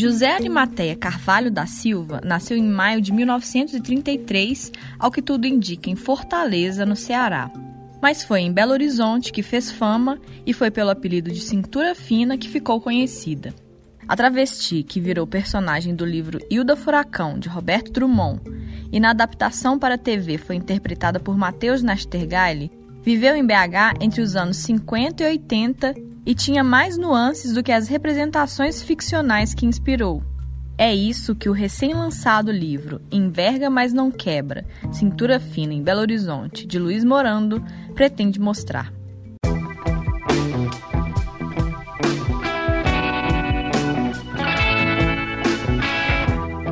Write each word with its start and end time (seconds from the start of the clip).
José 0.00 0.32
Arimateia 0.32 0.96
Carvalho 0.96 1.50
da 1.50 1.66
Silva 1.66 2.22
nasceu 2.24 2.56
em 2.56 2.66
maio 2.66 3.02
de 3.02 3.12
1933, 3.12 4.72
ao 4.98 5.10
que 5.10 5.20
tudo 5.20 5.46
indica, 5.46 5.90
em 5.90 5.94
Fortaleza, 5.94 6.86
no 6.86 6.96
Ceará. 6.96 7.50
Mas 8.00 8.24
foi 8.24 8.40
em 8.40 8.50
Belo 8.50 8.72
Horizonte 8.72 9.30
que 9.30 9.42
fez 9.42 9.70
fama 9.70 10.18
e 10.46 10.54
foi 10.54 10.70
pelo 10.70 10.88
apelido 10.88 11.30
de 11.30 11.42
Cintura 11.42 11.94
Fina 11.94 12.38
que 12.38 12.48
ficou 12.48 12.80
conhecida. 12.80 13.54
A 14.08 14.16
travesti, 14.16 14.82
que 14.82 15.02
virou 15.02 15.26
personagem 15.26 15.94
do 15.94 16.06
livro 16.06 16.38
Hilda 16.50 16.76
Furacão, 16.76 17.38
de 17.38 17.50
Roberto 17.50 17.92
Drummond, 17.92 18.40
e 18.90 18.98
na 18.98 19.10
adaptação 19.10 19.78
para 19.78 19.96
a 19.96 19.98
TV 19.98 20.38
foi 20.38 20.56
interpretada 20.56 21.20
por 21.20 21.36
Matheus 21.36 21.82
Nastergaile, 21.82 22.72
viveu 23.02 23.36
em 23.36 23.46
BH 23.46 24.00
entre 24.00 24.22
os 24.22 24.34
anos 24.34 24.56
50 24.56 25.22
e 25.22 25.26
80 25.26 26.09
e 26.24 26.34
tinha 26.34 26.62
mais 26.62 26.96
nuances 26.96 27.52
do 27.52 27.62
que 27.62 27.72
as 27.72 27.88
representações 27.88 28.82
ficcionais 28.82 29.54
que 29.54 29.66
inspirou. 29.66 30.22
É 30.76 30.94
isso 30.94 31.34
que 31.34 31.48
o 31.48 31.52
recém-lançado 31.52 32.50
livro 32.50 33.02
Enverga, 33.10 33.68
mas 33.68 33.92
não 33.92 34.10
quebra 34.10 34.64
Cintura 34.90 35.38
Fina 35.38 35.74
em 35.74 35.82
Belo 35.82 36.00
Horizonte, 36.00 36.66
de 36.66 36.78
Luiz 36.78 37.04
Morando, 37.04 37.62
pretende 37.94 38.40
mostrar. 38.40 38.92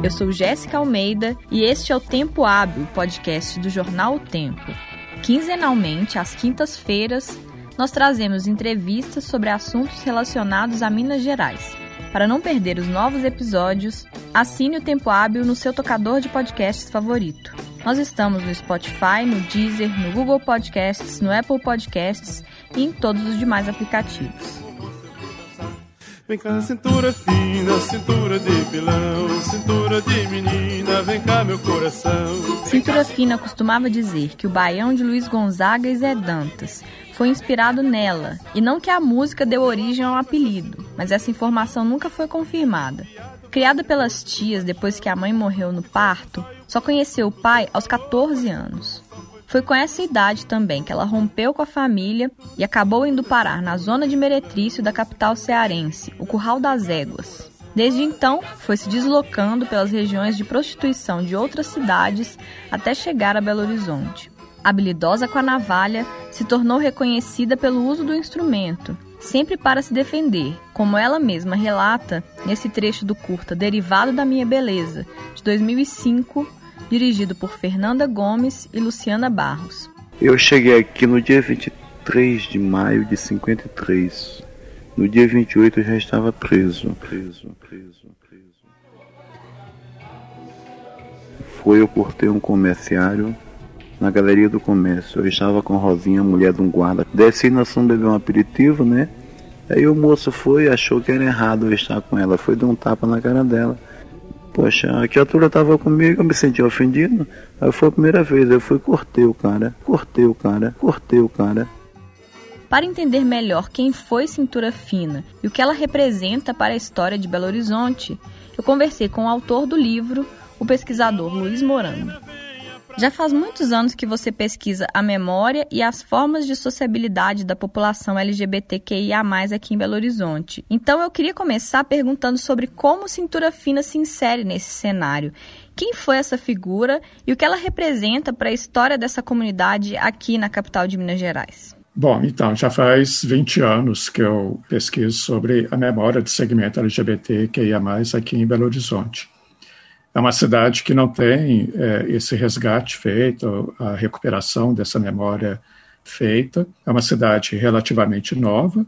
Eu 0.02 0.10
sou 0.10 0.33
Jéssica 0.33 0.78
Almeida 0.78 1.36
e 1.50 1.62
este 1.62 1.92
é 1.92 1.96
o 1.96 2.00
Tempo 2.00 2.44
Hábil, 2.44 2.86
podcast 2.94 3.60
do 3.60 3.69
jornal 3.69 4.14
O 4.14 4.20
Tempo. 4.20 4.72
Quinzenalmente, 5.22 6.19
às 6.19 6.34
quintas-feiras, 6.34 7.38
nós 7.78 7.92
trazemos 7.92 8.48
entrevistas 8.48 9.24
sobre 9.24 9.48
assuntos 9.48 10.02
relacionados 10.02 10.82
a 10.82 10.91
Minas 10.91 11.23
Gerais. 11.23 11.77
Para 12.12 12.27
não 12.27 12.41
perder 12.41 12.78
os 12.78 12.88
novos 12.88 13.22
episódios, 13.22 14.05
assine 14.34 14.78
o 14.78 14.80
Tempo 14.80 15.08
Hábil 15.08 15.44
no 15.44 15.55
seu 15.55 15.72
tocador 15.72 16.20
de 16.20 16.28
podcasts 16.28 16.91
favorito. 16.91 17.55
Nós 17.84 17.97
estamos 17.98 18.42
no 18.42 18.52
Spotify, 18.52 19.25
no 19.25 19.41
Deezer, 19.42 19.89
no 20.00 20.12
Google 20.12 20.41
Podcasts, 20.41 21.20
no 21.20 21.33
Apple 21.33 21.61
Podcasts 21.61 22.42
e 22.77 22.83
em 22.83 22.92
todos 22.92 23.25
os 23.25 23.39
demais 23.39 23.69
aplicativos. 23.69 24.67
Vem 26.28 26.36
cá, 26.36 26.60
cintura 26.60 27.10
fina, 27.10 27.80
cintura 27.80 28.38
de 28.38 28.64
pilão, 28.70 29.40
cintura 29.40 30.02
de 30.02 30.26
menina, 30.26 31.02
vem 31.02 31.22
cá, 31.22 31.42
meu 31.42 31.58
coração. 31.58 32.66
Cintura 32.66 33.02
Fina 33.02 33.38
costumava 33.38 33.88
dizer 33.88 34.36
que 34.36 34.46
o 34.46 34.50
baião 34.50 34.92
de 34.92 35.02
Luiz 35.02 35.26
Gonzaga 35.26 35.88
e 35.88 35.96
Zé 35.96 36.14
Dantas 36.14 36.84
foi 37.14 37.28
inspirado 37.28 37.82
nela, 37.82 38.38
e 38.54 38.60
não 38.60 38.78
que 38.78 38.90
a 38.90 39.00
música 39.00 39.46
deu 39.46 39.62
origem 39.62 40.04
ao 40.04 40.16
apelido, 40.16 40.84
mas 40.98 41.10
essa 41.10 41.30
informação 41.30 41.82
nunca 41.82 42.10
foi 42.10 42.28
confirmada. 42.28 43.06
Criada 43.50 43.82
pelas 43.82 44.22
tias 44.22 44.62
depois 44.62 45.00
que 45.00 45.08
a 45.08 45.16
mãe 45.16 45.32
morreu 45.32 45.72
no 45.72 45.82
parto, 45.82 46.44
só 46.66 46.78
conheceu 46.78 47.28
o 47.28 47.32
pai 47.32 47.68
aos 47.72 47.86
14 47.86 48.50
anos. 48.50 49.02
Foi 49.48 49.62
com 49.62 49.74
essa 49.74 50.02
idade 50.02 50.44
também 50.44 50.84
que 50.84 50.92
ela 50.92 51.04
rompeu 51.04 51.54
com 51.54 51.62
a 51.62 51.66
família 51.66 52.30
e 52.58 52.62
acabou 52.62 53.06
indo 53.06 53.24
parar 53.24 53.62
na 53.62 53.78
zona 53.78 54.06
de 54.06 54.14
meretrício 54.14 54.82
da 54.82 54.92
capital 54.92 55.34
cearense, 55.34 56.12
o 56.18 56.27
Curral 56.27 56.60
das 56.60 56.86
Éguas. 56.90 57.50
Desde 57.74 58.02
então, 58.02 58.42
foi 58.58 58.77
se 58.77 58.90
deslocando 58.90 59.64
pelas 59.64 59.90
regiões 59.90 60.36
de 60.36 60.44
prostituição 60.44 61.24
de 61.24 61.34
outras 61.34 61.66
cidades 61.68 62.38
até 62.70 62.94
chegar 62.94 63.38
a 63.38 63.40
Belo 63.40 63.62
Horizonte. 63.62 64.30
Habilidosa 64.62 65.27
com 65.27 65.38
a 65.38 65.42
navalha, 65.42 66.05
se 66.30 66.44
tornou 66.44 66.77
reconhecida 66.77 67.56
pelo 67.56 67.86
uso 67.86 68.05
do 68.05 68.14
instrumento, 68.14 68.94
sempre 69.18 69.56
para 69.56 69.80
se 69.80 69.94
defender, 69.94 70.60
como 70.74 70.98
ela 70.98 71.18
mesma 71.18 71.56
relata 71.56 72.22
nesse 72.44 72.68
trecho 72.68 73.02
do 73.06 73.14
curta 73.14 73.55
Derivado 73.55 74.12
da 74.12 74.27
Minha 74.27 74.44
Beleza, 74.44 75.06
de 75.34 75.42
2005, 75.42 76.58
dirigido 76.91 77.35
por 77.35 77.51
Fernanda 77.58 78.07
Gomes 78.07 78.68
e 78.73 78.80
Luciana 78.80 79.29
Barros. 79.29 79.90
Eu 80.20 80.36
cheguei 80.36 80.79
aqui 80.79 81.07
no 81.07 81.20
dia 81.20 81.40
23 81.40 82.42
de 82.42 82.58
maio 82.58 83.05
de 83.05 83.17
53. 83.17 84.42
No 84.96 85.08
dia 85.08 85.29
28 85.29 85.80
eu 85.80 85.85
já 85.85 85.96
estava 85.96 86.33
preso, 86.33 86.90
preso, 87.01 87.55
preso, 87.61 88.08
preso. 88.20 88.48
Foi, 91.62 91.80
eu 91.80 91.86
cortei 91.86 92.29
um 92.29 92.40
comerciário 92.40 93.36
na 94.01 94.11
galeria 94.11 94.48
do 94.48 94.58
comércio. 94.58 95.20
Eu 95.20 95.27
estava 95.27 95.62
com 95.62 95.74
a 95.74 95.79
Rosinha, 95.79 96.23
mulher 96.23 96.52
de 96.52 96.62
um 96.62 96.70
guarda. 96.70 97.07
Desci 97.12 97.51
na 97.51 97.64
São 97.64 97.86
beber 97.86 98.07
um 98.07 98.14
aperitivo, 98.14 98.85
né? 98.85 99.08
Aí 99.68 99.86
o 99.86 99.95
moço 99.95 100.33
foi 100.33 100.68
achou 100.68 101.01
que 101.01 101.12
era 101.12 101.24
errado 101.24 101.67
eu 101.67 101.73
estar 101.73 102.01
com 102.01 102.18
ela. 102.18 102.39
Foi 102.39 102.57
dar 102.57 102.67
um 102.67 102.74
tapa 102.74 103.07
na 103.07 103.20
cara 103.20 103.45
dela. 103.45 103.79
Poxa, 104.58 105.05
a 105.05 105.07
criatura 105.07 105.46
estava 105.46 105.79
comigo, 105.79 106.20
eu 106.20 106.24
me 106.24 106.35
senti 106.35 106.61
ofendido. 106.61 107.24
Aí 107.61 107.70
foi 107.70 107.91
a 107.91 107.92
primeira 107.92 108.24
vez, 108.24 108.51
eu 108.51 108.61
fui 108.61 108.77
cortei 108.80 109.24
o 109.24 109.33
cara, 109.33 109.73
cortei 109.85 110.24
o 110.24 110.35
cara, 110.35 110.74
cortei 110.80 111.20
o 111.20 111.29
cara. 111.29 111.69
Para 112.68 112.85
entender 112.85 113.24
melhor 113.24 113.68
quem 113.68 113.92
foi 113.92 114.27
Cintura 114.27 114.73
Fina 114.73 115.23
e 115.45 115.47
o 115.47 115.51
que 115.51 115.63
ela 115.63 115.73
representa 115.73 116.52
para 116.52 116.74
a 116.74 116.77
história 116.77 117.17
de 117.17 117.29
Belo 117.29 117.47
Horizonte, 117.47 118.18
eu 118.58 118.64
conversei 118.64 119.08
com 119.08 119.27
o 119.27 119.29
autor 119.29 119.64
do 119.64 119.77
livro, 119.77 120.27
o 120.58 120.67
pesquisador 120.67 121.33
Luiz 121.33 121.63
Morano. 121.63 122.13
Já 122.98 123.13
faz 123.13 123.33
muitos 123.33 123.70
anos 123.70 123.95
que 123.95 124.05
você 124.05 124.33
pesquisa 124.33 124.85
a 124.92 125.01
memória 125.01 125.64
e 125.70 125.81
as 125.81 126.03
formas 126.03 126.45
de 126.45 126.57
sociabilidade 126.57 127.45
da 127.45 127.55
população 127.55 128.19
LGBTQIA+, 128.19 129.23
aqui 129.55 129.75
em 129.75 129.79
Belo 129.79 129.94
Horizonte. 129.94 130.64
Então 130.69 131.00
eu 131.00 131.09
queria 131.09 131.32
começar 131.32 131.85
perguntando 131.85 132.37
sobre 132.38 132.67
como 132.67 133.09
Cintura 133.09 133.53
Fina 133.53 133.85
se 133.85 133.99
insere 133.99 134.43
nesse 134.43 134.70
cenário. 134.70 135.32
Quem 135.76 135.94
foi 135.94 136.17
essa 136.17 136.37
figura 136.37 137.00
e 137.25 137.32
o 137.32 137.37
que 137.37 137.44
ela 137.44 137.55
representa 137.55 138.32
para 138.32 138.49
a 138.49 138.53
história 138.53 138.99
dessa 138.99 139.23
comunidade 139.23 139.97
aqui 139.97 140.37
na 140.37 140.49
capital 140.49 140.88
de 140.88 140.99
Minas 140.99 141.20
Gerais? 141.20 141.76
Bom, 141.94 142.20
então, 142.25 142.56
já 142.56 142.69
faz 142.69 143.23
20 143.23 143.61
anos 143.61 144.09
que 144.09 144.23
eu 144.23 144.61
pesquiso 144.69 145.19
sobre 145.19 145.69
a 145.70 145.76
memória 145.76 146.20
do 146.20 146.29
segmento 146.29 146.81
LGBTQIA+, 146.81 147.81
aqui 148.17 148.37
em 148.37 148.47
Belo 148.47 148.65
Horizonte. 148.65 149.29
É 150.19 150.20
uma 150.20 150.32
cidade 150.32 150.82
que 150.82 150.93
não 150.93 151.06
tem 151.06 151.73
é, 151.76 152.06
esse 152.08 152.34
resgate 152.34 152.96
feito, 152.96 153.73
a 153.79 153.94
recuperação 153.94 154.75
dessa 154.75 154.99
memória 154.99 155.61
feita. 156.02 156.67
É 156.84 156.90
uma 156.90 157.00
cidade 157.00 157.55
relativamente 157.55 158.34
nova, 158.34 158.84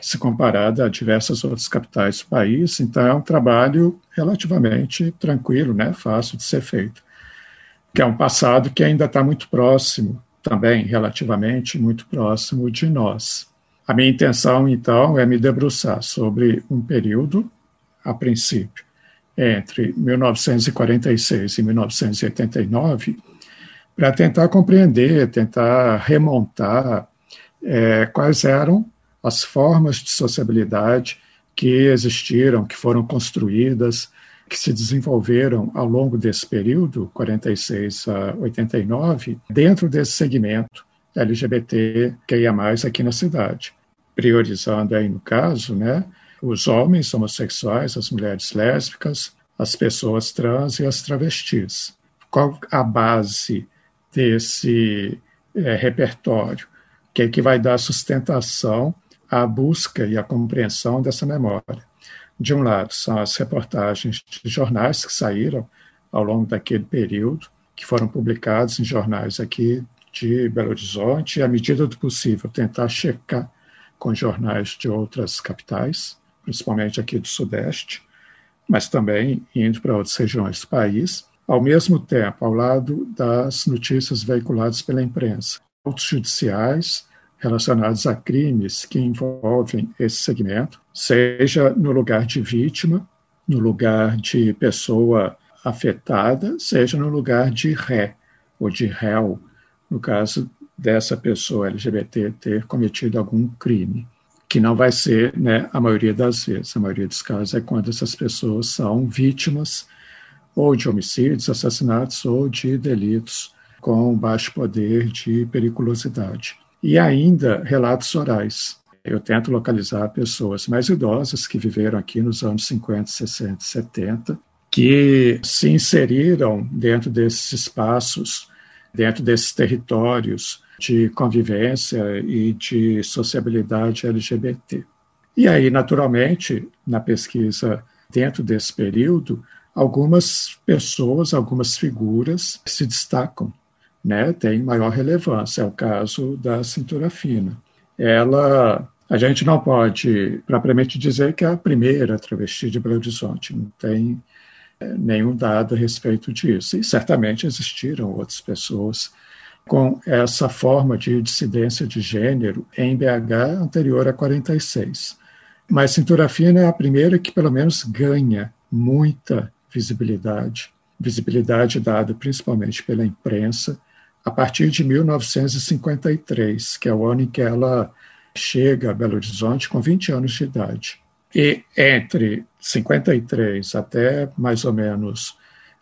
se 0.00 0.16
comparada 0.16 0.84
a 0.84 0.88
diversas 0.88 1.42
outras 1.42 1.66
capitais 1.66 2.20
do 2.20 2.26
país, 2.26 2.78
então 2.78 3.04
é 3.04 3.12
um 3.12 3.20
trabalho 3.20 3.98
relativamente 4.16 5.12
tranquilo, 5.18 5.74
né, 5.74 5.92
fácil 5.92 6.36
de 6.36 6.44
ser 6.44 6.60
feito. 6.60 7.02
Que 7.92 8.00
é 8.00 8.06
um 8.06 8.16
passado 8.16 8.70
que 8.70 8.84
ainda 8.84 9.06
está 9.06 9.24
muito 9.24 9.48
próximo, 9.48 10.22
também 10.40 10.84
relativamente 10.84 11.80
muito 11.80 12.06
próximo 12.06 12.70
de 12.70 12.88
nós. 12.88 13.48
A 13.88 13.92
minha 13.92 14.08
intenção, 14.08 14.68
então, 14.68 15.18
é 15.18 15.26
me 15.26 15.36
debruçar 15.36 16.00
sobre 16.00 16.62
um 16.70 16.80
período, 16.80 17.50
a 18.04 18.14
princípio, 18.14 18.84
entre 19.40 19.94
1946 19.96 21.58
e 21.58 21.62
1989 21.62 23.18
para 23.96 24.12
tentar 24.12 24.48
compreender, 24.48 25.30
tentar 25.30 25.96
remontar 25.96 27.08
é, 27.62 28.06
quais 28.06 28.44
eram 28.44 28.84
as 29.22 29.42
formas 29.42 29.96
de 29.96 30.10
sociabilidade 30.10 31.18
que 31.56 31.86
existiram, 31.86 32.64
que 32.64 32.76
foram 32.76 33.06
construídas, 33.06 34.10
que 34.48 34.58
se 34.58 34.72
desenvolveram 34.72 35.70
ao 35.74 35.86
longo 35.86 36.18
desse 36.18 36.46
período, 36.46 37.10
46 37.14 38.08
a 38.08 38.34
89, 38.38 39.38
dentro 39.48 39.88
desse 39.88 40.12
segmento 40.12 40.84
LGBT 41.16 42.14
que 42.26 42.36
ia 42.36 42.52
mais 42.52 42.84
aqui 42.84 43.02
na 43.02 43.12
cidade, 43.12 43.72
priorizando 44.14 44.94
aí 44.94 45.08
no 45.08 45.20
caso, 45.20 45.74
né, 45.74 46.04
os 46.42 46.66
homens 46.66 47.12
homossexuais, 47.12 47.96
as 47.96 48.10
mulheres 48.10 48.52
lésbicas, 48.52 49.32
as 49.58 49.76
pessoas 49.76 50.32
trans 50.32 50.78
e 50.78 50.86
as 50.86 51.02
travestis. 51.02 51.94
Qual 52.30 52.58
a 52.70 52.82
base 52.82 53.68
desse 54.12 55.20
é, 55.54 55.74
repertório? 55.76 56.66
Que 57.12 57.22
é 57.22 57.28
que 57.28 57.42
vai 57.42 57.58
dar 57.58 57.76
sustentação 57.78 58.94
à 59.30 59.46
busca 59.46 60.06
e 60.06 60.16
à 60.16 60.22
compreensão 60.22 61.02
dessa 61.02 61.26
memória. 61.26 61.84
De 62.38 62.54
um 62.54 62.62
lado, 62.62 62.94
são 62.94 63.18
as 63.18 63.36
reportagens 63.36 64.24
de 64.26 64.48
jornais 64.48 65.04
que 65.04 65.12
saíram 65.12 65.68
ao 66.10 66.24
longo 66.24 66.46
daquele 66.46 66.84
período, 66.84 67.46
que 67.76 67.84
foram 67.84 68.08
publicados 68.08 68.80
em 68.80 68.84
jornais 68.84 69.38
aqui 69.38 69.84
de 70.12 70.48
Belo 70.48 70.70
Horizonte, 70.70 71.38
e, 71.38 71.42
à 71.42 71.48
medida 71.48 71.86
do 71.86 71.98
possível, 71.98 72.48
tentar 72.48 72.88
checar 72.88 73.50
com 73.98 74.14
jornais 74.14 74.70
de 74.70 74.88
outras 74.88 75.40
capitais 75.40 76.19
principalmente 76.50 77.00
aqui 77.00 77.16
do 77.16 77.28
Sudeste, 77.28 78.02
mas 78.68 78.88
também 78.88 79.40
indo 79.54 79.80
para 79.80 79.96
outras 79.96 80.16
regiões 80.16 80.60
do 80.60 80.66
país, 80.66 81.24
ao 81.46 81.62
mesmo 81.62 81.98
tempo, 82.00 82.44
ao 82.44 82.52
lado 82.52 83.06
das 83.16 83.66
notícias 83.66 84.24
veiculadas 84.24 84.82
pela 84.82 85.00
imprensa, 85.00 85.60
autos 85.84 86.04
judiciais 86.04 87.08
relacionados 87.38 88.04
a 88.06 88.16
crimes 88.16 88.84
que 88.84 88.98
envolvem 88.98 89.94
esse 89.98 90.16
segmento, 90.16 90.80
seja 90.92 91.70
no 91.70 91.92
lugar 91.92 92.26
de 92.26 92.40
vítima, 92.42 93.08
no 93.46 93.60
lugar 93.60 94.16
de 94.16 94.52
pessoa 94.54 95.36
afetada, 95.64 96.58
seja 96.58 96.98
no 96.98 97.08
lugar 97.08 97.50
de 97.50 97.72
ré 97.72 98.16
ou 98.58 98.68
de 98.68 98.86
réu, 98.86 99.40
no 99.88 100.00
caso 100.00 100.50
dessa 100.76 101.16
pessoa 101.16 101.68
LGBT 101.68 102.32
ter 102.40 102.66
cometido 102.66 103.18
algum 103.18 103.46
crime, 103.48 104.06
que 104.50 104.58
não 104.58 104.74
vai 104.74 104.90
ser 104.90 105.32
né, 105.38 105.70
a 105.72 105.80
maioria 105.80 106.12
das 106.12 106.44
vezes. 106.44 106.76
A 106.76 106.80
maioria 106.80 107.06
dos 107.06 107.22
casos 107.22 107.54
é 107.54 107.60
quando 107.60 107.88
essas 107.88 108.16
pessoas 108.16 108.66
são 108.66 109.06
vítimas 109.06 109.86
ou 110.56 110.74
de 110.74 110.88
homicídios, 110.88 111.48
assassinatos 111.48 112.24
ou 112.24 112.48
de 112.48 112.76
delitos 112.76 113.54
com 113.80 114.12
baixo 114.12 114.52
poder 114.52 115.06
de 115.06 115.46
periculosidade. 115.46 116.58
E 116.82 116.98
ainda 116.98 117.62
relatos 117.62 118.12
orais. 118.16 118.76
Eu 119.04 119.20
tento 119.20 119.52
localizar 119.52 120.08
pessoas 120.08 120.66
mais 120.66 120.88
idosas 120.88 121.46
que 121.46 121.56
viveram 121.56 121.96
aqui 121.96 122.20
nos 122.20 122.42
anos 122.42 122.66
50, 122.66 123.08
60, 123.08 123.56
70, 123.60 124.38
que 124.68 125.40
se 125.44 125.70
inseriram 125.70 126.68
dentro 126.72 127.08
desses 127.08 127.52
espaços, 127.52 128.48
dentro 128.92 129.22
desses 129.22 129.52
territórios 129.52 130.60
de 130.80 131.10
convivência 131.10 132.18
e 132.20 132.54
de 132.54 133.04
sociabilidade 133.04 134.06
LGBT. 134.06 134.82
E 135.36 135.46
aí, 135.46 135.70
naturalmente, 135.70 136.66
na 136.86 136.98
pesquisa 136.98 137.84
dentro 138.10 138.42
desse 138.42 138.72
período, 138.72 139.44
algumas 139.74 140.58
pessoas, 140.66 141.34
algumas 141.34 141.76
figuras 141.76 142.60
se 142.64 142.86
destacam, 142.86 143.52
né, 144.02 144.32
têm 144.32 144.62
maior 144.62 144.90
relevância. 144.90 145.62
É 145.62 145.64
o 145.64 145.70
caso 145.70 146.36
da 146.38 146.64
cintura 146.64 147.10
fina. 147.10 147.56
Ela, 147.98 148.88
a 149.08 149.16
gente 149.18 149.44
não 149.44 149.60
pode 149.60 150.42
propriamente 150.46 150.98
dizer 150.98 151.34
que 151.34 151.44
é 151.44 151.48
a 151.48 151.56
primeira 151.56 152.18
travesti 152.18 152.70
de 152.70 152.80
Belo 152.80 152.96
Horizonte, 152.96 153.54
não 153.54 153.70
tem 153.78 154.20
é, 154.80 154.94
nenhum 154.94 155.36
dado 155.36 155.74
a 155.74 155.78
respeito 155.78 156.32
disso. 156.32 156.78
E 156.78 156.82
certamente 156.82 157.46
existiram 157.46 158.10
outras 158.10 158.40
pessoas 158.40 159.12
com 159.70 160.00
essa 160.04 160.48
forma 160.48 160.98
de 160.98 161.22
dissidência 161.22 161.86
de 161.86 162.00
gênero 162.00 162.66
em 162.76 162.96
BH 162.96 163.62
anterior 163.62 164.08
a 164.08 164.12
46. 164.12 165.16
Mas 165.70 165.92
Cintura 165.92 166.28
Fina 166.28 166.62
é 166.62 166.66
a 166.66 166.72
primeira 166.72 167.20
que, 167.20 167.30
pelo 167.30 167.52
menos, 167.52 167.84
ganha 167.84 168.52
muita 168.68 169.52
visibilidade, 169.72 170.72
visibilidade 170.98 171.78
dada 171.78 172.12
principalmente 172.12 172.82
pela 172.82 173.06
imprensa, 173.06 173.78
a 174.24 174.30
partir 174.32 174.70
de 174.70 174.82
1953, 174.82 176.76
que 176.76 176.88
é 176.88 176.92
o 176.92 177.06
ano 177.06 177.20
em 177.20 177.26
que 177.28 177.40
ela 177.40 177.92
chega 178.34 178.90
a 178.90 178.94
Belo 178.94 179.14
Horizonte 179.14 179.68
com 179.68 179.80
20 179.80 180.10
anos 180.10 180.32
de 180.32 180.42
idade. 180.42 180.98
E 181.32 181.62
entre 181.78 182.44
53 182.60 183.76
até 183.76 184.28
mais 184.36 184.64
ou 184.64 184.72
menos 184.72 185.38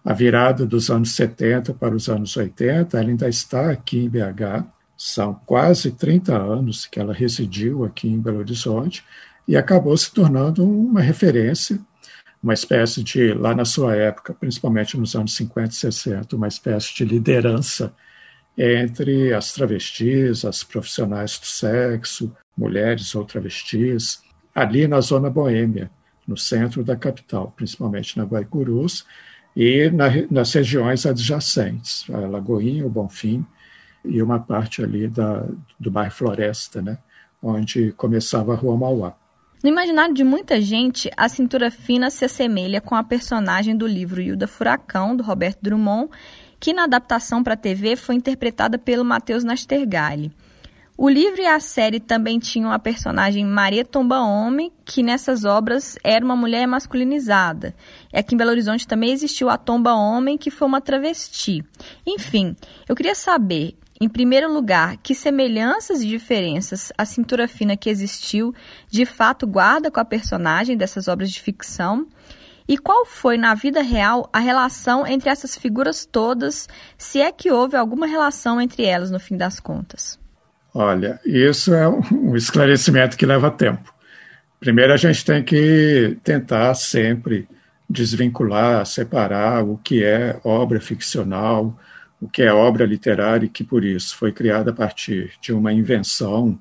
a 0.09 0.15
virada 0.15 0.65
dos 0.65 0.89
anos 0.89 1.15
70 1.15 1.75
para 1.75 1.95
os 1.95 2.09
anos 2.09 2.35
80, 2.35 2.99
ela 2.99 3.11
ainda 3.11 3.29
está 3.29 3.71
aqui 3.71 3.99
em 3.99 4.09
BH. 4.09 4.65
São 4.97 5.35
quase 5.45 5.91
30 5.91 6.35
anos 6.35 6.87
que 6.87 6.99
ela 6.99 7.13
residiu 7.13 7.85
aqui 7.85 8.09
em 8.09 8.19
Belo 8.19 8.39
Horizonte 8.39 9.05
e 9.47 9.55
acabou 9.55 9.95
se 9.99 10.11
tornando 10.11 10.65
uma 10.65 11.03
referência 11.03 11.79
uma 12.43 12.55
espécie 12.55 13.03
de, 13.03 13.35
lá 13.35 13.55
na 13.55 13.67
sua 13.67 13.97
época, 13.97 14.33
principalmente 14.33 14.97
nos 14.97 15.15
anos 15.15 15.37
50 15.37 15.69
e 15.69 15.77
60, 15.77 16.37
uma 16.37 16.49
espécie 16.49 16.95
de 16.95 17.05
liderança 17.05 17.93
entre 18.57 19.35
as 19.35 19.53
travestis, 19.53 20.43
as 20.43 20.65
profissionais 20.65 21.39
do 21.39 21.45
sexo, 21.45 22.35
mulheres 22.57 23.15
ou 23.15 23.27
travestis, 23.27 24.23
ali 24.55 24.89
na 24.89 25.03
zona 25.03 25.29
boêmia, 25.29 25.91
no 26.27 26.37
centro 26.37 26.83
da 26.83 26.97
capital, 26.97 27.53
principalmente 27.55 28.17
na 28.17 28.25
Guaicurus, 28.25 29.05
e 29.59 29.91
na, 29.91 30.07
nas 30.31 30.53
regiões 30.53 31.05
adjacentes, 31.05 32.07
a 32.11 32.19
Lagoinha, 32.19 32.87
o 32.87 32.89
Bonfim, 32.89 33.45
e 34.05 34.23
uma 34.23 34.39
parte 34.39 34.85
ali 34.85 35.09
da, 35.09 35.45
do 35.81 35.91
bairro 35.91 36.13
Floresta, 36.13 36.81
né, 36.81 36.97
onde 37.43 37.91
começava 37.97 38.53
a 38.53 38.57
Rua 38.57 38.77
Mauá. 38.77 39.15
No 39.61 39.69
imaginário 39.69 40.15
de 40.15 40.23
muita 40.23 40.61
gente, 40.61 41.11
a 41.17 41.29
cintura 41.29 41.73
fina 41.73 42.09
se 42.09 42.25
assemelha 42.25 42.81
com 42.81 42.95
a 42.95 43.03
personagem 43.03 43.77
do 43.77 43.85
livro 43.85 44.23
Hilda 44.23 44.47
Furacão, 44.47 45.17
do 45.17 45.25
Roberto 45.25 45.59
Drummond, 45.61 46.09
que 46.61 46.73
na 46.73 46.85
adaptação 46.85 47.43
para 47.43 47.55
a 47.55 47.57
TV 47.57 47.97
foi 47.97 48.15
interpretada 48.15 48.79
pelo 48.79 49.05
Matheus 49.05 49.43
Nastergalli. 49.43 50.31
O 51.01 51.09
livro 51.09 51.41
e 51.41 51.47
a 51.47 51.61
série 51.61 52.01
também 52.01 52.41
tinham 52.41 52.73
a 52.73 52.79
personagem 52.79 53.45
Maria 53.45 53.85
Tomba 53.85 54.19
Homem, 54.19 54.73
que 54.85 55.01
nessas 55.01 55.45
obras 55.45 55.97
era 56.03 56.25
uma 56.25 56.35
mulher 56.35 56.67
masculinizada. 56.67 57.73
E 58.13 58.19
aqui 58.19 58.35
em 58.35 58.37
Belo 58.37 58.51
Horizonte 58.51 58.85
também 58.85 59.13
existiu 59.13 59.49
a 59.49 59.57
Tomba 59.57 59.95
Homem, 59.95 60.37
que 60.37 60.51
foi 60.51 60.67
uma 60.67 60.81
travesti. 60.81 61.65
Enfim, 62.05 62.57
eu 62.89 62.97
queria 62.97 63.15
saber, 63.15 63.79
em 64.01 64.09
primeiro 64.09 64.53
lugar, 64.53 64.97
que 64.97 65.15
semelhanças 65.15 66.03
e 66.03 66.09
diferenças 66.09 66.93
a 66.99 67.05
cintura 67.05 67.47
fina 67.47 67.77
que 67.77 67.89
existiu 67.89 68.53
de 68.91 69.07
fato 69.07 69.47
guarda 69.47 69.93
com 69.93 70.01
a 70.01 70.05
personagem 70.05 70.77
dessas 70.77 71.07
obras 71.07 71.31
de 71.31 71.41
ficção? 71.41 72.09
E 72.67 72.77
qual 72.77 73.07
foi, 73.07 73.39
na 73.39 73.55
vida 73.55 73.83
real, 73.83 74.29
a 74.33 74.41
relação 74.41 75.07
entre 75.07 75.31
essas 75.31 75.57
figuras 75.57 76.05
todas, 76.05 76.69
se 76.99 77.21
é 77.21 77.31
que 77.31 77.53
houve 77.53 77.77
alguma 77.77 78.09
relação 78.09 78.61
entre 78.61 78.83
elas 78.83 79.13
no 79.13 79.21
fim 79.21 79.37
das 79.37 79.61
contas? 79.61 80.19
Olha, 80.75 81.19
isso 81.25 81.75
é 81.75 81.89
um 81.89 82.37
esclarecimento 82.37 83.17
que 83.17 83.27
leva 83.27 83.51
tempo. 83.51 83.93
Primeiro, 84.61 84.93
a 84.93 84.97
gente 84.97 85.25
tem 85.25 85.43
que 85.43 86.17
tentar 86.23 86.75
sempre 86.75 87.49
desvincular, 87.89 88.85
separar 88.85 89.65
o 89.65 89.79
que 89.79 90.05
é 90.05 90.39
obra 90.45 90.81
ficcional 90.81 91.77
o 92.21 92.29
que 92.29 92.43
é 92.43 92.53
obra 92.53 92.85
literária 92.85 93.47
e 93.47 93.49
que, 93.49 93.65
por 93.65 93.85
isso, 93.85 94.17
foi 94.17 94.33
criada 94.33 94.71
a 94.71 94.75
partir 94.75 95.33
de 95.41 95.53
uma 95.53 95.73
invenção 95.73 96.59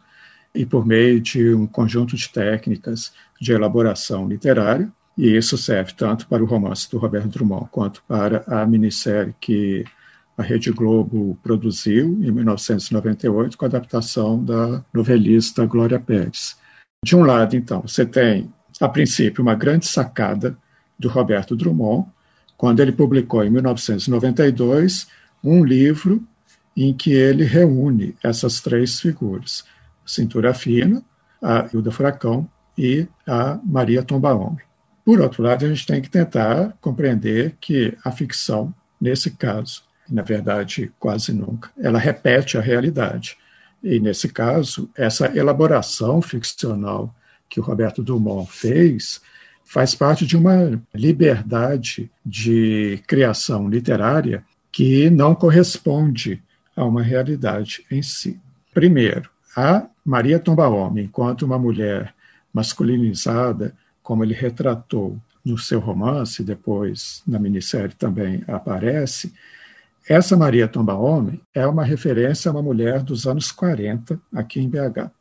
e 0.53 0.65
por 0.65 0.85
meio 0.85 1.19
de 1.19 1.53
um 1.53 1.65
conjunto 1.67 2.15
de 2.15 2.29
técnicas 2.29 3.13
de 3.39 3.51
elaboração 3.51 4.27
literária, 4.27 4.89
e 5.17 5.35
isso 5.35 5.57
serve 5.57 5.93
tanto 5.93 6.27
para 6.27 6.43
o 6.43 6.45
romance 6.45 6.89
do 6.89 6.97
Roberto 6.97 7.27
Drummond 7.27 7.67
quanto 7.71 8.03
para 8.07 8.43
a 8.47 8.65
minissérie 8.65 9.35
que 9.39 9.83
a 10.37 10.43
Rede 10.43 10.71
Globo 10.71 11.37
produziu 11.41 12.05
em 12.23 12.31
1998 12.31 13.57
com 13.57 13.65
a 13.65 13.67
adaptação 13.67 14.43
da 14.43 14.83
novelista 14.93 15.65
Glória 15.65 15.99
Pérez. 15.99 16.55
De 17.03 17.15
um 17.15 17.23
lado, 17.23 17.55
então, 17.55 17.81
você 17.81 18.05
tem, 18.05 18.53
a 18.79 18.87
princípio, 18.87 19.41
uma 19.41 19.55
grande 19.55 19.87
sacada 19.87 20.55
do 20.97 21.09
Roberto 21.09 21.55
Drummond, 21.55 22.07
quando 22.55 22.81
ele 22.81 22.91
publicou 22.91 23.43
em 23.43 23.49
1992 23.49 25.07
um 25.43 25.63
livro 25.63 26.23
em 26.75 26.93
que 26.93 27.11
ele 27.11 27.43
reúne 27.43 28.15
essas 28.23 28.61
três 28.61 28.99
figuras: 28.99 29.63
Cintura 30.05 30.53
Fina, 30.53 31.01
a 31.41 31.67
Hilda 31.73 31.91
Furacão 31.91 32.47
e 32.77 33.07
a 33.25 33.59
Maria 33.63 34.03
Tombaome. 34.03 34.61
Por 35.03 35.19
outro 35.21 35.41
lado, 35.41 35.65
a 35.65 35.69
gente 35.69 35.85
tem 35.85 36.01
que 36.01 36.09
tentar 36.09 36.73
compreender 36.81 37.55
que 37.59 37.97
a 38.03 38.11
ficção, 38.11 38.73
nesse 38.99 39.31
caso, 39.31 39.86
na 40.09 40.21
verdade, 40.21 40.91
quase 40.99 41.33
nunca, 41.33 41.69
ela 41.77 41.99
repete 41.99 42.57
a 42.57 42.61
realidade. 42.61 43.37
E, 43.83 43.99
nesse 43.99 44.29
caso, 44.29 44.89
essa 44.95 45.37
elaboração 45.37 46.21
ficcional 46.21 47.13
que 47.49 47.59
o 47.59 47.63
Roberto 47.63 48.03
Dumont 48.03 48.51
fez 48.51 49.21
faz 49.63 49.93
parte 49.93 50.25
de 50.25 50.37
uma 50.37 50.81
liberdade 50.93 52.09
de 52.25 53.01
criação 53.05 53.69
literária 53.69 54.43
que 54.71 55.09
não 55.09 55.35
corresponde 55.35 56.41
a 56.75 56.85
uma 56.85 57.01
realidade 57.01 57.85
em 57.91 58.01
si. 58.01 58.39
Primeiro, 58.73 59.29
a 59.55 59.87
Maria 60.05 60.39
Tombaome, 60.39 61.03
enquanto 61.03 61.41
uma 61.41 61.59
mulher 61.59 62.13
masculinizada, 62.53 63.75
como 64.01 64.23
ele 64.23 64.33
retratou 64.33 65.17
no 65.43 65.57
seu 65.57 65.79
romance, 65.79 66.43
depois 66.43 67.21
na 67.27 67.39
minissérie 67.39 67.95
também 67.95 68.43
aparece, 68.47 69.33
essa 70.07 70.37
Maria 70.37 70.67
Tombaome 70.67 71.41
é 71.53 71.67
uma 71.67 71.83
referência 71.83 72.49
a 72.49 72.53
uma 72.53 72.61
mulher 72.61 73.03
dos 73.03 73.27
anos 73.27 73.51
40 73.51 74.19
aqui 74.33 74.59
em 74.59 74.69
BH. 74.69 75.11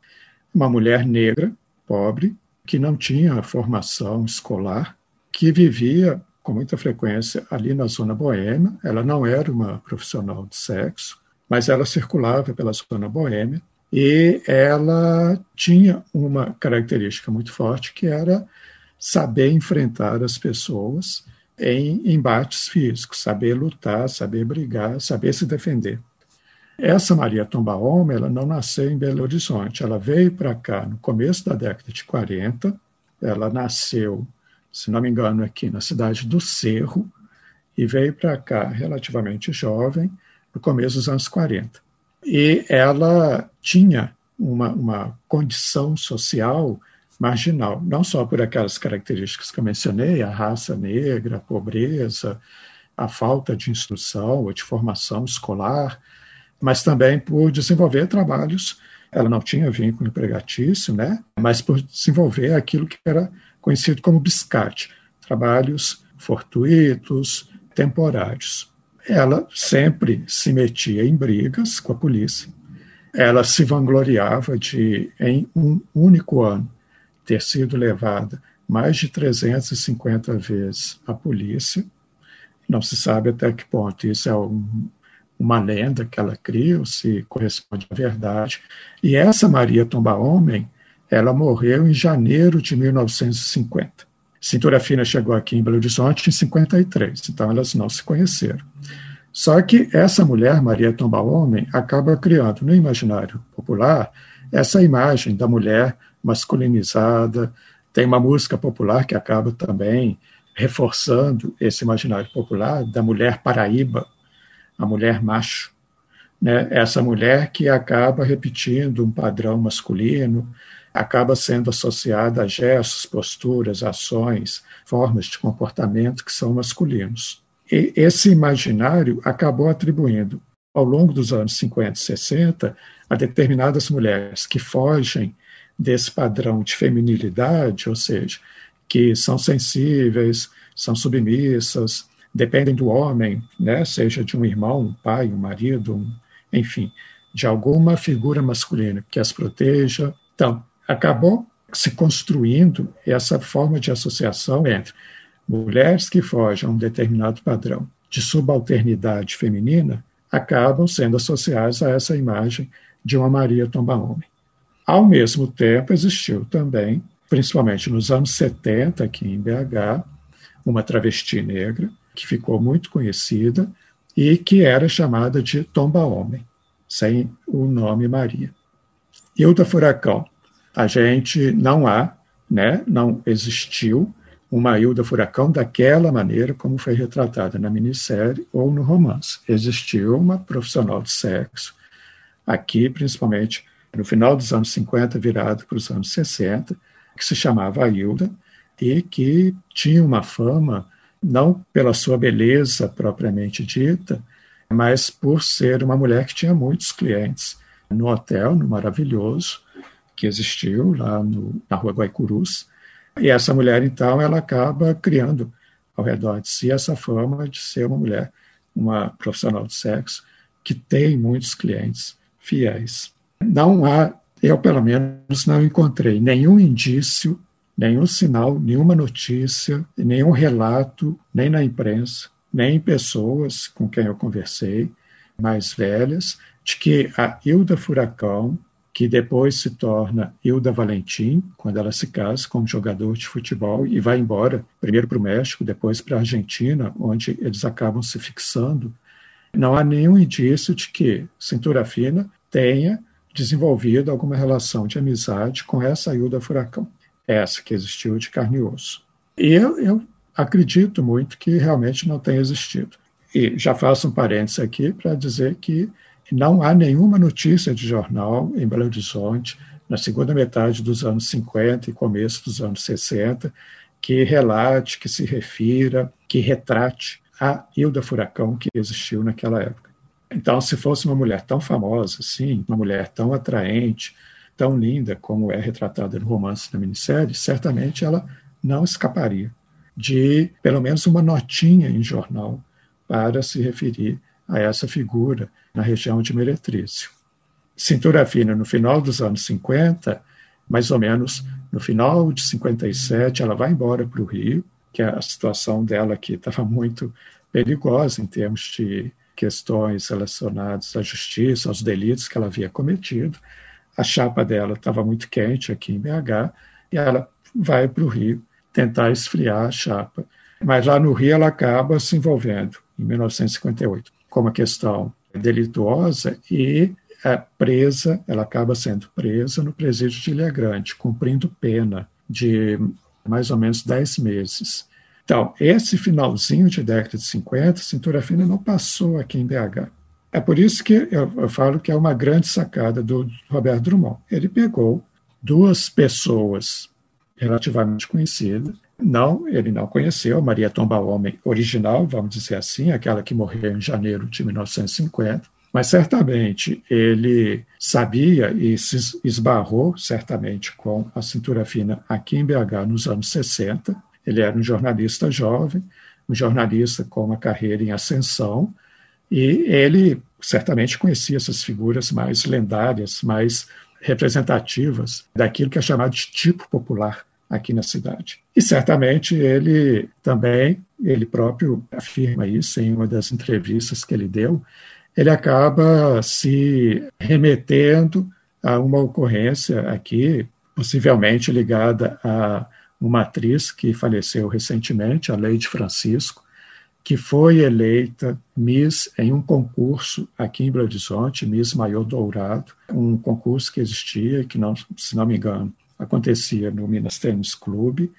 Uma 0.53 0.69
mulher 0.69 1.05
negra, 1.05 1.51
pobre, 1.85 2.35
que 2.65 2.79
não 2.79 2.95
tinha 2.95 3.43
formação 3.43 4.23
escolar, 4.25 4.97
que 5.31 5.51
vivia 5.51 6.21
com 6.41 6.53
muita 6.53 6.77
frequência 6.77 7.45
ali 7.51 7.73
na 7.73 7.87
zona 7.87 8.15
boêmia. 8.15 8.71
Ela 8.83 9.03
não 9.03 9.25
era 9.25 9.51
uma 9.51 9.79
profissional 9.79 10.45
de 10.45 10.55
sexo, 10.55 11.19
mas 11.49 11.67
ela 11.67 11.85
circulava 11.85 12.53
pela 12.53 12.71
zona 12.71 13.09
boêmia 13.09 13.61
e 13.91 14.41
ela 14.47 15.39
tinha 15.55 16.03
uma 16.13 16.55
característica 16.59 17.29
muito 17.29 17.51
forte 17.51 17.93
que 17.93 18.07
era 18.07 18.47
saber 18.97 19.51
enfrentar 19.51 20.23
as 20.23 20.37
pessoas 20.37 21.25
em 21.59 22.13
embates 22.13 22.67
físicos, 22.67 23.21
saber 23.21 23.53
lutar, 23.53 24.07
saber 24.09 24.45
brigar, 24.45 24.99
saber 25.01 25.33
se 25.33 25.45
defender. 25.45 25.99
Essa 26.77 27.15
Maria 27.15 27.43
Tombaoma, 27.43 28.13
ela 28.13 28.29
não 28.29 28.45
nasceu 28.45 28.91
em 28.91 28.97
Belo 28.97 29.23
Horizonte, 29.23 29.81
ela 29.81 29.97
veio 29.97 30.31
para 30.31 30.53
cá 30.53 30.85
no 30.85 30.97
começo 30.97 31.43
da 31.45 31.55
década 31.55 31.91
de 31.91 32.03
40, 32.03 32.79
ela 33.21 33.49
nasceu 33.49 34.27
se 34.77 34.91
não 34.91 35.01
me 35.01 35.09
engano, 35.09 35.43
aqui 35.43 35.71
na 35.71 35.81
cidade 35.81 36.27
do 36.27 36.39
Cerro, 36.39 37.09
e 37.75 37.87
veio 37.87 38.13
para 38.13 38.37
cá 38.37 38.67
relativamente 38.67 39.51
jovem, 39.51 40.11
no 40.53 40.61
começo 40.61 40.97
dos 40.97 41.09
anos 41.09 41.27
40. 41.27 41.79
E 42.23 42.63
ela 42.69 43.49
tinha 43.59 44.15
uma, 44.37 44.69
uma 44.69 45.19
condição 45.27 45.97
social 45.97 46.79
marginal, 47.19 47.81
não 47.83 48.03
só 48.03 48.25
por 48.25 48.41
aquelas 48.41 48.77
características 48.77 49.51
que 49.51 49.59
eu 49.59 49.63
mencionei, 49.63 50.21
a 50.21 50.29
raça 50.29 50.75
negra, 50.75 51.37
a 51.37 51.39
pobreza, 51.39 52.39
a 52.95 53.07
falta 53.07 53.55
de 53.55 53.71
instrução 53.71 54.43
ou 54.43 54.53
de 54.53 54.63
formação 54.63 55.25
escolar, 55.25 55.99
mas 56.59 56.83
também 56.83 57.19
por 57.19 57.51
desenvolver 57.51 58.07
trabalhos. 58.07 58.79
Ela 59.11 59.29
não 59.29 59.39
tinha 59.39 59.71
vínculo 59.71 60.09
empregatício, 60.09 60.93
né? 60.93 61.23
mas 61.39 61.61
por 61.61 61.81
desenvolver 61.81 62.53
aquilo 62.53 62.87
que 62.87 62.97
era 63.05 63.31
conhecido 63.61 64.01
como 64.01 64.19
biscate, 64.19 64.91
trabalhos 65.25 66.03
fortuitos, 66.17 67.49
temporários. 67.73 68.71
Ela 69.07 69.47
sempre 69.53 70.23
se 70.27 70.51
metia 70.51 71.05
em 71.05 71.15
brigas 71.15 71.79
com 71.79 71.93
a 71.93 71.95
polícia. 71.95 72.49
Ela 73.15 73.43
se 73.43 73.63
vangloriava 73.63 74.57
de, 74.57 75.11
em 75.19 75.47
um 75.55 75.79
único 75.93 76.43
ano, 76.43 76.69
ter 77.27 77.41
sido 77.41 77.75
levada 77.75 78.41
mais 78.67 78.95
de 78.97 79.09
350 79.09 80.37
vezes 80.37 80.99
à 81.05 81.13
polícia. 81.13 81.85
Não 82.67 82.81
se 82.81 82.95
sabe 82.95 83.29
até 83.29 83.51
que 83.51 83.65
ponto 83.65 84.07
isso 84.07 84.29
é 84.29 84.35
um, 84.35 84.87
uma 85.37 85.59
lenda 85.59 86.05
que 86.05 86.19
ela 86.19 86.35
cria, 86.35 86.79
ou 86.79 86.85
se 86.85 87.25
corresponde 87.29 87.85
à 87.89 87.93
verdade. 87.93 88.61
E 89.03 89.15
essa 89.15 89.47
Maria 89.47 89.85
Tomba 89.85 90.15
Homem, 90.15 90.67
ela 91.09 91.33
morreu 91.33 91.87
em 91.87 91.93
janeiro 91.93 92.61
de 92.61 92.75
1950. 92.75 94.07
Cintura 94.39 94.79
Fina 94.79 95.03
chegou 95.03 95.35
aqui 95.35 95.57
em 95.57 95.63
Belo 95.63 95.77
Horizonte 95.77 96.29
em 96.29 96.31
53, 96.31 97.29
então 97.29 97.51
elas 97.51 97.73
não 97.73 97.89
se 97.89 98.03
conheceram. 98.03 98.65
Só 99.33 99.61
que 99.61 99.89
essa 99.93 100.25
mulher, 100.25 100.61
Maria 100.61 100.93
Tomba 100.93 101.21
Homem, 101.21 101.67
acaba 101.73 102.15
criando 102.17 102.65
no 102.65 102.73
imaginário 102.73 103.41
popular 103.55 104.11
essa 104.51 104.81
imagem 104.81 105.35
da 105.35 105.47
mulher 105.47 105.95
masculinizada. 106.23 107.53
Tem 107.93 108.05
uma 108.05 108.19
música 108.19 108.57
popular 108.57 109.05
que 109.05 109.15
acaba 109.15 109.51
também 109.51 110.17
reforçando 110.55 111.55
esse 111.61 111.83
imaginário 111.83 112.31
popular 112.31 112.83
da 112.83 113.03
mulher 113.03 113.43
paraíba, 113.43 114.07
a 114.77 114.85
mulher 114.85 115.21
macho, 115.23 115.71
né? 116.41 116.67
essa 116.71 117.01
mulher 117.01 117.51
que 117.51 117.69
acaba 117.69 118.23
repetindo 118.23 119.05
um 119.05 119.11
padrão 119.11 119.57
masculino, 119.57 120.47
acaba 120.93 121.35
sendo 121.35 121.69
associada 121.69 122.41
a 122.41 122.47
gestos, 122.47 123.05
posturas, 123.05 123.83
ações, 123.83 124.63
formas 124.85 125.25
de 125.25 125.37
comportamento 125.37 126.25
que 126.25 126.31
são 126.31 126.53
masculinos. 126.53 127.43
E 127.71 127.93
esse 127.95 128.31
imaginário 128.31 129.21
acabou 129.23 129.69
atribuindo, 129.69 130.41
ao 130.73 130.83
longo 130.83 131.13
dos 131.13 131.33
anos 131.33 131.57
50 131.57 131.93
e 131.93 132.01
60, 132.01 132.77
a 133.09 133.15
determinadas 133.15 133.89
mulheres 133.89 134.45
que 134.45 134.59
fogem 134.59 135.35
desse 135.77 136.11
padrão 136.11 136.63
de 136.63 136.75
feminilidade, 136.75 137.89
ou 137.89 137.95
seja, 137.95 138.39
que 138.87 139.15
são 139.15 139.37
sensíveis, 139.37 140.49
são 140.75 140.95
submissas, 140.95 142.07
dependem 142.33 142.73
do 142.73 142.87
homem, 142.87 143.41
né? 143.59 143.83
seja 143.85 144.23
de 144.23 144.37
um 144.37 144.45
irmão, 144.45 144.81
um 144.81 144.93
pai, 144.93 145.27
um 145.27 145.37
marido, 145.37 145.95
um, 145.95 146.11
enfim, 146.51 146.91
de 147.33 147.45
alguma 147.45 147.97
figura 147.97 148.41
masculina 148.41 149.05
que 149.09 149.19
as 149.19 149.31
proteja. 149.31 150.13
Então, 150.33 150.63
acabou 150.87 151.45
se 151.73 151.91
construindo 151.91 152.93
essa 153.05 153.39
forma 153.39 153.79
de 153.79 153.91
associação 153.91 154.65
entre 154.65 154.93
mulheres 155.47 156.09
que 156.09 156.21
fogem 156.21 156.67
a 156.67 156.71
um 156.71 156.77
determinado 156.77 157.41
padrão 157.41 157.87
de 158.09 158.21
subalternidade 158.21 159.35
feminina 159.35 160.03
acabam 160.31 160.87
sendo 160.87 161.17
associadas 161.17 161.81
a 161.81 161.91
essa 161.91 162.15
imagem 162.15 162.69
de 163.03 163.17
uma 163.17 163.29
Maria 163.29 163.67
Tomba-Homem. 163.67 164.27
Ao 164.87 165.05
mesmo 165.05 165.47
tempo, 165.47 165.91
existiu 165.91 166.45
também, 166.45 167.03
principalmente 167.29 167.89
nos 167.89 168.09
anos 168.09 168.31
70, 168.31 169.03
aqui 169.03 169.27
em 169.27 169.37
BH, 169.37 170.05
uma 170.65 170.81
travesti 170.81 171.41
negra, 171.41 171.89
que 172.15 172.25
ficou 172.25 172.61
muito 172.61 172.89
conhecida 172.89 173.69
e 174.15 174.37
que 174.37 174.63
era 174.63 174.87
chamada 174.87 175.43
de 175.43 175.65
Tomba 175.65 176.05
Homem, 176.05 176.41
sem 176.87 177.29
o 177.45 177.65
nome 177.65 178.07
Maria. 178.07 178.49
Hilda 179.37 179.65
Furacão, 179.65 180.25
a 180.73 180.87
gente 180.87 181.51
não 181.51 181.85
há, 181.85 182.15
né, 182.49 182.81
não 182.87 183.21
existiu 183.25 184.13
uma 184.49 184.79
Hilda 184.79 185.03
Furacão 185.03 185.51
daquela 185.51 186.13
maneira 186.13 186.53
como 186.53 186.77
foi 186.77 186.93
retratada 186.93 187.59
na 187.59 187.69
minissérie 187.69 188.47
ou 188.53 188.71
no 188.71 188.83
romance. 188.83 189.39
Existiu 189.49 190.17
uma 190.17 190.37
profissional 190.37 191.01
de 191.01 191.11
sexo, 191.11 191.75
aqui 192.45 192.89
principalmente 192.89 193.65
no 193.97 194.05
final 194.05 194.35
dos 194.35 194.53
anos 194.53 194.71
50, 194.71 195.19
virado 195.19 195.65
para 195.65 195.77
os 195.77 195.89
anos 195.89 196.11
60, 196.13 196.75
que 197.17 197.25
se 197.25 197.35
chamava 197.35 197.87
Hilda 197.89 198.29
e 198.79 199.01
que 199.01 199.55
tinha 199.73 200.03
uma 200.03 200.23
fama 200.23 200.87
não 201.21 201.65
pela 201.73 201.93
sua 201.93 202.17
beleza 202.17 202.87
propriamente 202.87 203.65
dita, 203.65 204.21
mas 204.69 205.09
por 205.09 205.41
ser 205.41 205.83
uma 205.83 205.97
mulher 205.97 206.25
que 206.25 206.35
tinha 206.35 206.53
muitos 206.53 206.91
clientes 206.91 207.57
no 207.89 208.07
hotel, 208.07 208.55
no 208.55 208.67
maravilhoso, 208.67 209.61
que 210.15 210.27
existiu 210.27 210.93
lá 210.95 211.23
no, 211.23 211.61
na 211.69 211.77
rua 211.77 211.93
Guaicurus. 211.93 212.67
E 213.19 213.29
essa 213.29 213.53
mulher, 213.53 213.83
então, 213.83 214.21
ela 214.21 214.37
acaba 214.37 214.93
criando 214.93 215.51
ao 215.95 216.03
redor 216.03 216.41
de 216.41 216.49
si 216.49 216.71
essa 216.71 216.95
fama 216.95 217.47
de 217.47 217.59
ser 217.59 217.87
uma 217.87 217.97
mulher, 217.97 218.31
uma 218.75 219.09
profissional 219.09 219.65
de 219.65 219.73
sexo, 219.73 220.23
que 220.63 220.75
tem 220.75 221.17
muitos 221.17 221.55
clientes 221.55 222.17
fiéis. 222.39 223.16
Não 223.41 223.85
há, 223.85 224.13
eu 224.41 224.57
pelo 224.57 224.81
menos 224.81 225.45
não 225.45 225.63
encontrei 225.63 226.19
nenhum 226.19 226.59
indício 226.59 227.39
nenhum 227.77 228.07
sinal, 228.07 228.59
nenhuma 228.59 228.95
notícia, 228.95 229.85
nenhum 229.95 230.31
relato, 230.31 231.17
nem 231.31 231.49
na 231.49 231.63
imprensa, 231.63 232.29
nem 232.51 232.77
em 232.77 232.79
pessoas 232.79 233.67
com 233.67 233.87
quem 233.87 234.05
eu 234.05 234.15
conversei, 234.15 234.91
mais 235.39 235.73
velhas, 235.73 236.39
de 236.63 236.77
que 236.77 237.11
a 237.15 237.39
Hilda 237.45 237.77
Furacão, 237.77 238.57
que 238.91 239.07
depois 239.07 239.59
se 239.61 239.69
torna 239.69 240.33
Hilda 240.43 240.71
Valentim, 240.71 241.43
quando 241.55 241.77
ela 241.77 241.91
se 241.91 242.07
casa 242.07 242.47
como 242.49 242.65
jogador 242.65 243.15
de 243.15 243.27
futebol 243.27 243.85
e 243.85 243.99
vai 243.99 244.17
embora, 244.17 244.65
primeiro 244.81 245.07
para 245.07 245.19
o 245.19 245.21
México, 245.21 245.63
depois 245.63 246.01
para 246.01 246.17
a 246.17 246.19
Argentina, 246.21 246.91
onde 246.99 247.37
eles 247.39 247.63
acabam 247.63 248.01
se 248.01 248.17
fixando, 248.17 248.91
não 249.53 249.75
há 249.75 249.83
nenhum 249.83 250.17
indício 250.17 250.73
de 250.73 250.89
que 250.89 251.27
Cintura 251.39 251.85
Fina 251.85 252.27
tenha 252.49 252.99
desenvolvido 253.33 254.11
alguma 254.11 254.35
relação 254.35 254.87
de 254.87 254.97
amizade 254.97 255.63
com 255.63 255.81
essa 255.81 256.15
Hilda 256.15 256.41
Furacão 256.41 256.87
essa 257.27 257.61
que 257.61 257.73
existiu 257.73 258.17
de 258.17 258.29
carne 258.29 258.57
e 258.57 258.61
osso. 258.61 259.03
E 259.37 259.53
eu, 259.53 259.77
eu 259.79 260.01
acredito 260.35 261.03
muito 261.03 261.37
que 261.37 261.57
realmente 261.57 262.07
não 262.07 262.17
tenha 262.17 262.39
existido. 262.39 262.97
E 263.35 263.57
já 263.59 263.75
faço 263.75 264.07
um 264.07 264.11
parênteses 264.11 264.59
aqui 264.59 264.93
para 264.93 265.13
dizer 265.13 265.55
que 265.55 265.89
não 266.31 266.63
há 266.63 266.73
nenhuma 266.73 267.19
notícia 267.19 267.75
de 267.75 267.85
jornal 267.85 268.51
em 268.55 268.65
Belo 268.65 268.85
Horizonte, 268.85 269.59
na 269.89 269.97
segunda 269.97 270.33
metade 270.33 270.81
dos 270.81 271.03
anos 271.03 271.29
50 271.29 271.89
e 271.89 271.93
começo 271.93 272.43
dos 272.45 272.61
anos 272.61 272.83
60, 272.83 273.53
que 274.01 274.23
relate, 274.23 274.99
que 274.99 275.09
se 275.09 275.25
refira, 275.25 276.11
que 276.27 276.39
retrate 276.39 277.21
a 277.39 277.65
Hilda 277.75 278.01
Furacão 278.01 278.57
que 278.57 278.69
existiu 278.73 279.23
naquela 279.23 279.61
época. 279.61 279.86
Então, 280.31 280.59
se 280.59 280.75
fosse 280.75 281.05
uma 281.05 281.15
mulher 281.15 281.41
tão 281.41 281.59
famosa 281.59 282.17
assim, 282.19 282.63
uma 282.67 282.77
mulher 282.77 283.07
tão 283.07 283.33
atraente, 283.33 284.15
tão 284.55 284.77
linda 284.77 285.15
como 285.15 285.51
é 285.51 285.59
retratada 285.59 286.19
no 286.19 286.25
romance 286.25 286.71
da 286.71 286.79
minissérie, 286.79 287.33
certamente 287.33 288.03
ela 288.03 288.25
não 288.63 288.83
escaparia 288.83 289.51
de 289.95 290.51
pelo 290.61 290.79
menos 290.79 291.07
uma 291.07 291.21
notinha 291.21 291.89
em 291.89 292.03
jornal 292.03 292.61
para 293.07 293.41
se 293.41 293.61
referir 293.61 294.19
a 294.47 294.59
essa 294.59 294.87
figura 294.87 295.49
na 295.73 295.81
região 295.81 296.21
de 296.21 296.35
Meretrício. 296.35 297.09
Cintura 297.75 298.25
Fina, 298.25 298.55
no 298.55 298.65
final 298.65 299.01
dos 299.01 299.21
anos 299.21 299.45
50, 299.45 300.21
mais 300.69 300.91
ou 300.91 300.99
menos 300.99 301.43
no 301.71 301.79
final 301.79 302.31
de 302.31 302.41
57, 302.41 303.41
ela 303.41 303.55
vai 303.55 303.71
embora 303.71 304.05
para 304.05 304.21
o 304.21 304.25
Rio, 304.25 304.63
que 304.93 305.01
a 305.01 305.21
situação 305.21 305.83
dela 305.83 306.13
aqui 306.13 306.33
estava 306.33 306.63
muito 306.63 307.13
perigosa 307.51 308.21
em 308.21 308.25
termos 308.25 308.61
de 308.75 309.11
questões 309.37 310.09
relacionadas 310.09 310.93
à 310.97 311.01
justiça, 311.01 311.69
aos 311.69 311.81
delitos 311.81 312.27
que 312.27 312.37
ela 312.37 312.47
havia 312.47 312.67
cometido 312.67 313.39
a 313.97 314.03
chapa 314.03 314.45
dela 314.45 314.73
estava 314.73 315.03
muito 315.03 315.27
quente 315.27 315.71
aqui 315.71 315.93
em 315.93 315.99
BH, 315.99 316.53
e 316.91 316.97
ela 316.97 317.27
vai 317.53 317.87
para 317.87 318.03
o 318.03 318.07
Rio 318.07 318.41
tentar 318.71 319.11
esfriar 319.11 319.65
a 319.65 319.71
chapa. 319.71 320.23
Mas 320.63 320.85
lá 320.85 320.99
no 320.99 321.11
Rio 321.13 321.33
ela 321.33 321.47
acaba 321.47 321.99
se 321.99 322.15
envolvendo, 322.15 322.77
em 322.97 323.03
1958, 323.03 324.11
com 324.29 324.41
uma 324.41 324.51
questão 324.51 325.11
delituosa 325.33 326.37
e 326.49 326.93
é 327.25 327.41
presa, 327.57 328.23
ela 328.27 328.43
acaba 328.43 328.75
sendo 328.75 329.09
presa 329.15 329.63
no 329.63 329.73
presídio 329.73 330.21
de 330.21 330.31
Ilha 330.31 330.51
Grande, 330.51 330.95
cumprindo 330.95 331.49
pena 331.59 332.07
de 332.29 332.79
mais 333.27 333.49
ou 333.49 333.57
menos 333.57 333.83
10 333.83 334.19
meses. 334.19 334.86
Então, 335.27 335.53
esse 335.59 335.97
finalzinho 335.97 336.69
de 336.69 336.81
década 336.81 337.17
de 337.17 337.23
50, 337.25 337.81
cintura 337.81 338.21
fina 338.21 338.45
não 338.45 338.57
passou 338.57 339.19
aqui 339.19 339.37
em 339.37 339.45
BH. 339.45 339.89
É 340.31 340.39
por 340.39 340.57
isso 340.57 340.81
que 340.85 341.05
eu, 341.11 341.29
eu 341.35 341.49
falo 341.49 341.81
que 341.81 341.91
é 341.91 341.95
uma 341.95 342.13
grande 342.13 342.47
sacada 342.47 343.03
do 343.03 343.29
Roberto 343.49 343.83
Drummond. 343.83 344.21
Ele 344.31 344.47
pegou 344.47 345.03
duas 345.43 345.89
pessoas 345.89 346.89
relativamente 347.35 348.07
conhecidas, 348.07 348.73
não, 348.97 349.45
ele 349.49 349.69
não 349.69 349.85
conheceu 349.85 350.41
Maria 350.41 350.69
Tomba 350.69 350.97
Homem 350.97 351.37
original, 351.43 352.07
vamos 352.07 352.33
dizer 352.33 352.55
assim, 352.55 352.93
aquela 352.93 353.21
que 353.21 353.33
morreu 353.33 353.77
em 353.77 353.81
janeiro 353.81 354.27
de 354.27 354.45
1950, 354.45 355.41
mas 355.73 355.87
certamente 355.87 356.81
ele 356.89 357.65
sabia 357.77 358.53
e 358.53 358.77
se 358.77 359.19
esbarrou 359.25 359.97
certamente 359.97 360.73
com 360.77 361.05
a 361.13 361.21
cintura 361.21 361.65
fina 361.65 362.01
aqui 362.07 362.37
em 362.37 362.45
BH 362.45 362.87
nos 362.87 363.07
anos 363.07 363.29
60. 363.29 364.06
Ele 364.27 364.41
era 364.41 364.55
um 364.55 364.61
jornalista 364.61 365.31
jovem, 365.31 365.81
um 366.29 366.35
jornalista 366.35 367.05
com 367.05 367.23
uma 367.23 367.37
carreira 367.37 367.81
em 367.81 367.91
ascensão, 367.91 368.73
e 369.31 369.63
ele 369.65 370.21
certamente 370.41 370.97
conhecia 370.99 371.37
essas 371.37 371.63
figuras 371.63 372.11
mais 372.11 372.45
lendárias, 372.45 373.23
mais 373.23 373.67
representativas 374.01 375.25
daquilo 375.35 375.69
que 375.69 375.79
é 375.79 375.81
chamado 375.81 376.11
de 376.11 376.27
tipo 376.27 376.67
popular 376.69 377.25
aqui 377.49 377.73
na 377.73 377.81
cidade. 377.81 378.39
E 378.55 378.61
certamente 378.61 379.33
ele 379.33 380.09
também, 380.21 380.83
ele 381.01 381.25
próprio 381.25 381.83
afirma 381.91 382.45
isso 382.45 382.81
em 382.81 382.93
uma 382.93 383.07
das 383.07 383.31
entrevistas 383.31 384.03
que 384.03 384.13
ele 384.13 384.27
deu, 384.27 384.61
ele 385.15 385.29
acaba 385.29 386.21
se 386.21 387.03
remetendo 387.19 388.27
a 388.61 388.77
uma 388.79 388.99
ocorrência 388.99 389.89
aqui, 389.89 390.45
possivelmente 390.75 391.51
ligada 391.51 392.19
a 392.23 392.65
uma 392.99 393.21
atriz 393.21 393.71
que 393.71 393.93
faleceu 393.93 394.47
recentemente, 394.47 395.31
a 395.31 395.35
Leide 395.35 395.67
Francisco, 395.67 396.43
que 397.03 397.15
foi 397.15 397.59
eleita 397.59 398.37
Miss 398.55 399.09
em 399.17 399.31
um 399.31 399.41
concurso 399.41 400.27
aqui 400.37 400.65
em 400.65 400.71
Belo 400.71 400.85
Horizonte, 400.85 401.45
Miss 401.45 401.73
Maior 401.73 402.03
Dourado, 402.03 402.73
um 402.91 403.17
concurso 403.17 403.71
que 403.71 403.79
existia, 403.79 404.43
que 404.43 404.57
não, 404.57 404.75
se 404.97 405.15
não 405.15 405.25
me 405.25 405.37
engano, 405.37 405.73
acontecia 405.97 406.69
no 406.69 406.85
Minas 406.87 407.17
Tênis 407.17 407.55
Clube. 407.55 408.11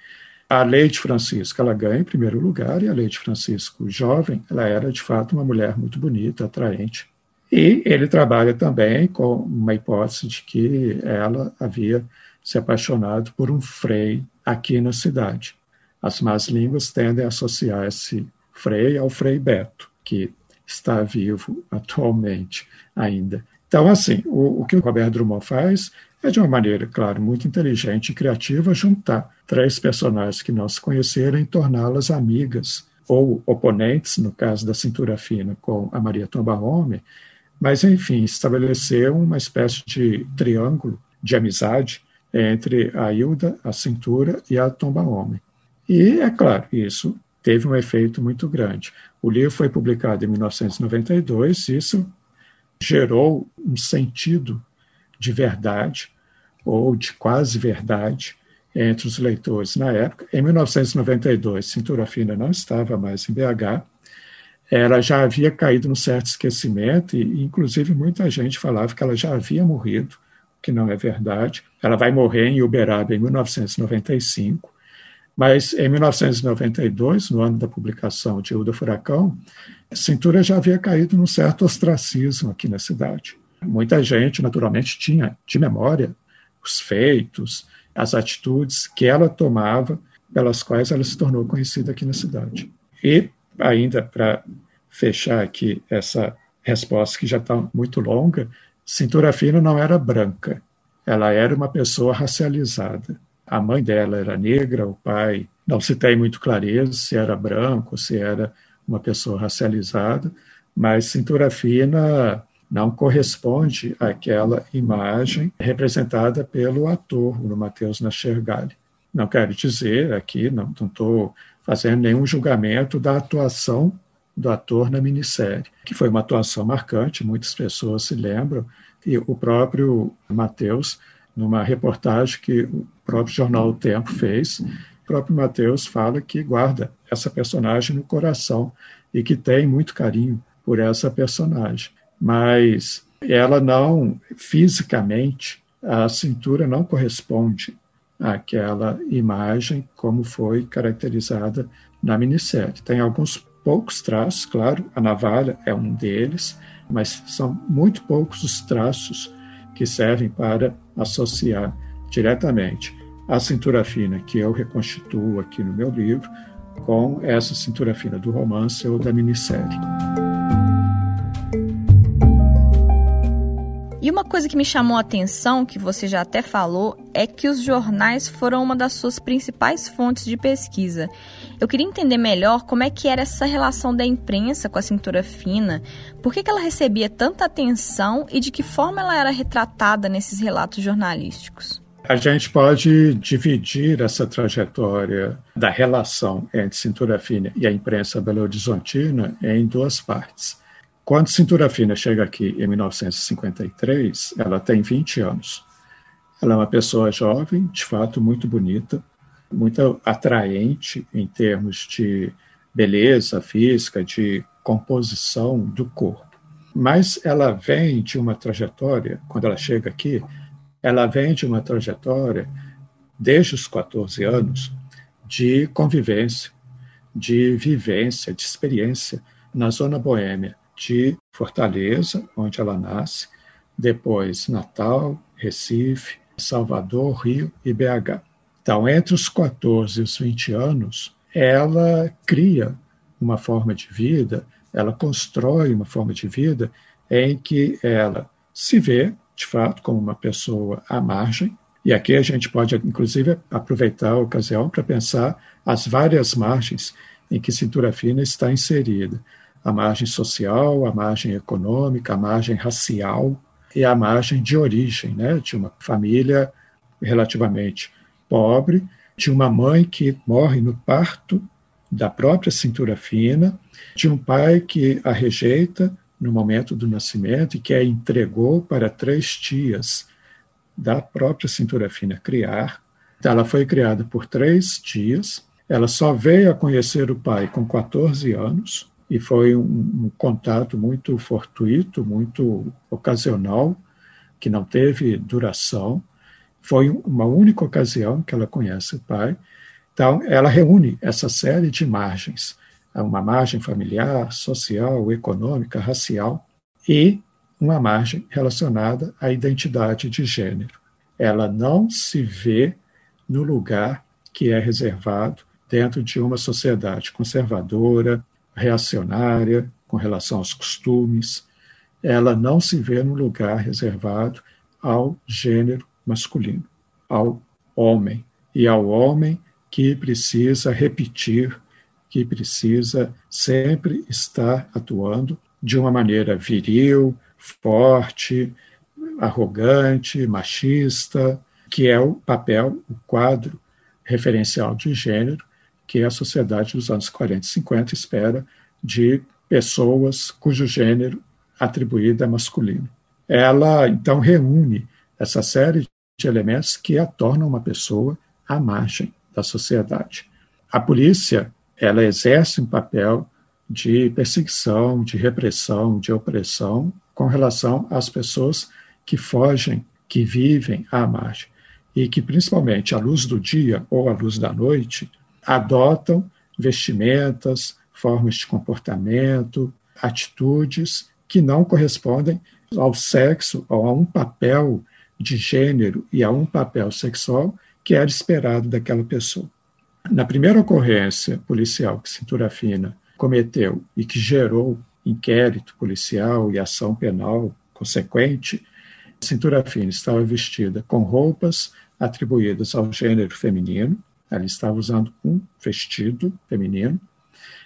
A 0.48 0.62
Leite 0.62 1.00
Francisco, 1.00 1.60
ela 1.60 1.74
ganha 1.74 2.00
em 2.00 2.04
primeiro 2.04 2.40
lugar, 2.40 2.82
e 2.82 2.88
a 2.88 2.94
Leite 2.94 3.18
Francisco, 3.18 3.90
jovem, 3.90 4.42
ela 4.50 4.66
era 4.66 4.90
de 4.90 5.02
fato 5.02 5.34
uma 5.34 5.44
mulher 5.44 5.76
muito 5.76 5.98
bonita, 5.98 6.46
atraente. 6.46 7.06
E 7.52 7.82
ele 7.84 8.08
trabalha 8.08 8.54
também 8.54 9.06
com 9.06 9.36
uma 9.36 9.74
hipótese 9.74 10.26
de 10.28 10.42
que 10.42 10.98
ela 11.02 11.52
havia 11.60 12.02
se 12.42 12.56
apaixonado 12.56 13.32
por 13.36 13.50
um 13.50 13.60
frei 13.60 14.22
aqui 14.48 14.80
na 14.80 14.92
cidade. 14.92 15.54
As 16.00 16.22
más 16.22 16.48
línguas 16.48 16.90
tendem 16.90 17.24
a 17.24 17.28
associar 17.28 17.86
esse 17.86 18.26
frei 18.52 18.96
ao 18.96 19.10
frei 19.10 19.38
Beto, 19.38 19.90
que 20.02 20.32
está 20.66 21.02
vivo 21.02 21.62
atualmente 21.70 22.66
ainda. 22.96 23.44
Então, 23.66 23.88
assim, 23.88 24.22
o, 24.24 24.62
o 24.62 24.64
que 24.64 24.76
o 24.76 24.80
Roberto 24.80 25.12
Drummond 25.12 25.44
faz 25.44 25.92
é, 26.22 26.30
de 26.30 26.40
uma 26.40 26.48
maneira, 26.48 26.86
claro, 26.86 27.20
muito 27.20 27.46
inteligente 27.46 28.08
e 28.08 28.14
criativa, 28.14 28.72
juntar 28.72 29.30
três 29.46 29.78
personagens 29.78 30.40
que 30.40 30.50
não 30.50 30.68
se 30.68 30.80
conheceram 30.80 31.38
e 31.38 31.44
torná-las 31.44 32.10
amigas 32.10 32.86
ou 33.06 33.42
oponentes, 33.44 34.16
no 34.18 34.32
caso 34.32 34.66
da 34.66 34.72
Cintura 34.72 35.18
Fina 35.18 35.56
com 35.60 35.90
a 35.92 36.00
Maria 36.00 36.26
Tomba 36.26 36.54
Home, 36.54 37.02
mas, 37.60 37.84
enfim, 37.84 38.24
estabelecer 38.24 39.10
uma 39.12 39.36
espécie 39.36 39.82
de 39.86 40.26
triângulo 40.36 40.98
de 41.22 41.36
amizade 41.36 42.02
entre 42.32 42.90
a 42.96 43.12
Hilda, 43.12 43.58
a 43.64 43.72
Cintura 43.72 44.42
e 44.50 44.58
a 44.58 44.68
Tomba 44.70 45.02
Home. 45.02 45.40
E, 45.88 46.20
é 46.20 46.30
claro, 46.30 46.64
isso 46.72 47.18
teve 47.42 47.66
um 47.66 47.74
efeito 47.74 48.20
muito 48.20 48.48
grande. 48.48 48.92
O 49.22 49.30
livro 49.30 49.50
foi 49.50 49.68
publicado 49.68 50.24
em 50.24 50.28
1992, 50.28 51.68
e 51.68 51.76
isso 51.76 52.06
gerou 52.80 53.48
um 53.58 53.76
sentido 53.76 54.62
de 55.18 55.32
verdade 55.32 56.10
ou 56.64 56.94
de 56.94 57.12
quase 57.14 57.58
verdade 57.58 58.36
entre 58.74 59.08
os 59.08 59.18
leitores 59.18 59.76
na 59.76 59.90
época. 59.90 60.26
Em 60.32 60.42
1992, 60.42 61.66
Cintura 61.66 62.06
Fina 62.06 62.36
não 62.36 62.50
estava 62.50 62.96
mais 62.96 63.28
em 63.28 63.32
BH, 63.32 63.82
ela 64.70 65.00
já 65.00 65.22
havia 65.22 65.50
caído 65.50 65.88
num 65.88 65.94
certo 65.94 66.26
esquecimento 66.26 67.16
e, 67.16 67.42
inclusive, 67.42 67.94
muita 67.94 68.30
gente 68.30 68.58
falava 68.58 68.94
que 68.94 69.02
ela 69.02 69.16
já 69.16 69.34
havia 69.34 69.64
morrido, 69.64 70.16
que 70.62 70.70
não 70.70 70.90
é 70.90 70.96
verdade. 70.96 71.64
Ela 71.82 71.96
vai 71.96 72.10
morrer 72.10 72.48
em 72.48 72.62
Uberaba 72.62 73.14
em 73.14 73.18
1995, 73.18 74.72
mas 75.36 75.72
em 75.74 75.88
1992, 75.88 77.30
no 77.30 77.40
ano 77.40 77.58
da 77.58 77.68
publicação 77.68 78.42
de 78.42 78.52
Hilda 78.52 78.72
Furacão, 78.72 79.36
Cintura 79.92 80.42
já 80.42 80.56
havia 80.56 80.78
caído 80.78 81.16
num 81.16 81.26
certo 81.26 81.64
ostracismo 81.64 82.50
aqui 82.50 82.68
na 82.68 82.78
cidade. 82.78 83.36
Muita 83.62 84.02
gente, 84.02 84.42
naturalmente, 84.42 84.98
tinha 84.98 85.36
de 85.46 85.58
memória 85.58 86.14
os 86.62 86.80
feitos, 86.80 87.66
as 87.94 88.14
atitudes 88.14 88.86
que 88.86 89.06
ela 89.06 89.28
tomava, 89.28 89.98
pelas 90.32 90.62
quais 90.62 90.90
ela 90.90 91.02
se 91.02 91.16
tornou 91.16 91.44
conhecida 91.46 91.92
aqui 91.92 92.04
na 92.04 92.12
cidade. 92.12 92.70
E, 93.02 93.30
ainda 93.58 94.02
para 94.02 94.44
fechar 94.90 95.42
aqui 95.42 95.82
essa 95.88 96.36
resposta 96.62 97.18
que 97.18 97.26
já 97.26 97.38
está 97.38 97.66
muito 97.72 98.00
longa, 98.00 98.48
Cintura 98.84 99.32
Fina 99.32 99.60
não 99.60 99.78
era 99.78 99.98
branca, 99.98 100.62
ela 101.08 101.32
era 101.32 101.54
uma 101.54 101.68
pessoa 101.68 102.12
racializada. 102.12 103.18
A 103.46 103.62
mãe 103.62 103.82
dela 103.82 104.18
era 104.18 104.36
negra, 104.36 104.86
o 104.86 104.92
pai 104.92 105.48
não 105.66 105.80
se 105.80 105.96
tem 105.96 106.14
muito 106.14 106.38
clareza 106.38 106.92
se 106.92 107.16
era 107.16 107.34
branco, 107.34 107.96
se 107.96 108.18
era 108.18 108.52
uma 108.86 109.00
pessoa 109.00 109.40
racializada, 109.40 110.30
mas 110.76 111.06
Cintura 111.06 111.48
Fina 111.48 112.44
não 112.70 112.90
corresponde 112.90 113.96
àquela 113.98 114.66
imagem 114.74 115.50
representada 115.58 116.44
pelo 116.44 116.86
ator, 116.86 117.40
o 117.40 117.56
Matheus 117.56 118.02
Nachergali. 118.02 118.76
Não 119.12 119.26
quero 119.26 119.54
dizer 119.54 120.12
aqui, 120.12 120.50
não 120.50 120.74
estou 120.78 121.34
fazendo 121.62 122.02
nenhum 122.02 122.26
julgamento 122.26 123.00
da 123.00 123.16
atuação 123.16 123.98
do 124.36 124.50
ator 124.50 124.90
na 124.90 125.00
minissérie, 125.00 125.64
que 125.86 125.94
foi 125.94 126.10
uma 126.10 126.20
atuação 126.20 126.66
marcante, 126.66 127.26
muitas 127.26 127.54
pessoas 127.54 128.04
se 128.04 128.14
lembram, 128.14 128.66
e 129.08 129.18
o 129.18 129.34
próprio 129.34 130.12
Matheus, 130.28 130.98
numa 131.36 131.62
reportagem 131.62 132.38
que 132.40 132.62
o 132.62 132.86
próprio 133.04 133.34
jornal 133.34 133.70
O 133.70 133.74
Tempo 133.74 134.12
fez, 134.12 134.60
o 134.60 135.06
próprio 135.06 135.34
Matheus 135.34 135.86
fala 135.86 136.20
que 136.20 136.42
guarda 136.42 136.92
essa 137.10 137.30
personagem 137.30 137.96
no 137.96 138.02
coração 138.02 138.70
e 139.12 139.22
que 139.22 139.36
tem 139.36 139.66
muito 139.66 139.94
carinho 139.94 140.42
por 140.64 140.78
essa 140.78 141.10
personagem 141.10 141.90
mas 142.20 143.06
ela 143.20 143.60
não, 143.60 144.20
fisicamente, 144.36 145.62
a 145.82 146.08
cintura 146.08 146.66
não 146.66 146.82
corresponde 146.82 147.76
àquela 148.18 148.98
imagem 149.08 149.88
como 149.94 150.24
foi 150.24 150.66
caracterizada 150.66 151.68
na 152.02 152.18
minissérie. 152.18 152.82
Tem 152.84 153.00
alguns 153.00 153.36
poucos 153.64 154.02
traços, 154.02 154.44
claro, 154.44 154.84
a 154.94 155.00
navalha 155.00 155.58
é 155.64 155.74
um 155.74 155.94
deles, 155.94 156.58
mas 156.90 157.22
são 157.26 157.60
muito 157.68 158.02
poucos 158.02 158.42
os 158.42 158.60
traços 158.62 159.32
que 159.74 159.86
servem 159.86 160.28
para 160.28 160.74
associar 160.96 161.76
diretamente 162.10 162.96
a 163.28 163.38
cintura 163.38 163.84
fina 163.84 164.18
que 164.20 164.38
eu 164.38 164.52
reconstituo 164.52 165.38
aqui 165.40 165.62
no 165.62 165.72
meu 165.72 165.90
livro 165.90 166.28
com 166.86 167.20
essa 167.22 167.54
cintura 167.54 167.94
fina 167.94 168.18
do 168.18 168.30
romance 168.30 168.86
ou 168.88 168.98
da 168.98 169.12
minissérie. 169.12 169.78
Coisa 174.28 174.48
que 174.48 174.56
me 174.56 174.64
chamou 174.64 174.96
a 174.96 175.00
atenção, 175.00 175.64
que 175.64 175.78
você 175.78 176.06
já 176.06 176.20
até 176.20 176.42
falou, 176.42 176.96
é 177.12 177.26
que 177.26 177.48
os 177.48 177.60
jornais 177.62 178.28
foram 178.28 178.62
uma 178.62 178.76
das 178.76 178.92
suas 178.92 179.18
principais 179.18 179.88
fontes 179.88 180.24
de 180.24 180.36
pesquisa. 180.36 181.08
Eu 181.60 181.66
queria 181.66 181.86
entender 181.86 182.18
melhor 182.18 182.64
como 182.64 182.82
é 182.84 182.90
que 182.90 183.08
era 183.08 183.22
essa 183.22 183.46
relação 183.46 183.94
da 183.94 184.04
imprensa 184.04 184.68
com 184.68 184.78
a 184.78 184.82
cintura 184.82 185.22
fina, 185.22 185.82
por 186.22 186.32
que, 186.32 186.42
que 186.42 186.50
ela 186.50 186.60
recebia 186.60 187.08
tanta 187.08 187.46
atenção 187.46 188.26
e 188.30 188.38
de 188.38 188.50
que 188.50 188.62
forma 188.62 189.00
ela 189.00 189.16
era 189.16 189.30
retratada 189.30 190.08
nesses 190.08 190.38
relatos 190.38 190.84
jornalísticos. 190.84 191.82
A 192.08 192.16
gente 192.16 192.48
pode 192.48 193.14
dividir 193.14 194.00
essa 194.00 194.26
trajetória 194.26 195.38
da 195.54 195.68
relação 195.68 196.48
entre 196.54 196.76
cintura 196.76 197.18
fina 197.18 197.52
e 197.54 197.66
a 197.66 197.70
imprensa 197.70 198.20
belo-horizontina 198.20 199.36
em 199.42 199.66
duas 199.66 200.00
partes. 200.00 200.56
Quando 201.08 201.30
Cintura 201.30 201.70
Fina 201.70 201.96
chega 201.96 202.22
aqui 202.22 202.54
em 202.58 202.66
1953, 202.66 204.34
ela 204.36 204.60
tem 204.60 204.82
20 204.82 205.22
anos. 205.22 205.64
Ela 206.42 206.52
é 206.52 206.56
uma 206.58 206.66
pessoa 206.66 207.10
jovem, 207.10 207.66
de 207.68 207.82
fato 207.82 208.20
muito 208.20 208.46
bonita, 208.46 209.02
muito 209.50 209.98
atraente 210.04 211.08
em 211.14 211.26
termos 211.26 211.86
de 211.88 212.30
beleza 212.74 213.40
física, 213.40 214.04
de 214.04 214.44
composição 214.62 215.58
do 215.58 215.86
corpo. 215.86 216.38
Mas 216.76 217.18
ela 217.24 217.52
vem 217.52 218.02
de 218.02 218.18
uma 218.18 218.34
trajetória, 218.34 219.18
quando 219.30 219.46
ela 219.46 219.56
chega 219.56 219.88
aqui, 219.88 220.22
ela 220.82 221.06
vem 221.06 221.32
de 221.32 221.46
uma 221.46 221.62
trajetória 221.62 222.46
desde 223.18 223.54
os 223.54 223.66
14 223.66 224.24
anos 224.24 224.70
de 225.26 225.68
convivência, 225.68 226.50
de 227.16 227.56
vivência, 227.56 228.34
de 228.34 228.42
experiência 228.42 229.22
na 229.54 229.70
zona 229.70 229.98
boêmia 229.98 230.54
de 230.78 231.16
Fortaleza, 231.32 232.28
onde 232.36 232.60
ela 232.60 232.78
nasce, 232.78 233.28
depois 233.76 234.48
Natal, 234.48 235.20
Recife, 235.36 236.18
Salvador, 236.36 237.16
Rio 237.24 237.52
e 237.64 237.72
BH. 237.72 238.22
Então, 238.62 238.88
entre 238.88 239.14
os 239.14 239.28
14 239.28 240.00
e 240.00 240.02
os 240.02 240.18
20 240.18 240.52
anos, 240.52 241.14
ela 241.34 242.12
cria 242.26 242.74
uma 243.20 243.36
forma 243.36 243.74
de 243.74 243.88
vida, 243.90 244.46
ela 244.72 244.92
constrói 244.92 245.72
uma 245.72 245.84
forma 245.84 246.12
de 246.12 246.28
vida 246.28 246.70
em 247.10 247.36
que 247.36 247.78
ela 247.82 248.28
se 248.52 248.78
vê, 248.78 249.14
de 249.34 249.46
fato, 249.46 249.82
como 249.82 249.98
uma 249.98 250.14
pessoa 250.14 250.82
à 250.88 251.00
margem. 251.00 251.56
E 251.84 251.92
aqui 251.92 252.14
a 252.14 252.22
gente 252.22 252.50
pode, 252.50 252.74
inclusive, 252.76 253.38
aproveitar 253.50 254.10
a 254.10 254.18
ocasião 254.18 254.68
para 254.68 254.82
pensar 254.82 255.38
as 255.64 255.86
várias 255.86 256.34
margens 256.34 256.94
em 257.30 257.40
que 257.40 257.52
cintura 257.52 257.92
fina 257.92 258.22
está 258.22 258.52
inserida. 258.52 259.20
A 259.64 259.72
margem 259.72 260.06
social, 260.06 260.86
a 260.86 260.94
margem 260.94 261.34
econômica, 261.34 262.14
a 262.14 262.16
margem 262.16 262.56
racial 262.56 263.38
e 263.74 263.84
a 263.84 263.94
margem 263.94 264.42
de 264.42 264.56
origem, 264.56 265.14
né, 265.14 265.38
de 265.38 265.56
uma 265.56 265.72
família 265.78 266.52
relativamente 267.02 267.92
pobre, 268.28 268.82
de 269.16 269.30
uma 269.30 269.50
mãe 269.50 269.84
que 269.84 270.16
morre 270.26 270.60
no 270.60 270.74
parto 270.74 271.42
da 271.90 272.08
própria 272.08 272.52
cintura 272.52 272.96
fina, 272.96 273.58
de 273.94 274.08
um 274.08 274.16
pai 274.16 274.60
que 274.60 275.00
a 275.04 275.12
rejeita 275.12 275.92
no 276.20 276.32
momento 276.32 276.74
do 276.74 276.86
nascimento 276.86 277.56
e 277.56 277.60
que 277.60 277.72
a 277.72 277.82
entregou 277.82 278.60
para 278.60 278.90
três 278.90 279.36
tias 279.36 280.06
da 280.76 281.00
própria 281.00 281.48
cintura 281.48 281.88
fina 281.88 282.16
criar. 282.16 282.82
Então, 283.18 283.32
ela 283.32 283.44
foi 283.44 283.66
criada 283.66 284.04
por 284.04 284.26
três 284.26 284.78
tias. 284.78 285.44
Ela 285.68 285.88
só 285.88 286.12
veio 286.12 286.50
a 286.50 286.54
conhecer 286.54 287.10
o 287.10 287.16
pai 287.16 287.48
com 287.48 287.66
14 287.66 288.32
anos 288.32 288.88
e 289.10 289.18
foi 289.18 289.56
um, 289.56 289.62
um 289.62 290.10
contato 290.16 290.76
muito 290.76 291.16
fortuito, 291.18 292.04
muito 292.04 292.72
ocasional, 292.90 293.76
que 294.38 294.50
não 294.50 294.64
teve 294.64 295.16
duração. 295.16 296.02
Foi 296.60 296.88
uma 296.90 297.24
única 297.24 297.64
ocasião 297.64 298.22
que 298.22 298.34
ela 298.34 298.46
conhece 298.46 298.96
o 298.96 299.00
pai. 299.00 299.36
Então, 299.94 300.22
ela 300.24 300.48
reúne 300.48 300.98
essa 301.00 301.28
série 301.28 301.70
de 301.70 301.86
margens 301.86 302.56
uma 303.02 303.22
margem 303.22 303.60
familiar, 303.60 304.32
social, 304.32 305.10
econômica, 305.12 305.80
racial 305.80 306.46
e 306.88 307.20
uma 307.60 307.80
margem 307.80 308.26
relacionada 308.30 309.14
à 309.20 309.32
identidade 309.32 310.08
de 310.08 310.24
gênero. 310.24 310.78
Ela 311.18 311.48
não 311.48 311.90
se 311.90 312.22
vê 312.22 312.74
no 313.28 313.42
lugar 313.42 314.04
que 314.32 314.50
é 314.50 314.58
reservado 314.58 315.42
dentro 315.68 316.02
de 316.02 316.20
uma 316.20 316.36
sociedade 316.36 317.12
conservadora, 317.12 318.24
reacionária, 318.58 319.70
com 319.86 319.96
relação 319.96 320.38
aos 320.38 320.52
costumes. 320.52 321.46
Ela 322.02 322.36
não 322.36 322.60
se 322.60 322.76
vê 322.78 323.02
no 323.02 323.14
lugar 323.14 323.56
reservado 323.56 324.42
ao 324.80 325.16
gênero 325.26 325.86
masculino, 326.06 326.64
ao 327.08 327.40
homem, 327.74 328.24
e 328.54 328.66
ao 328.66 328.86
homem 328.86 329.40
que 329.70 329.94
precisa 329.94 330.72
repetir 330.72 331.58
que 332.10 332.24
precisa 332.24 333.14
sempre 333.28 334.04
estar 334.08 334.68
atuando 334.74 335.38
de 335.62 335.78
uma 335.78 335.90
maneira 335.90 336.36
viril, 336.36 337.14
forte, 337.36 338.52
arrogante, 339.18 340.26
machista, 340.26 341.40
que 341.70 341.86
é 341.86 342.00
o 342.00 342.14
papel, 342.14 342.82
o 342.88 342.94
quadro 343.06 343.60
referencial 344.04 344.74
de 344.74 344.94
gênero 344.94 345.44
que 345.88 346.04
a 346.04 346.10
sociedade 346.10 346.74
dos 346.74 346.90
anos 346.90 347.08
40 347.08 347.44
e 347.44 347.48
50 347.48 347.94
espera 347.94 348.46
de 348.84 349.22
pessoas 349.48 350.30
cujo 350.30 350.66
gênero 350.66 351.20
atribuído 351.58 352.22
é 352.22 352.26
masculino. 352.26 352.88
Ela, 353.26 353.88
então, 353.88 354.20
reúne 354.20 354.86
essa 355.18 355.42
série 355.42 355.86
de 356.18 356.28
elementos 356.28 356.76
que 356.76 356.98
a 356.98 357.06
tornam 357.06 357.48
uma 357.48 357.60
pessoa 357.60 358.16
à 358.46 358.60
margem 358.60 359.12
da 359.34 359.42
sociedade. 359.42 360.26
A 360.70 360.78
polícia 360.78 361.50
ela 361.76 362.04
exerce 362.04 362.60
um 362.60 362.66
papel 362.66 363.26
de 363.68 364.10
perseguição, 364.10 365.02
de 365.02 365.16
repressão, 365.16 365.98
de 365.98 366.12
opressão 366.12 366.92
com 367.14 367.26
relação 367.26 367.86
às 367.90 368.08
pessoas 368.08 368.68
que 369.06 369.16
fogem, 369.16 369.84
que 370.08 370.24
vivem 370.24 370.86
à 370.90 371.06
margem 371.06 371.48
e 371.94 372.08
que, 372.08 372.22
principalmente 372.22 372.94
à 372.94 372.98
luz 372.98 373.26
do 373.26 373.40
dia 373.40 373.84
ou 373.90 374.08
à 374.08 374.12
luz 374.12 374.38
da 374.38 374.52
noite, 374.52 375.10
adotam 375.48 376.30
vestimentas, 376.58 377.78
formas 377.90 378.34
de 378.34 378.46
comportamento, 378.46 379.72
atitudes 380.00 381.08
que 381.26 381.40
não 381.40 381.64
correspondem 381.64 382.38
ao 382.76 382.92
sexo 382.92 383.64
ou 383.66 383.86
a 383.86 383.92
um 383.94 384.04
papel 384.04 384.84
de 385.18 385.38
gênero 385.38 386.06
e 386.12 386.22
a 386.22 386.30
um 386.30 386.44
papel 386.44 386.92
sexual 386.92 387.54
que 387.82 387.94
era 387.94 388.04
esperado 388.04 388.68
daquela 388.68 389.02
pessoa. 389.02 389.48
Na 390.10 390.26
primeira 390.26 390.60
ocorrência 390.60 391.40
policial 391.46 391.98
que 391.98 392.10
Cintura 392.10 392.50
Fina 392.50 392.94
cometeu 393.16 393.82
e 393.96 394.04
que 394.04 394.20
gerou 394.20 394.78
inquérito 395.04 395.74
policial 395.78 396.52
e 396.52 396.58
ação 396.58 396.94
penal 396.94 397.54
consequente, 397.72 398.62
Cintura 399.18 399.64
Fina 399.64 399.88
estava 399.88 400.22
vestida 400.22 400.84
com 400.86 400.98
roupas 400.98 401.72
atribuídas 401.98 402.74
ao 402.74 402.92
gênero 402.92 403.34
feminino, 403.34 403.98
ela 404.30 404.44
estava 404.44 404.78
usando 404.78 405.12
um 405.24 405.40
vestido 405.62 406.32
feminino, 406.48 407.00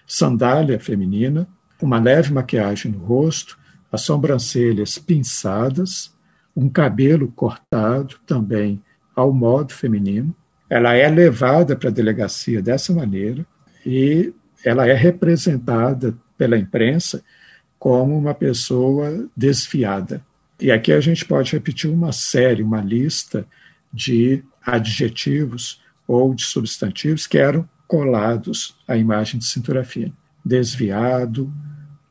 sandália 0.06 0.78
feminina, 0.78 1.46
uma 1.80 1.98
leve 1.98 2.32
maquiagem 2.32 2.92
no 2.92 2.98
rosto, 2.98 3.58
as 3.90 4.02
sobrancelhas 4.02 4.98
pinçadas, 4.98 6.14
um 6.56 6.68
cabelo 6.68 7.28
cortado 7.28 8.16
também 8.26 8.80
ao 9.14 9.32
modo 9.32 9.72
feminino, 9.72 10.34
ela 10.68 10.94
é 10.94 11.08
levada 11.08 11.76
para 11.76 11.90
a 11.90 11.92
delegacia 11.92 12.62
dessa 12.62 12.94
maneira 12.94 13.44
e 13.84 14.32
ela 14.64 14.86
é 14.86 14.94
representada 14.94 16.14
pela 16.38 16.56
imprensa 16.56 17.22
como 17.78 18.16
uma 18.16 18.32
pessoa 18.32 19.28
desfiada. 19.36 20.24
E 20.58 20.70
aqui 20.70 20.92
a 20.92 21.00
gente 21.00 21.24
pode 21.24 21.52
repetir 21.52 21.90
uma 21.90 22.12
série, 22.12 22.62
uma 22.62 22.80
lista 22.80 23.44
de 23.92 24.42
adjetivos 24.64 25.81
ou 26.12 26.34
de 26.34 26.44
substantivos 26.44 27.26
que 27.26 27.38
eram 27.38 27.66
colados 27.88 28.76
à 28.86 28.98
imagem 28.98 29.38
de 29.38 29.46
cintura 29.46 29.82
fina. 29.82 30.12
Desviado, 30.44 31.50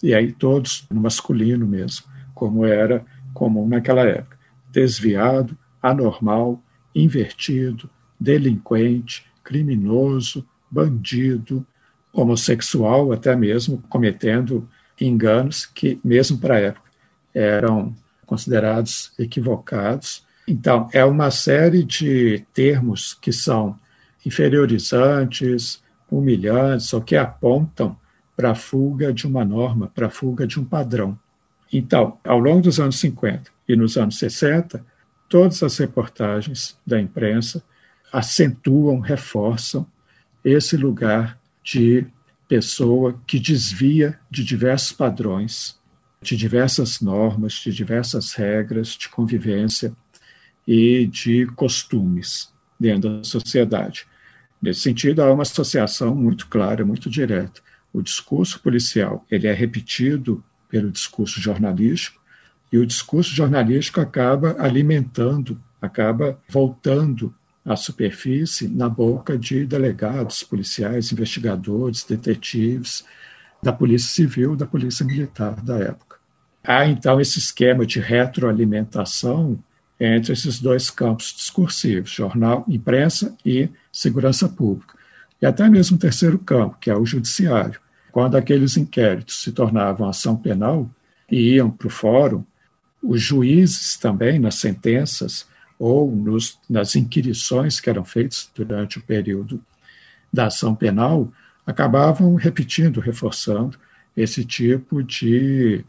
e 0.01 0.13
aí 0.15 0.31
todos 0.31 0.87
no 0.89 1.01
masculino 1.01 1.67
mesmo, 1.67 2.07
como 2.33 2.65
era 2.65 3.05
comum 3.31 3.67
naquela 3.67 4.01
época. 4.01 4.37
Desviado, 4.71 5.55
anormal, 5.81 6.59
invertido, 6.95 7.87
delinquente, 8.19 9.25
criminoso, 9.43 10.43
bandido, 10.69 11.65
homossexual, 12.11 13.11
até 13.11 13.35
mesmo 13.35 13.83
cometendo 13.87 14.67
enganos 14.99 15.65
que, 15.65 15.99
mesmo 16.03 16.39
para 16.39 16.55
a 16.55 16.59
época, 16.59 16.89
eram 17.33 17.95
considerados 18.25 19.11
equivocados. 19.19 20.25
Então, 20.47 20.89
é 20.91 21.05
uma 21.05 21.29
série 21.29 21.83
de 21.83 22.43
termos 22.53 23.13
que 23.13 23.31
são 23.31 23.79
inferiorizantes, 24.25 25.81
humilhantes, 26.09 26.93
ou 26.93 27.01
que 27.01 27.15
apontam 27.15 27.97
para 28.35 28.51
a 28.51 28.55
fuga 28.55 29.13
de 29.13 29.27
uma 29.27 29.45
norma, 29.45 29.87
para 29.93 30.07
a 30.07 30.09
fuga 30.09 30.47
de 30.47 30.59
um 30.59 30.65
padrão. 30.65 31.17
Então, 31.71 32.17
ao 32.23 32.39
longo 32.39 32.61
dos 32.61 32.79
anos 32.79 32.99
50 32.99 33.51
e 33.67 33.75
nos 33.75 33.97
anos 33.97 34.17
60, 34.17 34.85
todas 35.29 35.63
as 35.63 35.77
reportagens 35.77 36.77
da 36.85 36.99
imprensa 36.99 37.63
acentuam, 38.11 38.99
reforçam 38.99 39.87
esse 40.43 40.75
lugar 40.75 41.37
de 41.63 42.05
pessoa 42.47 43.17
que 43.25 43.39
desvia 43.39 44.19
de 44.29 44.43
diversos 44.43 44.91
padrões, 44.91 45.79
de 46.21 46.35
diversas 46.35 46.99
normas, 46.99 47.53
de 47.53 47.71
diversas 47.71 48.33
regras 48.33 48.89
de 48.89 49.07
convivência 49.07 49.93
e 50.67 51.07
de 51.07 51.45
costumes 51.55 52.49
dentro 52.77 53.17
da 53.17 53.23
sociedade. 53.23 54.05
Nesse 54.61 54.81
sentido, 54.81 55.21
há 55.21 55.33
uma 55.33 55.41
associação 55.41 56.13
muito 56.13 56.47
clara, 56.47 56.85
muito 56.85 57.09
direta. 57.09 57.61
O 57.91 58.01
discurso 58.01 58.59
policial 58.59 59.25
ele 59.29 59.47
é 59.47 59.53
repetido 59.53 60.43
pelo 60.69 60.91
discurso 60.91 61.41
jornalístico 61.41 62.21
e 62.71 62.77
o 62.77 62.85
discurso 62.85 63.35
jornalístico 63.35 63.99
acaba 63.99 64.55
alimentando, 64.59 65.59
acaba 65.81 66.39
voltando 66.47 67.33
à 67.65 67.75
superfície 67.75 68.67
na 68.67 68.87
boca 68.87 69.37
de 69.37 69.65
delegados, 69.65 70.43
policiais, 70.43 71.11
investigadores, 71.11 72.03
detetives 72.03 73.03
da 73.61 73.73
Polícia 73.73 74.09
Civil, 74.09 74.55
da 74.55 74.65
Polícia 74.65 75.05
Militar 75.05 75.61
da 75.61 75.77
época. 75.77 76.17
Há 76.63 76.85
então 76.85 77.19
esse 77.19 77.39
esquema 77.39 77.85
de 77.85 77.99
retroalimentação 77.99 79.59
entre 80.03 80.33
esses 80.33 80.59
dois 80.59 80.89
campos 80.89 81.31
discursivos, 81.31 82.09
jornal, 82.09 82.65
imprensa 82.67 83.37
e 83.45 83.69
segurança 83.93 84.49
pública. 84.49 84.95
E 85.39 85.45
até 85.45 85.69
mesmo 85.69 85.95
o 85.95 85.99
terceiro 85.99 86.39
campo, 86.39 86.77
que 86.81 86.89
é 86.89 86.95
o 86.95 87.05
judiciário. 87.05 87.79
Quando 88.11 88.35
aqueles 88.35 88.77
inquéritos 88.77 89.43
se 89.43 89.51
tornavam 89.51 90.09
ação 90.09 90.35
penal 90.35 90.89
e 91.29 91.53
iam 91.53 91.69
para 91.69 91.85
o 91.85 91.91
fórum, 91.91 92.43
os 93.01 93.21
juízes 93.21 93.95
também, 93.95 94.39
nas 94.39 94.55
sentenças 94.55 95.45
ou 95.77 96.09
nos, 96.09 96.59
nas 96.67 96.95
inquirições 96.95 97.79
que 97.79 97.89
eram 97.89 98.03
feitas 98.03 98.49
durante 98.55 98.97
o 98.97 99.03
período 99.03 99.61
da 100.33 100.47
ação 100.47 100.73
penal, 100.73 101.31
acabavam 101.65 102.33
repetindo, 102.33 102.99
reforçando 102.99 103.77
esse 104.17 104.43
tipo 104.43 105.03
de 105.03 105.85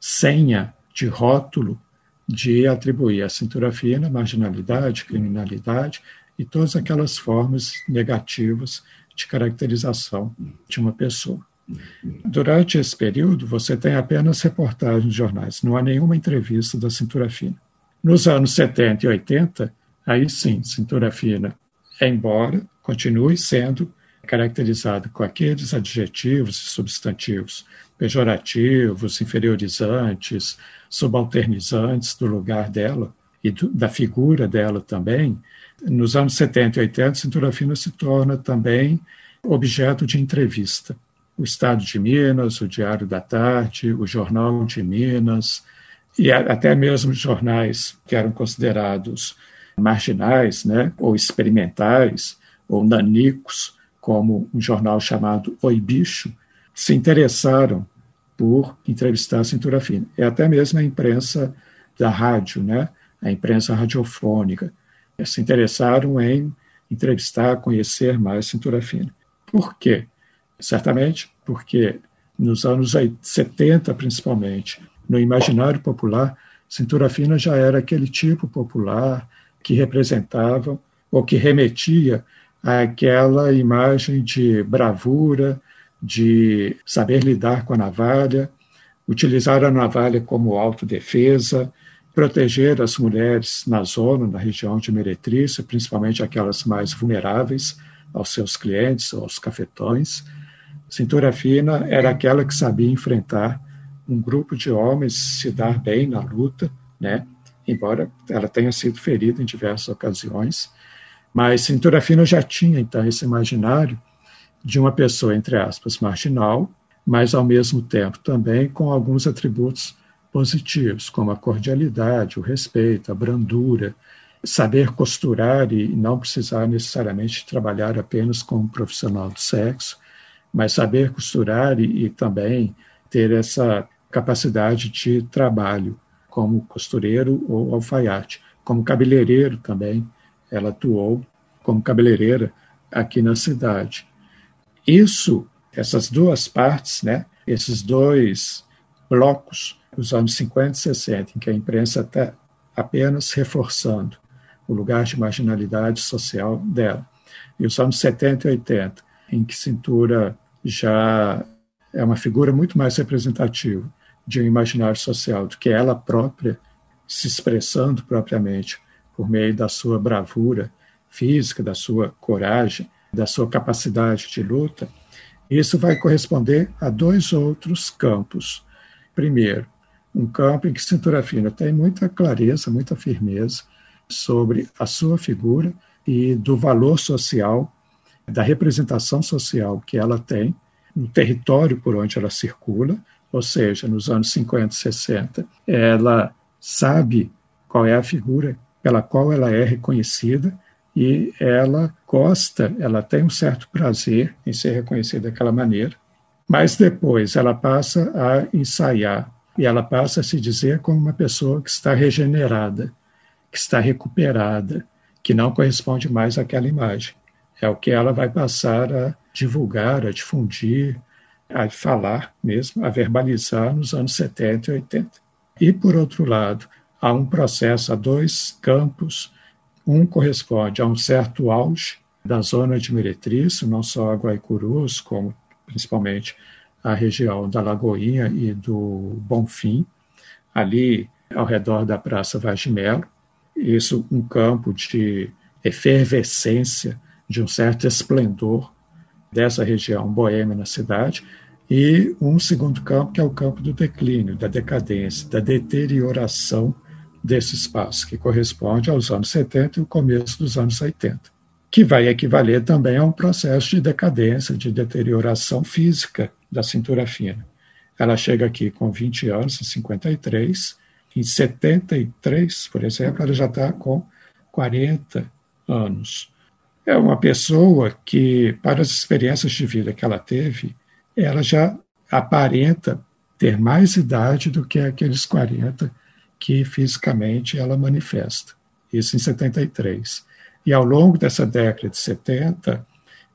senha, 0.00 0.72
de 0.94 1.06
rótulo 1.06 1.78
de 2.28 2.66
atribuir 2.66 3.22
à 3.22 3.28
cintura 3.28 3.72
fina 3.72 4.10
marginalidade, 4.10 5.06
criminalidade 5.06 6.02
e 6.38 6.44
todas 6.44 6.76
aquelas 6.76 7.16
formas 7.16 7.72
negativas 7.88 8.82
de 9.16 9.26
caracterização 9.26 10.34
de 10.68 10.78
uma 10.78 10.92
pessoa. 10.92 11.40
Durante 12.24 12.78
esse 12.78 12.96
período, 12.96 13.46
você 13.46 13.76
tem 13.76 13.94
apenas 13.94 14.40
reportagens 14.42 15.10
de 15.10 15.16
jornais, 15.16 15.62
não 15.62 15.76
há 15.76 15.82
nenhuma 15.82 16.16
entrevista 16.16 16.78
da 16.78 16.90
cintura 16.90 17.28
fina. 17.28 17.56
Nos 18.02 18.28
anos 18.28 18.52
70 18.54 19.06
e 19.06 19.08
80, 19.08 19.74
aí 20.06 20.28
sim, 20.30 20.62
cintura 20.62 21.10
fina, 21.10 21.54
embora 22.00 22.62
continue 22.82 23.36
sendo 23.36 23.92
caracterizado 24.26 25.08
com 25.08 25.22
aqueles 25.22 25.74
adjetivos 25.74 26.56
e 26.56 26.70
substantivos 26.70 27.66
pejorativos, 27.98 29.20
inferiorizantes, 29.20 30.56
subalternizantes 30.88 32.14
do 32.14 32.26
lugar 32.26 32.70
dela 32.70 33.12
e 33.42 33.50
do, 33.50 33.68
da 33.68 33.88
figura 33.88 34.46
dela 34.46 34.80
também, 34.80 35.38
nos 35.82 36.16
anos 36.16 36.34
70 36.34 36.78
e 36.78 36.82
80, 36.82 37.14
cintura 37.14 37.52
fina 37.52 37.76
se 37.76 37.90
torna 37.92 38.36
também 38.36 39.00
objeto 39.42 40.06
de 40.06 40.20
entrevista. 40.20 40.96
O 41.36 41.44
Estado 41.44 41.84
de 41.84 41.98
Minas, 41.98 42.60
o 42.60 42.66
Diário 42.66 43.06
da 43.06 43.20
Tarde, 43.20 43.92
o 43.92 44.06
Jornal 44.06 44.64
de 44.64 44.82
Minas, 44.82 45.62
e 46.18 46.32
até 46.32 46.74
mesmo 46.74 47.12
jornais 47.12 47.96
que 48.06 48.16
eram 48.16 48.32
considerados 48.32 49.36
marginais, 49.76 50.64
né, 50.64 50.92
ou 50.98 51.14
experimentais, 51.14 52.36
ou 52.68 52.84
nanicos, 52.84 53.76
como 54.00 54.48
um 54.52 54.60
jornal 54.60 55.00
chamado 55.00 55.56
Oi 55.62 55.78
Bicho, 55.80 56.32
se 56.78 56.94
interessaram 56.94 57.84
por 58.36 58.78
entrevistar 58.86 59.40
a 59.40 59.44
cintura 59.44 59.80
fina. 59.80 60.06
E 60.16 60.22
até 60.22 60.48
mesmo 60.48 60.78
a 60.78 60.82
imprensa 60.82 61.52
da 61.98 62.08
rádio, 62.08 62.62
né, 62.62 62.88
a 63.20 63.32
imprensa 63.32 63.74
radiofônica, 63.74 64.72
se 65.24 65.40
interessaram 65.40 66.20
em 66.20 66.54
entrevistar, 66.88 67.56
conhecer 67.56 68.16
mais 68.16 68.46
cintura 68.46 68.80
fina. 68.80 69.12
Por 69.44 69.76
quê? 69.76 70.06
Certamente 70.60 71.28
porque 71.44 71.98
nos 72.38 72.64
anos 72.64 72.94
70, 73.22 73.92
principalmente, 73.94 74.80
no 75.10 75.18
imaginário 75.18 75.80
popular, 75.80 76.38
cintura 76.68 77.08
fina 77.08 77.36
já 77.36 77.56
era 77.56 77.78
aquele 77.78 78.06
tipo 78.06 78.46
popular 78.46 79.28
que 79.64 79.74
representava 79.74 80.78
ou 81.10 81.24
que 81.24 81.34
remetia 81.34 82.24
àquela 82.62 83.52
imagem 83.52 84.22
de 84.22 84.62
bravura, 84.62 85.60
de 86.02 86.76
saber 86.86 87.22
lidar 87.24 87.64
com 87.64 87.74
a 87.74 87.76
navalha, 87.76 88.50
utilizar 89.06 89.64
a 89.64 89.70
navalha 89.70 90.20
como 90.20 90.56
autodefesa, 90.56 91.72
proteger 92.14 92.80
as 92.82 92.98
mulheres 92.98 93.64
na 93.66 93.82
zona, 93.84 94.26
na 94.26 94.38
região 94.38 94.78
de 94.78 94.90
meretriz, 94.90 95.56
principalmente 95.58 96.22
aquelas 96.22 96.64
mais 96.64 96.92
vulneráveis 96.92 97.78
aos 98.12 98.32
seus 98.32 98.56
clientes, 98.56 99.12
aos 99.14 99.38
cafetões. 99.38 100.24
Cintura 100.88 101.32
fina 101.32 101.86
era 101.88 102.10
aquela 102.10 102.44
que 102.44 102.54
sabia 102.54 102.90
enfrentar 102.90 103.60
um 104.08 104.20
grupo 104.20 104.56
de 104.56 104.70
homens 104.70 105.14
se 105.40 105.50
dar 105.50 105.78
bem 105.78 106.06
na 106.06 106.20
luta, 106.20 106.70
né? 106.98 107.26
embora 107.68 108.10
ela 108.28 108.48
tenha 108.48 108.72
sido 108.72 108.98
ferida 108.98 109.42
em 109.42 109.44
diversas 109.44 109.88
ocasiões. 109.88 110.70
Mas 111.32 111.60
Cintura 111.60 112.00
Fina 112.00 112.24
já 112.24 112.42
tinha, 112.42 112.80
então, 112.80 113.06
esse 113.06 113.24
imaginário 113.24 114.00
de 114.64 114.78
uma 114.78 114.92
pessoa, 114.92 115.34
entre 115.34 115.56
aspas, 115.56 115.98
marginal, 115.98 116.70
mas, 117.06 117.34
ao 117.34 117.44
mesmo 117.44 117.80
tempo, 117.80 118.18
também 118.18 118.68
com 118.68 118.92
alguns 118.92 119.26
atributos 119.26 119.96
positivos, 120.32 121.08
como 121.08 121.30
a 121.30 121.36
cordialidade, 121.36 122.38
o 122.38 122.42
respeito, 122.42 123.10
a 123.10 123.14
brandura, 123.14 123.94
saber 124.44 124.92
costurar 124.92 125.72
e 125.72 125.88
não 125.88 126.18
precisar 126.18 126.66
necessariamente 126.66 127.46
trabalhar 127.46 127.98
apenas 127.98 128.42
como 128.42 128.68
profissional 128.68 129.30
do 129.30 129.40
sexo, 129.40 129.98
mas 130.52 130.72
saber 130.72 131.10
costurar 131.12 131.80
e, 131.80 132.04
e 132.04 132.10
também 132.10 132.74
ter 133.10 133.30
essa 133.32 133.88
capacidade 134.10 134.88
de 134.88 135.22
trabalho 135.22 135.98
como 136.28 136.60
costureiro 136.66 137.44
ou 137.48 137.74
alfaiate. 137.74 138.40
Como 138.64 138.84
cabeleireiro 138.84 139.56
também, 139.56 140.06
ela 140.50 140.70
atuou 140.70 141.24
como 141.62 141.82
cabeleireira 141.82 142.52
aqui 142.92 143.20
na 143.20 143.34
cidade. 143.34 144.06
Isso, 144.88 145.46
essas 145.70 146.08
duas 146.10 146.48
partes, 146.48 147.02
né, 147.02 147.26
esses 147.46 147.82
dois 147.82 148.64
blocos, 149.10 149.78
os 149.94 150.14
anos 150.14 150.34
50 150.34 150.72
e 150.72 150.80
60, 150.80 151.32
em 151.36 151.38
que 151.38 151.50
a 151.50 151.52
imprensa 151.52 152.00
está 152.00 152.32
apenas 152.74 153.30
reforçando 153.32 154.16
o 154.66 154.72
lugar 154.72 155.04
de 155.04 155.20
marginalidade 155.20 156.00
social 156.00 156.56
dela, 156.64 157.06
e 157.60 157.66
os 157.66 157.78
anos 157.78 158.00
70 158.00 158.48
e 158.48 158.50
80, 158.52 159.02
em 159.30 159.44
que 159.44 159.54
cintura 159.54 160.38
já 160.64 161.44
é 161.92 162.02
uma 162.02 162.16
figura 162.16 162.50
muito 162.50 162.78
mais 162.78 162.96
representativa 162.96 163.86
de 164.26 164.40
um 164.40 164.44
imaginário 164.44 164.98
social 164.98 165.46
do 165.46 165.58
que 165.58 165.68
ela 165.68 165.94
própria 165.94 166.58
se 167.06 167.26
expressando 167.26 168.04
propriamente 168.04 168.80
por 169.14 169.28
meio 169.28 169.54
da 169.54 169.68
sua 169.68 169.98
bravura 169.98 170.72
física, 171.10 171.62
da 171.62 171.74
sua 171.74 172.14
coragem, 172.20 172.88
da 173.12 173.26
sua 173.26 173.48
capacidade 173.48 174.28
de 174.28 174.42
luta, 174.42 174.88
isso 175.50 175.78
vai 175.78 175.96
corresponder 175.96 176.70
a 176.80 176.90
dois 176.90 177.32
outros 177.32 177.90
campos. 177.90 178.64
Primeiro, 179.14 179.66
um 180.14 180.26
campo 180.26 180.68
em 180.68 180.72
que 180.72 180.82
Cintura 180.82 181.22
Fina 181.22 181.50
tem 181.50 181.72
muita 181.72 182.08
clareza, 182.08 182.70
muita 182.70 182.94
firmeza 182.96 183.62
sobre 184.08 184.68
a 184.78 184.86
sua 184.86 185.16
figura 185.18 185.72
e 186.06 186.34
do 186.34 186.56
valor 186.56 186.98
social, 186.98 187.72
da 188.26 188.42
representação 188.42 189.22
social 189.22 189.82
que 189.86 189.96
ela 189.96 190.18
tem 190.18 190.54
no 190.94 191.08
território 191.08 191.80
por 191.80 191.94
onde 191.96 192.18
ela 192.18 192.30
circula, 192.30 192.98
ou 193.30 193.42
seja, 193.42 193.86
nos 193.86 194.10
anos 194.10 194.30
50 194.32 194.72
e 194.72 194.76
60, 194.76 195.46
ela 195.66 196.34
sabe 196.60 197.30
qual 197.68 197.86
é 197.86 197.94
a 197.94 198.02
figura 198.02 198.58
pela 198.82 199.02
qual 199.02 199.32
ela 199.32 199.50
é 199.50 199.64
reconhecida 199.64 200.58
e 201.00 201.32
ela 201.38 201.94
gosta, 202.08 202.74
ela 202.80 203.00
tem 203.00 203.22
um 203.22 203.30
certo 203.30 203.68
prazer 203.68 204.34
em 204.44 204.52
ser 204.52 204.72
reconhecida 204.72 205.30
daquela 205.30 205.52
maneira, 205.52 205.94
mas 206.48 206.74
depois 206.74 207.36
ela 207.36 207.54
passa 207.54 208.10
a 208.16 208.56
ensaiar 208.56 209.30
e 209.56 209.64
ela 209.64 209.80
passa 209.80 210.18
a 210.18 210.24
se 210.24 210.40
dizer 210.40 210.80
como 210.80 210.98
uma 210.98 211.12
pessoa 211.12 211.62
que 211.62 211.70
está 211.70 211.94
regenerada, 211.94 212.92
que 213.52 213.58
está 213.58 213.78
recuperada, 213.78 214.84
que 215.22 215.32
não 215.32 215.52
corresponde 215.52 216.12
mais 216.12 216.36
àquela 216.36 216.66
imagem. 216.66 217.14
É 217.62 217.68
o 217.68 217.76
que 217.76 217.92
ela 217.92 218.12
vai 218.12 218.28
passar 218.28 218.92
a 218.92 219.14
divulgar, 219.32 220.04
a 220.04 220.10
difundir, 220.10 221.00
a 221.48 221.70
falar 221.70 222.34
mesmo, 222.42 222.84
a 222.84 222.88
verbalizar 222.88 223.72
nos 223.72 223.94
anos 223.94 224.16
70 224.16 224.72
e 224.72 224.74
80. 224.74 225.10
E, 225.60 225.72
por 225.72 225.94
outro 225.94 226.24
lado, 226.24 226.66
há 227.00 227.12
um 227.12 227.24
processo, 227.24 227.92
há 227.92 227.96
dois 227.96 228.58
campos. 228.60 229.32
Um 229.88 230.04
corresponde 230.04 230.82
a 230.82 230.86
um 230.86 230.94
certo 230.94 231.50
auge 231.50 231.96
da 232.22 232.42
zona 232.42 232.78
de 232.78 232.92
meretriz, 232.92 233.62
não 233.62 233.82
só 233.82 234.12
a 234.12 234.16
Guaicurus, 234.16 235.00
como 235.00 235.34
principalmente 235.64 236.36
a 236.84 236.92
região 236.92 237.48
da 237.48 237.62
Lagoinha 237.62 238.26
e 238.26 238.52
do 238.52 239.16
Bonfim, 239.22 239.86
ali 240.54 241.08
ao 241.34 241.46
redor 241.46 241.86
da 241.86 241.96
Praça 241.96 242.38
Vagimelo. 242.38 243.02
Isso 243.56 244.04
um 244.12 244.20
campo 244.20 244.74
de 244.74 245.30
efervescência, 245.64 247.00
de 247.26 247.42
um 247.42 247.48
certo 247.48 247.86
esplendor 247.86 248.70
dessa 249.32 249.64
região 249.64 250.06
boêmia 250.06 250.54
na 250.54 250.66
cidade, 250.66 251.24
e 251.70 252.14
um 252.20 252.38
segundo 252.38 252.82
campo, 252.82 253.12
que 253.12 253.22
é 253.22 253.24
o 253.24 253.30
campo 253.30 253.62
do 253.62 253.72
declínio, 253.72 254.36
da 254.36 254.48
decadência, 254.48 255.26
da 255.30 255.40
deterioração 255.40 256.74
desse 257.28 257.54
espaço, 257.54 258.06
que 258.06 258.18
corresponde 258.18 258.90
aos 258.90 259.10
anos 259.10 259.30
70 259.30 259.78
e 259.78 259.82
o 259.82 259.86
começo 259.86 260.38
dos 260.38 260.58
anos 260.58 260.80
80, 260.80 261.20
que 261.70 261.84
vai 261.84 262.08
equivaler 262.08 262.64
também 262.64 262.96
a 262.96 263.04
um 263.04 263.12
processo 263.12 263.70
de 263.70 263.80
decadência, 263.80 264.56
de 264.56 264.72
deterioração 264.72 265.62
física 265.62 266.32
da 266.50 266.62
cintura 266.62 267.06
fina. 267.06 267.46
Ela 267.98 268.16
chega 268.16 268.46
aqui 268.46 268.70
com 268.70 268.90
20 268.90 269.28
anos, 269.28 269.60
em 269.60 269.64
53, 269.64 270.76
em 271.14 271.22
73, 271.22 272.68
por 272.68 272.84
exemplo, 272.84 273.22
ela 273.22 273.32
já 273.32 273.46
está 273.46 273.72
com 273.72 274.04
40 274.50 275.24
anos 275.68 276.30
é 276.88 276.96
uma 276.96 277.18
pessoa 277.18 277.94
que, 278.02 278.54
para 278.62 278.80
as 278.80 278.88
experiências 278.88 279.52
de 279.52 279.66
vida 279.66 279.92
que 279.92 280.06
ela 280.06 280.18
teve, 280.18 280.74
ela 281.14 281.42
já 281.42 281.76
aparenta 282.10 282.98
ter 283.36 283.58
mais 283.60 283.96
idade 283.96 284.50
do 284.50 284.64
que 284.64 284.78
aqueles 284.78 285.26
40 285.26 285.90
que 286.38 286.64
fisicamente 286.64 287.58
ela 287.58 287.76
manifesta. 287.76 288.52
Isso 288.92 289.16
em 289.16 289.18
73. 289.18 290.24
E 290.64 290.72
ao 290.72 290.84
longo 290.84 291.18
dessa 291.18 291.46
década 291.46 291.88
de 291.88 291.96
70, 291.96 292.86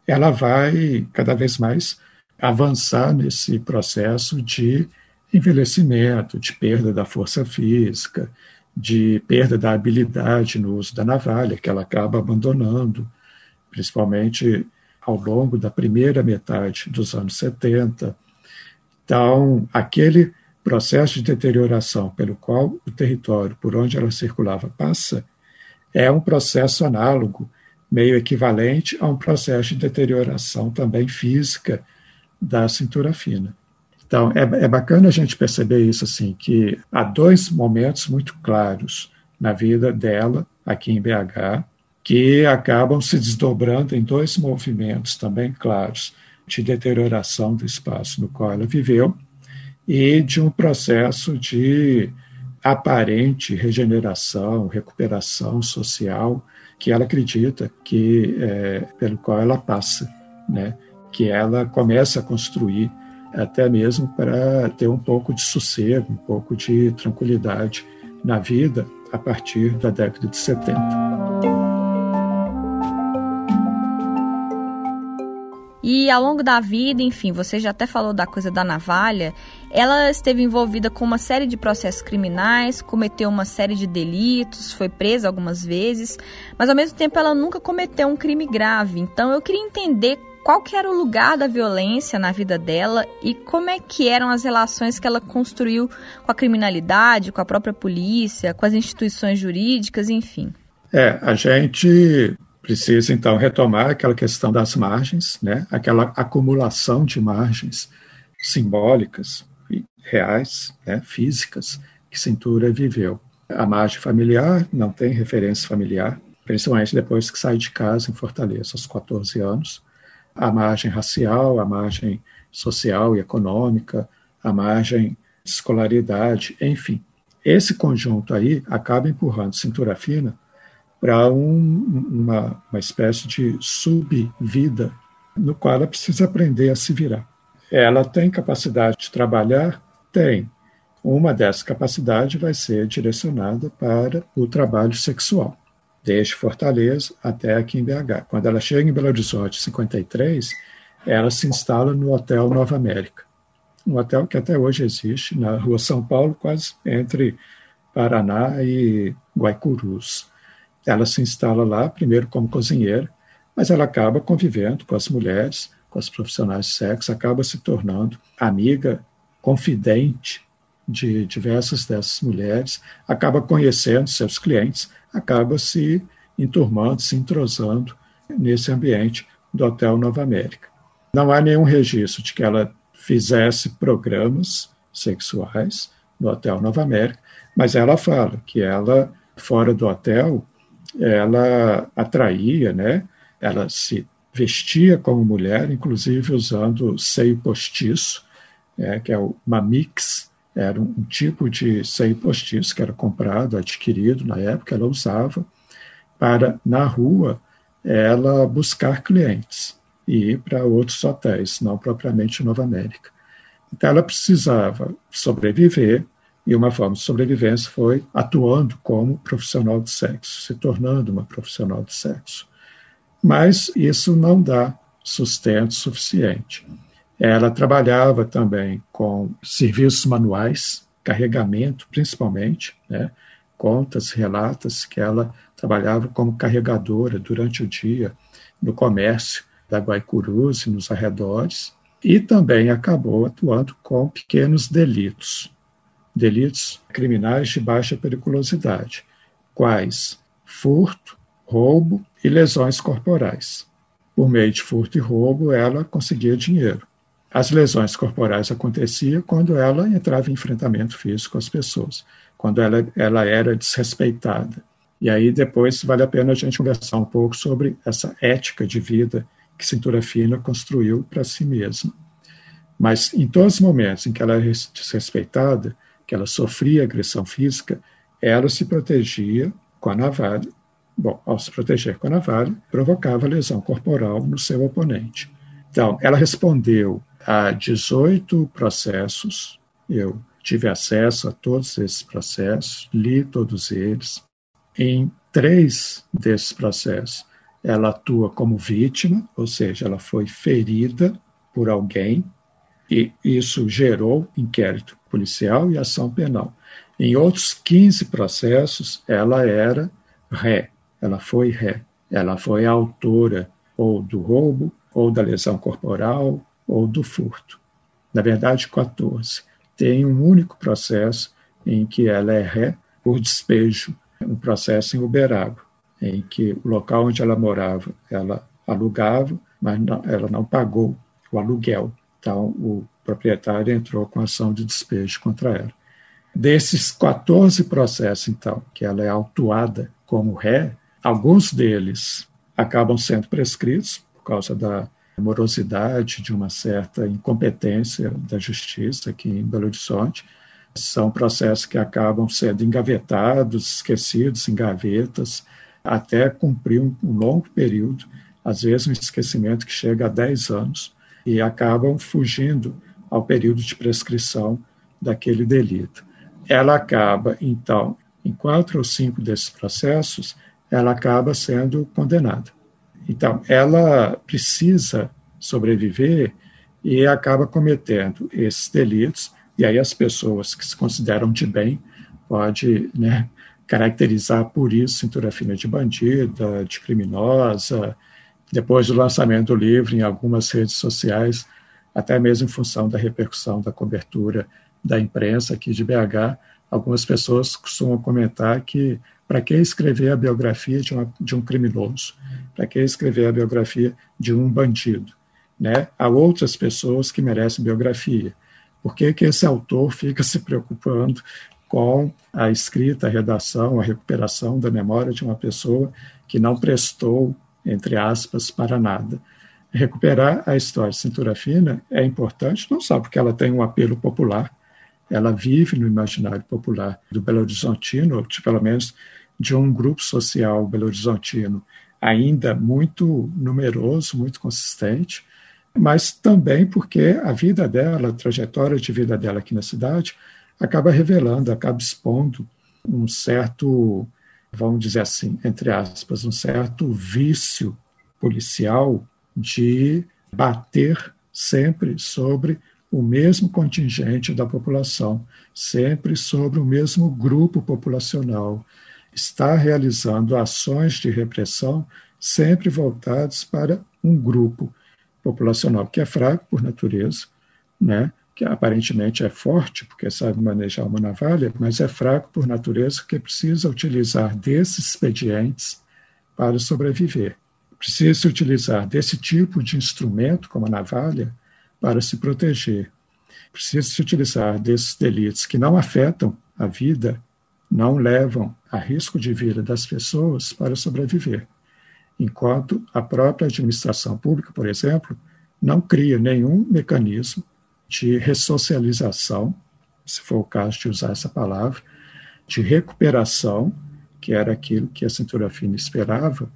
ela 0.08 0.30
vai 0.32 1.06
cada 1.13 1.34
vez 1.34 1.58
mais 1.58 2.00
avançar 2.39 3.13
nesse 3.13 3.60
processo 3.60 4.42
de 4.42 4.88
envelhecimento, 5.34 6.39
de 6.39 6.54
perda 6.54 6.94
da 6.94 7.06
força 7.06 7.46
física, 7.46 8.30
de 8.76 9.22
perda 9.28 9.58
da 9.58 9.72
habilidade 9.72 10.60
no 10.60 10.76
uso 10.76 10.96
da 10.96 11.06
navalha, 11.06 11.58
que 11.58 11.70
ela 11.70 11.82
acaba 11.82 12.20
abandonando, 12.20 13.10
principalmente 13.72 14.66
ao 15.02 15.16
longo 15.16 15.58
da 15.58 15.70
primeira 15.70 16.24
metade 16.24 16.89
dos 16.89 17.13
anos 17.13 17.38
70. 17.38 18.16
Então, 19.04 19.68
aquele 19.74 20.34
processo 20.63 21.15
de 21.15 21.23
deterioração 21.23 22.10
pelo 22.10 22.36
qual 22.36 22.78
o 22.88 22.91
território 22.91 23.58
por 23.62 23.76
onde 23.76 23.97
ela 23.97 24.12
circulava 24.12 24.69
passa 24.78 25.26
é 25.93 26.10
um 26.10 26.19
processo 26.19 26.86
análogo, 26.86 27.49
meio 27.91 28.15
equivalente 28.15 28.97
a 28.99 29.08
um 29.08 29.15
processo 29.15 29.69
de 29.69 29.82
deterioração 29.82 30.71
também 30.71 31.08
física 31.08 31.84
da 32.41 32.67
cintura 32.67 33.13
fina. 33.13 33.56
Então, 34.06 34.32
é, 34.32 34.63
é 34.63 34.67
bacana 34.67 35.10
a 35.10 35.12
gente 35.12 35.36
perceber 35.36 35.80
isso, 35.80 36.04
assim, 36.04 36.36
que 36.38 36.80
há 36.91 37.04
dois 37.04 37.49
momentos 37.49 38.08
muito 38.08 38.36
claros 38.41 39.12
na 39.39 39.54
vida 39.54 39.91
dela, 39.91 40.45
aqui 40.65 40.91
em 40.91 41.02
BH, 41.02 41.63
que 42.04 42.45
acabam 42.45 42.99
se 43.02 43.17
desdobrando 43.17 43.95
em 43.95 44.02
dois 44.02 44.38
movimentos 44.38 45.15
também 45.15 45.52
claros 45.52 46.13
de 46.45 46.62
deterioração 46.62 47.56
do 47.56 47.65
espaço 47.65 48.21
no 48.21 48.28
qual 48.28 48.52
ela 48.52 48.65
viveu 48.65 49.15
e 49.88 50.22
de 50.22 50.41
um 50.41 50.50
processo 50.50 51.38
de 51.38 52.10
aparente 52.63 53.56
regeneração, 53.56 54.67
recuperação 54.67 55.62
social 55.62 56.43
que 56.80 56.91
ela 56.91 57.04
acredita 57.04 57.72
que 57.84 58.36
é, 58.39 58.80
pelo 59.00 59.17
qual 59.17 59.41
ela 59.41 59.58
passa, 59.58 60.10
né? 60.50 60.76
Que 61.12 61.30
ela 61.30 61.65
começa 61.65 62.19
a 62.19 62.24
construir 62.24 62.91
até 63.34 63.67
mesmo 63.69 64.08
para 64.15 64.69
ter 64.69 64.88
um 64.88 64.98
pouco 64.98 65.34
de 65.34 65.41
sossego, 65.41 66.12
um 66.12 66.17
pouco 66.17 66.56
de 66.56 66.91
tranquilidade 66.91 67.86
na 68.24 68.39
vida 68.39 68.86
a 69.12 69.17
partir 69.17 69.72
da 69.78 69.89
década 69.89 70.28
de 70.28 70.38
70. 70.38 71.12
E 75.84 76.10
ao 76.10 76.24
longo 76.24 76.41
da 76.41 76.62
vida, 76.62 77.04
enfim, 77.04 77.34
você 77.34 77.60
já 77.60 77.72
até 77.72 77.86
falou 77.86 78.13
da 78.13 78.26
coisa 78.26 78.50
da 78.50 78.63
navalha, 78.63 79.34
ela 79.69 80.10
esteve 80.10 80.41
envolvida 80.41 80.89
com 80.89 81.04
uma 81.04 81.17
série 81.17 81.46
de 81.46 81.58
processos 81.58 82.02
criminais, 82.02 82.82
cometeu 82.82 83.28
uma 83.28 83.43
série 83.43 83.76
de 83.76 83.86
delitos, 83.86 84.72
foi 84.72 84.88
presa 84.88 85.28
algumas 85.28 85.65
vezes, 85.65 86.17
mas 86.58 86.69
ao 86.69 86.76
mesmo 86.76 86.98
tempo 86.98 87.19
ela 87.19 87.36
nunca 87.36 87.60
cometeu 87.60 88.08
um 88.08 88.15
crime 88.15 88.48
grave. 88.48 89.02
Então 89.02 89.34
eu 89.34 89.41
queria 89.41 89.62
entender 89.62 90.17
qual 90.41 90.62
que 90.62 90.76
era 90.76 90.89
o 90.89 90.96
lugar 90.96 91.38
da 91.38 91.48
violência 91.48 92.17
na 92.17 92.32
vida 92.32 92.58
dela 92.58 93.06
e 93.22 93.34
como 93.34 93.69
é 93.69 93.80
que 93.80 94.08
eram 94.08 94.30
as 94.30 94.43
relações 94.43 95.00
que 95.00 95.08
ela 95.08 95.19
construiu 95.19 95.89
com 96.24 96.32
a 96.32 96.36
criminalidade, 96.36 97.32
com 97.32 97.41
a 97.41 97.46
própria 97.46 97.74
polícia, 97.74 98.54
com 98.54 98.65
as 98.65 98.74
instituições 98.74 99.38
jurídicas, 99.38 100.10
enfim. 100.10 100.54
É, 100.93 101.17
a 101.22 101.34
gente 101.34 102.38
precisa 102.63 103.13
então 103.13 103.38
retomar 103.38 103.89
aquela 103.89 104.15
questão 104.15 104.52
das 104.52 104.76
margens, 104.76 105.38
né? 105.43 105.67
Aquela 105.69 106.13
acumulação 106.15 107.04
de 107.06 107.19
margens 107.19 107.89
simbólicas 108.39 109.45
reais, 110.02 110.73
né? 110.86 111.02
físicas 111.06 111.80
que 112.10 112.19
Cintura 112.19 112.71
viveu. 112.71 113.19
A 113.49 113.65
margem 113.65 113.99
familiar 113.99 114.65
não 114.71 114.91
tem 114.91 115.12
referência 115.12 115.67
familiar, 115.67 116.19
principalmente 116.45 116.95
depois 116.95 117.30
que 117.30 117.38
sai 117.38 117.58
de 117.58 117.69
casa 117.69 118.10
em 118.10 118.13
Fortaleza 118.13 118.71
aos 118.73 118.88
14 118.88 119.39
anos 119.39 119.82
a 120.36 120.52
margem 120.52 120.89
racial, 120.89 121.60
a 121.60 121.65
margem 121.65 122.19
social 122.52 123.15
e 123.15 123.19
econômica, 123.19 124.08
a 124.43 124.52
margem 124.52 125.15
de 125.43 125.52
escolaridade, 125.52 126.58
enfim. 126.60 127.04
Esse 127.45 127.76
conjunto 127.76 128.34
aí 128.34 128.63
acaba 128.67 129.10
empurrando 129.10 129.56
cintura 129.56 129.95
fina 129.95 130.36
para 131.04 131.30
um, 131.30 132.08
uma, 132.10 132.63
uma 132.72 132.80
espécie 132.80 133.28
de 133.28 133.58
subvida 133.60 134.89
no 135.36 135.54
qual 135.54 135.74
ela 135.74 135.86
precisa 135.86 136.24
aprender 136.24 136.70
a 136.70 136.78
se 136.78 136.94
virar. 136.94 137.28
Ela 137.70 138.06
tem 138.06 138.32
capacidade 138.32 138.96
de 138.98 139.12
trabalhar? 139.12 139.84
Tem. 140.13 140.50
Uma 141.04 141.34
dessas 141.34 141.62
capacidades 141.62 142.39
vai 142.39 142.54
ser 142.54 142.88
direcionada 142.88 143.70
para 143.70 144.24
o 144.34 144.48
trabalho 144.48 144.94
sexual 144.94 145.58
desde 146.02 146.36
Fortaleza 146.36 147.13
até 147.22 147.56
aqui 147.56 147.80
em 147.80 147.84
BH. 147.84 148.24
Quando 148.30 148.46
ela 148.46 148.62
chega 148.62 148.89
em 148.89 148.94
Belo 148.94 149.08
Horizonte, 149.08 149.60
em 149.60 149.62
53, 149.62 150.52
ela 151.06 151.30
se 151.30 151.48
instala 151.48 151.94
no 151.94 152.13
Hotel 152.13 152.50
Nova 152.50 152.78
América, 152.78 153.24
um 153.86 153.98
hotel 153.98 154.26
que 154.26 154.38
até 154.38 154.58
hoje 154.58 154.86
existe 154.86 155.38
na 155.38 155.58
Rua 155.58 155.80
São 155.80 156.02
Paulo, 156.02 156.34
quase 156.34 156.76
entre 156.86 157.38
Paraná 157.94 158.63
e 158.63 159.13
Guaicurus. 159.38 160.32
Ela 160.86 161.06
se 161.06 161.22
instala 161.22 161.63
lá, 161.63 161.89
primeiro 161.89 162.28
como 162.28 162.48
cozinheira, 162.48 163.10
mas 163.56 163.69
ela 163.69 163.84
acaba 163.84 164.19
convivendo 164.19 164.86
com 164.86 164.96
as 164.96 165.08
mulheres, 165.08 165.72
com 165.89 166.00
as 166.00 166.10
profissionais 166.10 166.65
de 166.67 166.74
sexo, 166.74 167.12
acaba 167.12 167.43
se 167.43 167.60
tornando 167.60 168.17
amiga, 168.39 169.04
confidente 169.41 170.41
de 170.88 171.26
diversas 171.26 171.86
dessas 171.86 172.22
mulheres, 172.22 172.82
acaba 173.08 173.41
conhecendo 173.41 174.10
seus 174.10 174.38
clientes, 174.38 174.89
acaba 175.13 175.58
se 175.58 176.02
enturmando, 176.38 177.02
se 177.02 177.15
entrosando 177.15 177.96
nesse 178.30 178.72
ambiente 178.72 179.28
do 179.54 179.65
Hotel 179.65 179.98
Nova 179.98 180.24
América. 180.24 180.67
Não 181.13 181.32
há 181.32 181.39
nenhum 181.39 181.63
registro 181.63 182.24
de 182.24 182.34
que 182.34 182.43
ela 182.43 182.74
fizesse 182.93 183.69
programas 183.69 184.69
sexuais 184.91 185.91
no 186.19 186.30
Hotel 186.30 186.60
Nova 186.60 186.82
América, 186.82 187.19
mas 187.56 187.76
ela 187.76 187.98
fala 187.98 188.41
que 188.46 188.62
ela, 188.62 189.12
fora 189.38 189.74
do 189.74 189.88
hotel, 189.88 190.43
ela 190.99 191.89
atraía, 191.95 192.73
né? 192.73 193.03
ela 193.39 193.67
se 193.69 194.06
vestia 194.34 194.97
como 194.97 195.23
mulher, 195.23 195.69
inclusive 195.69 196.34
usando 196.34 196.97
seio 196.97 197.38
postiço, 197.38 198.23
é, 198.77 198.99
que 198.99 199.12
é 199.12 199.17
o 199.17 199.36
mamix, 199.45 200.32
era 200.56 200.79
um, 200.79 200.93
um 200.97 201.03
tipo 201.03 201.49
de 201.49 201.84
seio 201.84 202.15
postiço 202.15 202.75
que 202.75 202.82
era 202.82 202.93
comprado, 202.93 203.58
adquirido 203.58 204.25
na 204.25 204.38
época, 204.38 204.75
ela 204.75 204.88
usava 204.88 205.45
para, 206.17 206.60
na 206.65 206.86
rua, 206.86 207.39
ela 207.84 208.47
buscar 208.47 209.03
clientes 209.03 209.77
e 210.08 210.32
ir 210.32 210.39
para 210.39 210.63
outros 210.63 211.03
hotéis, 211.03 211.60
não 211.60 211.77
propriamente 211.77 212.43
Nova 212.43 212.63
América. 212.63 213.10
Então, 213.73 213.89
ela 213.89 214.03
precisava 214.03 214.93
sobreviver, 215.12 216.06
e 216.45 216.56
uma 216.56 216.71
forma 216.71 216.95
de 216.95 217.01
sobrevivência 217.01 217.69
foi 217.71 218.03
atuando 218.13 218.77
como 218.84 219.17
profissional 219.19 219.79
de 219.82 219.89
sexo, 219.89 220.41
se 220.41 220.56
tornando 220.56 221.12
uma 221.12 221.23
profissional 221.23 221.84
de 221.84 221.93
sexo. 221.93 222.47
Mas 223.23 223.71
isso 223.75 224.15
não 224.15 224.41
dá 224.41 224.77
sustento 225.03 225.73
suficiente. 225.73 226.67
Ela 227.19 227.49
trabalhava 227.49 228.25
também 228.25 228.84
com 228.91 229.29
serviços 229.41 230.06
manuais, 230.06 230.86
carregamento 231.03 231.88
principalmente, 231.89 232.75
né? 232.89 233.12
contas, 233.58 234.12
relatas 234.12 234.83
que 234.83 235.00
ela 235.00 235.33
trabalhava 235.56 236.10
como 236.10 236.35
carregadora 236.35 237.17
durante 237.17 237.63
o 237.63 237.67
dia 237.67 238.12
no 238.62 238.73
comércio 238.73 239.46
da 239.69 239.79
Guaicurus 239.79 240.65
e 240.65 240.69
nos 240.69 240.91
arredores, 240.91 241.73
e 242.04 242.19
também 242.19 242.69
acabou 242.69 243.25
atuando 243.25 243.73
com 243.81 244.10
pequenos 244.10 244.67
delitos, 244.67 245.52
delitos 246.16 246.80
criminais 246.90 247.50
de 247.50 247.60
baixa 247.60 247.98
periculosidade, 247.98 249.04
quais 249.54 250.20
furto, 250.46 251.18
roubo 251.46 252.06
e 252.24 252.30
lesões 252.30 252.80
corporais. 252.80 253.66
Por 254.16 254.30
meio 254.30 254.52
de 254.52 254.62
furto 254.62 254.98
e 254.98 255.02
roubo, 255.02 255.52
ela 255.52 255.84
conseguia 255.84 256.38
dinheiro. 256.38 256.88
As 257.34 257.50
lesões 257.50 257.96
corporais 257.96 258.52
aconteciam 258.52 259.22
quando 259.24 259.58
ela 259.58 259.88
entrava 259.88 260.30
em 260.30 260.34
enfrentamento 260.34 260.96
físico 260.96 261.32
com 261.32 261.38
as 261.40 261.50
pessoas, 261.50 262.06
quando 262.38 262.62
ela, 262.62 262.88
ela 262.96 263.26
era 263.26 263.56
desrespeitada. 263.56 264.64
E 265.02 265.10
aí 265.10 265.32
depois 265.32 265.84
vale 265.84 266.04
a 266.04 266.08
pena 266.08 266.32
a 266.32 266.36
gente 266.36 266.58
conversar 266.58 266.98
um 266.98 267.06
pouco 267.06 267.36
sobre 267.36 267.76
essa 267.84 268.16
ética 268.22 268.68
de 268.68 268.80
vida 268.80 269.26
que 269.58 269.66
Cintura 269.66 270.02
Fina 270.02 270.38
construiu 270.38 271.06
para 271.10 271.24
si 271.24 271.44
mesma. 271.44 271.92
Mas 272.78 273.14
em 273.14 273.28
todos 273.28 273.56
os 273.56 273.60
momentos 273.60 274.06
em 274.06 274.14
que 274.14 274.22
ela 274.22 274.36
era 274.36 274.44
desrespeitada, 274.44 275.76
que 276.06 276.15
ela 276.15 276.25
sofria 276.25 276.83
agressão 276.83 277.25
física, 277.25 277.79
ela 278.21 278.49
se 278.49 278.65
protegia 278.65 279.51
com 279.79 279.89
a 279.89 279.95
navalha 279.95 280.49
Bom, 280.95 281.21
ao 281.25 281.39
se 281.39 281.51
proteger 281.51 281.97
com 281.97 282.08
a 282.08 282.12
navalha, 282.12 282.56
provocava 282.71 283.27
lesão 283.27 283.60
corporal 283.60 284.23
no 284.23 284.37
seu 284.37 284.63
oponente. 284.63 285.31
Então, 285.71 285.97
ela 286.01 286.17
respondeu 286.17 287.01
a 287.25 287.51
18 287.51 288.49
processos. 288.54 289.60
Eu 289.89 290.21
tive 290.43 290.67
acesso 290.67 291.27
a 291.27 291.31
todos 291.31 291.77
esses 291.77 292.04
processos, 292.04 292.89
li 292.93 293.23
todos 293.23 293.71
eles. 293.71 294.23
Em 294.77 295.12
três 295.31 296.04
desses 296.13 296.54
processos, 296.54 297.25
ela 297.63 297.89
atua 297.89 298.29
como 298.29 298.58
vítima, 298.58 299.27
ou 299.35 299.47
seja, 299.47 299.85
ela 299.85 299.97
foi 299.97 300.27
ferida 300.27 301.19
por 301.56 301.69
alguém, 301.69 302.23
e 302.94 303.12
isso 303.23 303.67
gerou 303.67 304.27
inquérito 304.37 304.96
policial 305.10 305.71
e 305.71 305.79
ação 305.79 306.10
penal. 306.10 306.54
Em 307.00 307.15
outros 307.15 307.52
15 307.54 308.06
processos, 308.06 309.02
ela 309.08 309.48
era 309.48 309.89
ré, 310.31 310.69
ela 311.02 311.19
foi 311.19 311.50
ré, 311.50 311.81
ela 312.12 312.37
foi 312.37 312.67
autora 312.67 313.50
ou 313.75 314.00
do 314.00 314.21
roubo, 314.21 314.71
ou 314.94 315.10
da 315.10 315.23
lesão 315.23 315.58
corporal, 315.58 316.39
ou 316.67 316.85
do 316.85 317.02
furto. 317.02 317.60
Na 318.13 318.21
verdade, 318.21 318.67
14. 318.67 319.41
Tem 319.75 320.06
um 320.06 320.23
único 320.23 320.56
processo 320.58 321.33
em 321.65 321.87
que 321.87 322.08
ela 322.08 322.31
é 322.31 322.44
ré 322.44 322.77
por 323.04 323.19
despejo, 323.19 323.96
um 324.21 324.35
processo 324.35 324.96
em 324.96 325.00
Uberaba, 325.00 325.58
em 326.00 326.21
que 326.21 326.54
o 326.63 326.67
local 326.67 327.08
onde 327.08 327.23
ela 327.23 327.35
morava, 327.35 327.91
ela 328.10 328.48
alugava, 328.67 329.35
mas 329.60 329.79
não, 329.79 330.04
ela 330.06 330.29
não 330.29 330.46
pagou 330.46 330.96
o 331.31 331.39
aluguel. 331.39 331.91
Então, 332.24 332.46
o 332.46 332.88
proprietário 333.04 333.74
entrou 333.74 334.06
com 334.06 334.21
ação 334.21 334.54
de 334.54 334.63
despejo 334.63 335.19
contra 335.19 335.58
ela. 335.58 335.74
Desses 336.34 336.90
14 336.90 337.65
processos, 337.65 338.30
então, 338.30 338.63
que 338.74 338.86
ela 338.86 339.04
é 339.04 339.10
autuada 339.10 339.92
como 340.06 340.34
ré, 340.34 340.74
alguns 341.04 341.54
deles 341.54 342.26
acabam 342.56 342.98
sendo 342.98 343.28
prescritos 343.28 344.02
por 344.15 344.24
causa 344.24 344.56
da 344.56 344.88
morosidade, 345.17 346.21
de 346.21 346.34
uma 346.34 346.50
certa 346.50 347.06
incompetência 347.06 348.10
da 348.10 348.40
justiça 348.40 349.10
aqui 349.10 349.30
em 349.30 349.44
Belo 349.44 349.65
Horizonte. 349.65 350.24
São 350.74 351.12
processos 351.12 351.65
que 351.65 351.78
acabam 351.78 352.30
sendo 352.30 352.63
engavetados, 352.63 353.76
esquecidos 353.76 354.48
em 354.48 354.56
gavetas, 354.56 355.46
até 355.84 356.30
cumprir 356.30 356.82
um, 356.82 356.96
longo 357.04 357.50
período, 357.50 358.06
às 358.46 358.62
vezes 358.62 358.88
um 358.88 358.94
esquecimento 358.94 359.65
que 359.65 359.74
chega 359.74 360.06
a 360.06 360.10
10 360.10 360.50
anos, 360.52 360.96
e 361.26 361.42
acabam 361.42 361.98
fugindo 361.98 362.76
ao 363.10 363.24
período 363.24 363.62
de 363.62 363.76
prescrição 363.76 364.60
daquele 365.02 365.46
delito 365.46 366.04
ela 366.48 366.76
acaba, 366.76 367.38
então, 367.40 367.98
em 368.24 368.32
quatro 368.32 368.78
ou 368.78 368.84
cinco 368.84 369.21
desses 369.21 369.50
processos, 369.50 370.36
ela 370.69 370.92
acaba 370.92 371.34
sendo 371.34 371.88
condenada. 371.96 372.52
Então, 373.08 373.42
ela 373.48 374.17
precisa 374.26 375.10
sobreviver 375.40 376.34
e 376.84 377.06
acaba 377.06 377.46
cometendo 377.46 378.30
esses 378.32 378.69
delitos, 378.69 379.32
e 379.58 379.65
aí 379.65 379.78
as 379.78 379.94
pessoas 379.94 380.56
que 380.56 380.65
se 380.65 380.76
consideram 380.76 381.32
de 381.32 381.46
bem 381.46 381.80
pode 382.28 382.90
né, 382.94 383.30
caracterizar 383.67 384.46
por 384.46 384.74
isso 384.74 384.98
cintura 384.98 385.32
fina 385.32 385.56
de 385.56 385.67
bandida, 385.67 386.65
de 386.65 386.80
criminosa, 386.80 387.96
depois 388.54 388.85
do 388.85 388.93
lançamento 388.93 389.47
do 389.47 389.56
livro 389.56 389.95
em 389.95 390.04
algumas 390.04 390.51
redes 390.51 390.75
sociais, 390.75 391.47
até 391.93 392.19
mesmo 392.19 392.45
em 392.45 392.47
função 392.47 392.87
da 392.87 392.99
repercussão 392.99 393.60
da 393.60 393.71
cobertura 393.71 394.45
da 394.85 394.99
imprensa 394.99 395.56
aqui 395.56 395.71
de 395.71 395.83
BH, 395.83 396.37
algumas 396.69 397.04
pessoas 397.04 397.56
costumam 397.56 397.97
comentar 397.97 398.62
que 398.62 398.99
para 399.27 399.41
que 399.41 399.56
escrever 399.56 400.12
a 400.12 400.15
biografia 400.15 400.81
de, 400.81 400.93
uma, 400.93 401.12
de 401.19 401.33
um 401.33 401.41
criminoso? 401.41 402.13
Para 402.56 402.67
que 402.67 402.77
escrever 402.77 403.25
a 403.25 403.31
biografia 403.31 403.95
de 404.19 404.31
um 404.31 404.47
bandido? 404.47 405.13
Né? 405.60 405.87
Há 405.97 406.08
outras 406.08 406.56
pessoas 406.56 407.12
que 407.12 407.23
merecem 407.23 407.65
biografia. 407.65 408.35
Por 408.83 408.93
que, 408.93 409.12
que 409.13 409.25
esse 409.25 409.47
autor 409.47 409.91
fica 409.91 410.21
se 410.21 410.37
preocupando 410.37 411.23
com 411.67 412.12
a 412.31 412.51
escrita, 412.51 413.08
a 413.08 413.10
redação, 413.10 413.79
a 413.79 413.83
recuperação 413.83 414.60
da 414.60 414.69
memória 414.69 415.12
de 415.12 415.23
uma 415.23 415.33
pessoa 415.33 415.91
que 416.27 416.37
não 416.37 416.56
prestou, 416.56 417.35
entre 417.66 417.96
aspas, 417.96 418.52
para 418.52 418.80
nada? 418.80 419.20
Recuperar 419.72 420.44
a 420.46 420.56
história 420.56 420.92
de 420.92 420.98
Cintura 420.98 421.34
Fina 421.34 421.82
é 421.90 422.04
importante, 422.04 422.68
não 422.70 422.80
só 422.80 423.00
porque 423.00 423.18
ela 423.18 423.34
tem 423.34 423.52
um 423.52 423.64
apelo 423.64 423.98
popular, 423.98 424.52
ela 425.10 425.32
vive 425.32 425.78
no 425.78 425.88
imaginário 425.88 426.44
popular 426.44 427.00
do 427.12 427.22
Belo 427.22 427.42
Horizontino, 427.42 428.26
de, 428.28 428.42
pelo 428.42 428.62
menos 428.62 428.94
de 429.40 429.56
um 429.56 429.72
grupo 429.72 430.02
social 430.02 430.66
belo-horizontino 430.68 431.64
ainda 432.00 432.54
muito 432.54 433.32
numeroso, 433.36 434.18
muito 434.18 434.40
consistente, 434.40 435.24
mas 435.74 436.12
também 436.12 436.66
porque 436.66 437.20
a 437.24 437.32
vida 437.32 437.68
dela, 437.68 438.10
a 438.10 438.14
trajetória 438.14 438.78
de 438.78 438.92
vida 438.92 439.18
dela 439.18 439.40
aqui 439.40 439.54
na 439.54 439.62
cidade, 439.62 440.14
acaba 440.60 440.92
revelando, 440.92 441.52
acaba 441.52 441.78
expondo 441.78 442.46
um 442.86 443.08
certo, 443.08 444.06
vamos 444.56 444.79
dizer 444.79 445.01
assim, 445.01 445.39
entre 445.43 445.71
aspas, 445.71 446.23
um 446.23 446.31
certo 446.31 446.91
vício 446.91 447.75
policial 448.19 449.06
de 449.35 450.04
bater 450.31 451.13
sempre 451.31 451.97
sobre 451.97 452.60
o 452.91 453.01
mesmo 453.01 453.49
contingente 453.49 454.33
da 454.33 454.45
população, 454.45 455.25
sempre 455.54 456.15
sobre 456.15 456.60
o 456.60 456.65
mesmo 456.65 457.10
grupo 457.10 457.62
populacional, 457.62 458.63
está 459.13 459.56
realizando 459.56 460.35
ações 460.35 460.93
de 460.93 461.10
repressão 461.10 461.85
sempre 462.19 462.69
voltadas 462.69 463.43
para 463.43 463.81
um 464.04 464.15
grupo 464.15 464.73
populacional 465.23 465.87
que 465.87 465.99
é 465.99 466.06
fraco 466.06 466.45
por 466.49 466.62
natureza, 466.62 467.25
né? 467.81 468.12
Que 468.36 468.44
aparentemente 468.44 469.23
é 469.23 469.29
forte 469.29 469.86
porque 469.86 470.10
sabe 470.10 470.42
manejar 470.42 470.86
uma 470.86 471.00
navalha, 471.00 471.54
mas 471.60 471.79
é 471.79 471.88
fraco 471.88 472.29
por 472.31 472.48
natureza 472.48 473.04
que 473.08 473.19
precisa 473.19 473.69
utilizar 473.69 474.36
desses 474.36 474.88
expedientes 474.88 475.81
para 476.36 476.58
sobreviver. 476.58 477.36
Precisa 477.77 478.27
utilizar 478.27 478.88
desse 478.88 479.17
tipo 479.17 479.62
de 479.62 479.77
instrumento, 479.77 480.50
como 480.50 480.65
a 480.65 480.69
navalha, 480.69 481.34
para 481.79 482.02
se 482.02 482.17
proteger. 482.17 482.92
Precisa 483.52 483.88
se 483.88 484.02
utilizar 484.02 484.58
desses 484.58 484.96
delitos 484.96 485.46
que 485.46 485.58
não 485.58 485.77
afetam 485.77 486.36
a 486.58 486.65
vida, 486.65 487.21
não 487.69 487.98
levam 487.98 488.56
a 488.71 488.77
risco 488.77 489.19
de 489.19 489.34
vida 489.34 489.62
das 489.62 489.86
pessoas 489.86 490.54
para 490.54 490.75
sobreviver. 490.75 491.48
Enquanto 492.19 492.84
a 492.94 493.02
própria 493.02 493.48
administração 493.48 494.17
pública, 494.17 494.52
por 494.54 494.67
exemplo, 494.67 495.17
não 495.62 495.81
cria 495.81 496.17
nenhum 496.17 496.65
mecanismo 496.69 497.44
de 497.94 498.17
ressocialização, 498.17 499.54
se 500.04 500.19
for 500.19 500.37
o 500.37 500.44
caso 500.44 500.79
de 500.79 500.89
usar 500.89 501.12
essa 501.12 501.29
palavra, 501.29 501.79
de 502.48 502.60
recuperação, 502.62 503.71
que 504.19 504.33
era 504.33 504.52
aquilo 504.52 504.87
que 504.87 505.06
a 505.06 505.10
cintura 505.10 505.50
fina 505.50 505.75
esperava, 505.75 506.52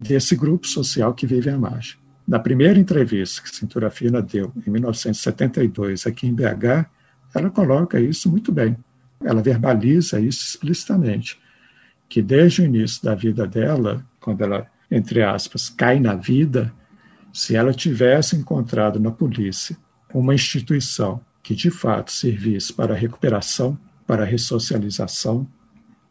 desse 0.00 0.34
grupo 0.34 0.66
social 0.66 1.14
que 1.14 1.26
vive 1.26 1.48
à 1.48 1.56
margem. 1.56 1.96
Na 2.26 2.38
primeira 2.38 2.78
entrevista 2.78 3.42
que 3.42 3.54
Cintura 3.54 3.90
Fina 3.90 4.22
deu, 4.22 4.52
em 4.66 4.70
1972, 4.70 6.06
aqui 6.06 6.26
em 6.26 6.34
BH, 6.34 6.86
ela 7.34 7.50
coloca 7.50 8.00
isso 8.00 8.30
muito 8.30 8.50
bem. 8.52 8.76
Ela 9.22 9.42
verbaliza 9.42 10.20
isso 10.20 10.44
explicitamente, 10.44 11.38
que 12.08 12.22
desde 12.22 12.62
o 12.62 12.64
início 12.64 13.02
da 13.02 13.14
vida 13.14 13.46
dela, 13.46 14.04
quando 14.20 14.42
ela, 14.42 14.66
entre 14.90 15.22
aspas, 15.22 15.68
cai 15.68 16.00
na 16.00 16.14
vida, 16.14 16.72
se 17.32 17.54
ela 17.54 17.72
tivesse 17.72 18.36
encontrado 18.36 18.98
na 18.98 19.10
polícia 19.10 19.76
uma 20.12 20.34
instituição 20.34 21.20
que 21.42 21.54
de 21.54 21.70
fato 21.70 22.12
servisse 22.12 22.72
para 22.72 22.94
a 22.94 22.96
recuperação, 22.96 23.78
para 24.06 24.22
a 24.22 24.26
ressocialização, 24.26 25.46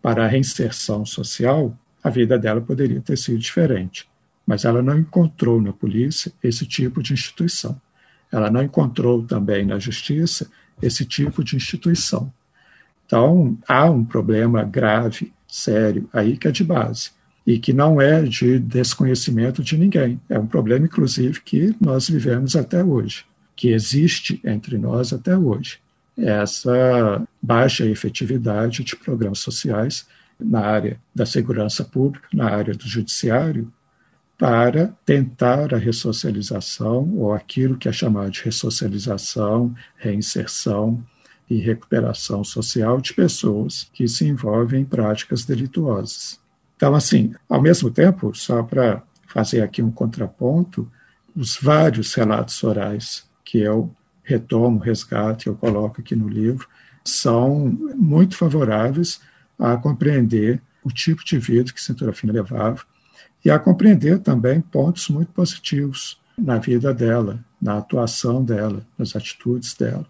para 0.02 0.26
a 0.26 0.28
reinserção 0.28 1.06
social, 1.06 1.78
a 2.04 2.10
vida 2.10 2.38
dela 2.38 2.62
poderia 2.62 3.02
ter 3.02 3.18
sido 3.18 3.38
diferente 3.38 4.10
mas 4.50 4.66
ela 4.66 4.82
não 4.82 4.98
encontrou 4.98 5.62
na 5.62 5.72
polícia 5.72 6.32
esse 6.44 6.66
tipo 6.66 7.04
de 7.04 7.14
instituição. 7.14 7.80
Ela 8.32 8.50
não 8.50 8.64
encontrou 8.64 9.22
também 9.22 9.64
na 9.64 9.78
justiça 9.78 10.50
esse 10.82 11.06
tipo 11.06 11.44
de 11.44 11.56
instituição. 11.56 12.34
Então, 13.06 13.56
há 13.68 13.88
um 13.92 14.04
problema 14.04 14.64
grave, 14.64 15.32
sério, 15.48 16.10
aí 16.12 16.36
que 16.36 16.48
é 16.48 16.52
de 16.52 16.64
base, 16.64 17.12
e 17.46 17.60
que 17.60 17.72
não 17.72 18.02
é 18.02 18.24
de 18.24 18.58
desconhecimento 18.58 19.62
de 19.62 19.78
ninguém. 19.78 20.20
É 20.28 20.40
um 20.40 20.48
problema, 20.48 20.88
inclusive, 20.88 21.42
que 21.42 21.76
nós 21.80 22.10
vivemos 22.10 22.56
até 22.56 22.84
hoje, 22.84 23.26
que 23.60 23.74
existe 23.74 24.40
entre 24.46 24.78
nós 24.78 25.12
até 25.12 25.38
hoje. 25.38 25.80
Essa 26.18 27.22
baixa 27.42 27.86
efetividade 27.86 28.86
de 28.86 28.96
programas 28.96 29.40
sociais 29.40 30.08
na 30.40 30.62
área 30.62 30.98
da 31.14 31.26
segurança 31.26 31.84
pública, 31.84 32.26
na 32.34 32.50
área 32.50 32.74
do 32.74 32.88
judiciário, 32.88 33.70
para 34.38 34.96
tentar 35.06 35.74
a 35.74 35.78
ressocialização, 35.78 37.14
ou 37.18 37.34
aquilo 37.34 37.76
que 37.76 37.90
é 37.90 37.92
chamado 37.92 38.32
de 38.32 38.42
ressocialização, 38.44 39.76
reinserção 39.98 41.04
e 41.50 41.58
recuperação 41.58 42.46
social 42.46 43.02
de 43.02 43.14
pessoas 43.14 43.90
que 43.92 44.08
se 44.08 44.26
envolvem 44.26 44.84
em 44.84 44.86
práticas 44.86 45.44
delituosas. 45.44 46.40
Então, 46.78 46.96
assim, 46.96 47.34
ao 47.50 47.62
mesmo 47.62 47.92
tempo, 47.92 48.34
só 48.34 48.64
para 48.64 49.04
fazer 49.28 49.62
aqui 49.62 49.82
um 49.82 49.92
contraponto, 49.92 50.90
os 51.36 51.58
vários 51.62 52.14
relatos 52.14 52.64
orais 52.64 53.28
que 53.50 53.58
eu 53.58 53.90
retomo, 54.24 54.78
resgato, 54.78 55.50
eu 55.50 55.56
coloco 55.56 56.02
aqui 56.02 56.16
no 56.16 56.30
livro, 56.30 56.68
são 57.04 57.76
muito 57.96 58.38
favoráveis 58.38 59.20
a 59.58 59.76
compreender 59.76 60.62
o 60.84 60.92
tipo 60.92 61.26
de 61.26 61.40
vida 61.40 61.74
que 61.74 61.82
Cintura 61.82 62.14
Fina 62.14 62.32
levava 62.32 62.84
e 63.44 63.50
a 63.50 63.58
compreender 63.58 64.20
também 64.20 64.62
pontos 64.62 65.10
muito 65.10 65.32
positivos 65.32 66.20
na 66.38 66.60
vida 66.60 66.94
dela, 66.94 67.40
na 67.60 67.80
atuação 67.80 68.44
dela, 68.44 68.86
nas 68.96 69.16
atitudes 69.16 69.74
dela. 69.74 70.06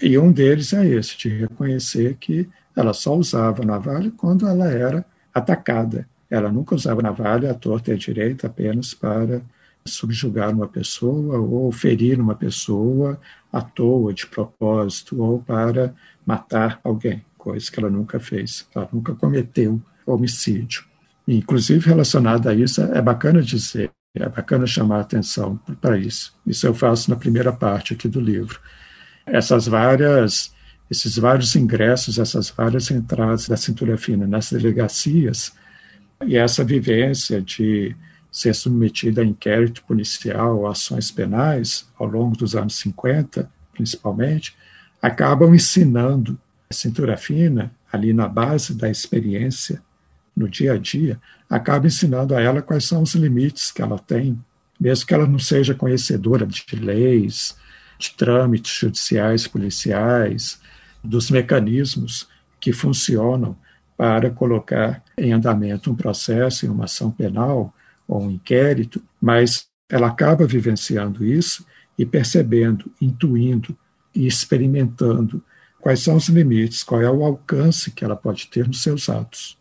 E 0.00 0.18
um 0.18 0.30
deles 0.30 0.74
é 0.74 0.86
esse, 0.86 1.16
de 1.16 1.30
reconhecer 1.30 2.18
que 2.20 2.46
ela 2.76 2.92
só 2.92 3.16
usava 3.16 3.64
navalha 3.64 4.12
quando 4.18 4.46
ela 4.46 4.66
era 4.66 5.02
atacada. 5.32 6.06
Ela 6.28 6.52
nunca 6.52 6.74
usava 6.74 7.00
navalha 7.00 7.52
à 7.52 7.54
torta 7.54 7.90
e 7.90 7.94
à 7.94 7.96
direita 7.96 8.48
apenas 8.48 8.92
para 8.92 9.40
subjugar 9.84 10.50
uma 10.50 10.68
pessoa 10.68 11.38
ou 11.38 11.70
ferir 11.72 12.20
uma 12.20 12.34
pessoa 12.34 13.20
à 13.52 13.60
toa, 13.60 14.14
de 14.14 14.26
propósito, 14.26 15.22
ou 15.22 15.40
para 15.40 15.94
matar 16.24 16.80
alguém, 16.84 17.24
coisa 17.36 17.70
que 17.70 17.78
ela 17.78 17.90
nunca 17.90 18.20
fez. 18.20 18.66
Ela 18.74 18.88
nunca 18.92 19.14
cometeu 19.14 19.80
homicídio. 20.06 20.84
Inclusive, 21.26 21.88
relacionado 21.88 22.48
a 22.48 22.54
isso, 22.54 22.82
é 22.82 23.00
bacana 23.00 23.42
dizer, 23.42 23.90
é 24.14 24.28
bacana 24.28 24.66
chamar 24.66 24.98
a 24.98 25.00
atenção 25.00 25.58
para 25.80 25.98
isso. 25.98 26.34
Isso 26.46 26.66
eu 26.66 26.74
faço 26.74 27.10
na 27.10 27.16
primeira 27.16 27.52
parte 27.52 27.94
aqui 27.94 28.08
do 28.08 28.20
livro. 28.20 28.60
Essas 29.24 29.66
várias, 29.66 30.52
esses 30.90 31.16
vários 31.16 31.54
ingressos, 31.54 32.18
essas 32.18 32.50
várias 32.50 32.90
entradas 32.90 33.48
da 33.48 33.56
cintura 33.56 33.96
fina 33.96 34.26
nas 34.26 34.50
delegacias 34.50 35.52
e 36.26 36.36
essa 36.36 36.64
vivência 36.64 37.40
de 37.40 37.96
ser 38.32 38.54
submetida 38.54 39.20
a 39.20 39.24
inquérito 39.24 39.84
policial, 39.84 40.66
ações 40.66 41.10
penais, 41.10 41.86
ao 41.98 42.06
longo 42.06 42.34
dos 42.34 42.56
anos 42.56 42.76
50, 42.76 43.48
principalmente, 43.74 44.56
acabam 45.02 45.54
ensinando 45.54 46.38
a 46.70 46.72
cintura 46.72 47.18
fina, 47.18 47.70
ali 47.92 48.14
na 48.14 48.26
base 48.26 48.74
da 48.74 48.88
experiência 48.88 49.82
no 50.34 50.48
dia 50.48 50.72
a 50.72 50.78
dia, 50.78 51.20
acaba 51.48 51.86
ensinando 51.86 52.34
a 52.34 52.40
ela 52.40 52.62
quais 52.62 52.86
são 52.86 53.02
os 53.02 53.14
limites 53.14 53.70
que 53.70 53.82
ela 53.82 53.98
tem, 53.98 54.38
mesmo 54.80 55.06
que 55.06 55.12
ela 55.12 55.26
não 55.26 55.38
seja 55.38 55.74
conhecedora 55.74 56.46
de 56.46 56.64
leis, 56.76 57.54
de 57.98 58.12
trâmites 58.12 58.72
judiciais, 58.72 59.46
policiais, 59.46 60.58
dos 61.04 61.30
mecanismos 61.30 62.26
que 62.58 62.72
funcionam 62.72 63.54
para 63.94 64.30
colocar 64.30 65.02
em 65.18 65.34
andamento 65.34 65.90
um 65.90 65.94
processo, 65.94 66.64
em 66.64 66.70
uma 66.70 66.86
ação 66.86 67.10
penal 67.10 67.74
ou 68.12 68.24
um 68.24 68.30
inquérito, 68.30 69.02
mas 69.20 69.66
ela 69.88 70.08
acaba 70.08 70.46
vivenciando 70.46 71.24
isso 71.24 71.64
e 71.98 72.04
percebendo, 72.04 72.90
intuindo 73.00 73.76
e 74.14 74.26
experimentando 74.26 75.42
quais 75.80 76.00
são 76.00 76.16
os 76.16 76.28
limites, 76.28 76.82
qual 76.82 77.00
é 77.00 77.10
o 77.10 77.24
alcance 77.24 77.90
que 77.90 78.04
ela 78.04 78.14
pode 78.14 78.48
ter 78.48 78.66
nos 78.66 78.82
seus 78.82 79.08
atos. 79.08 79.56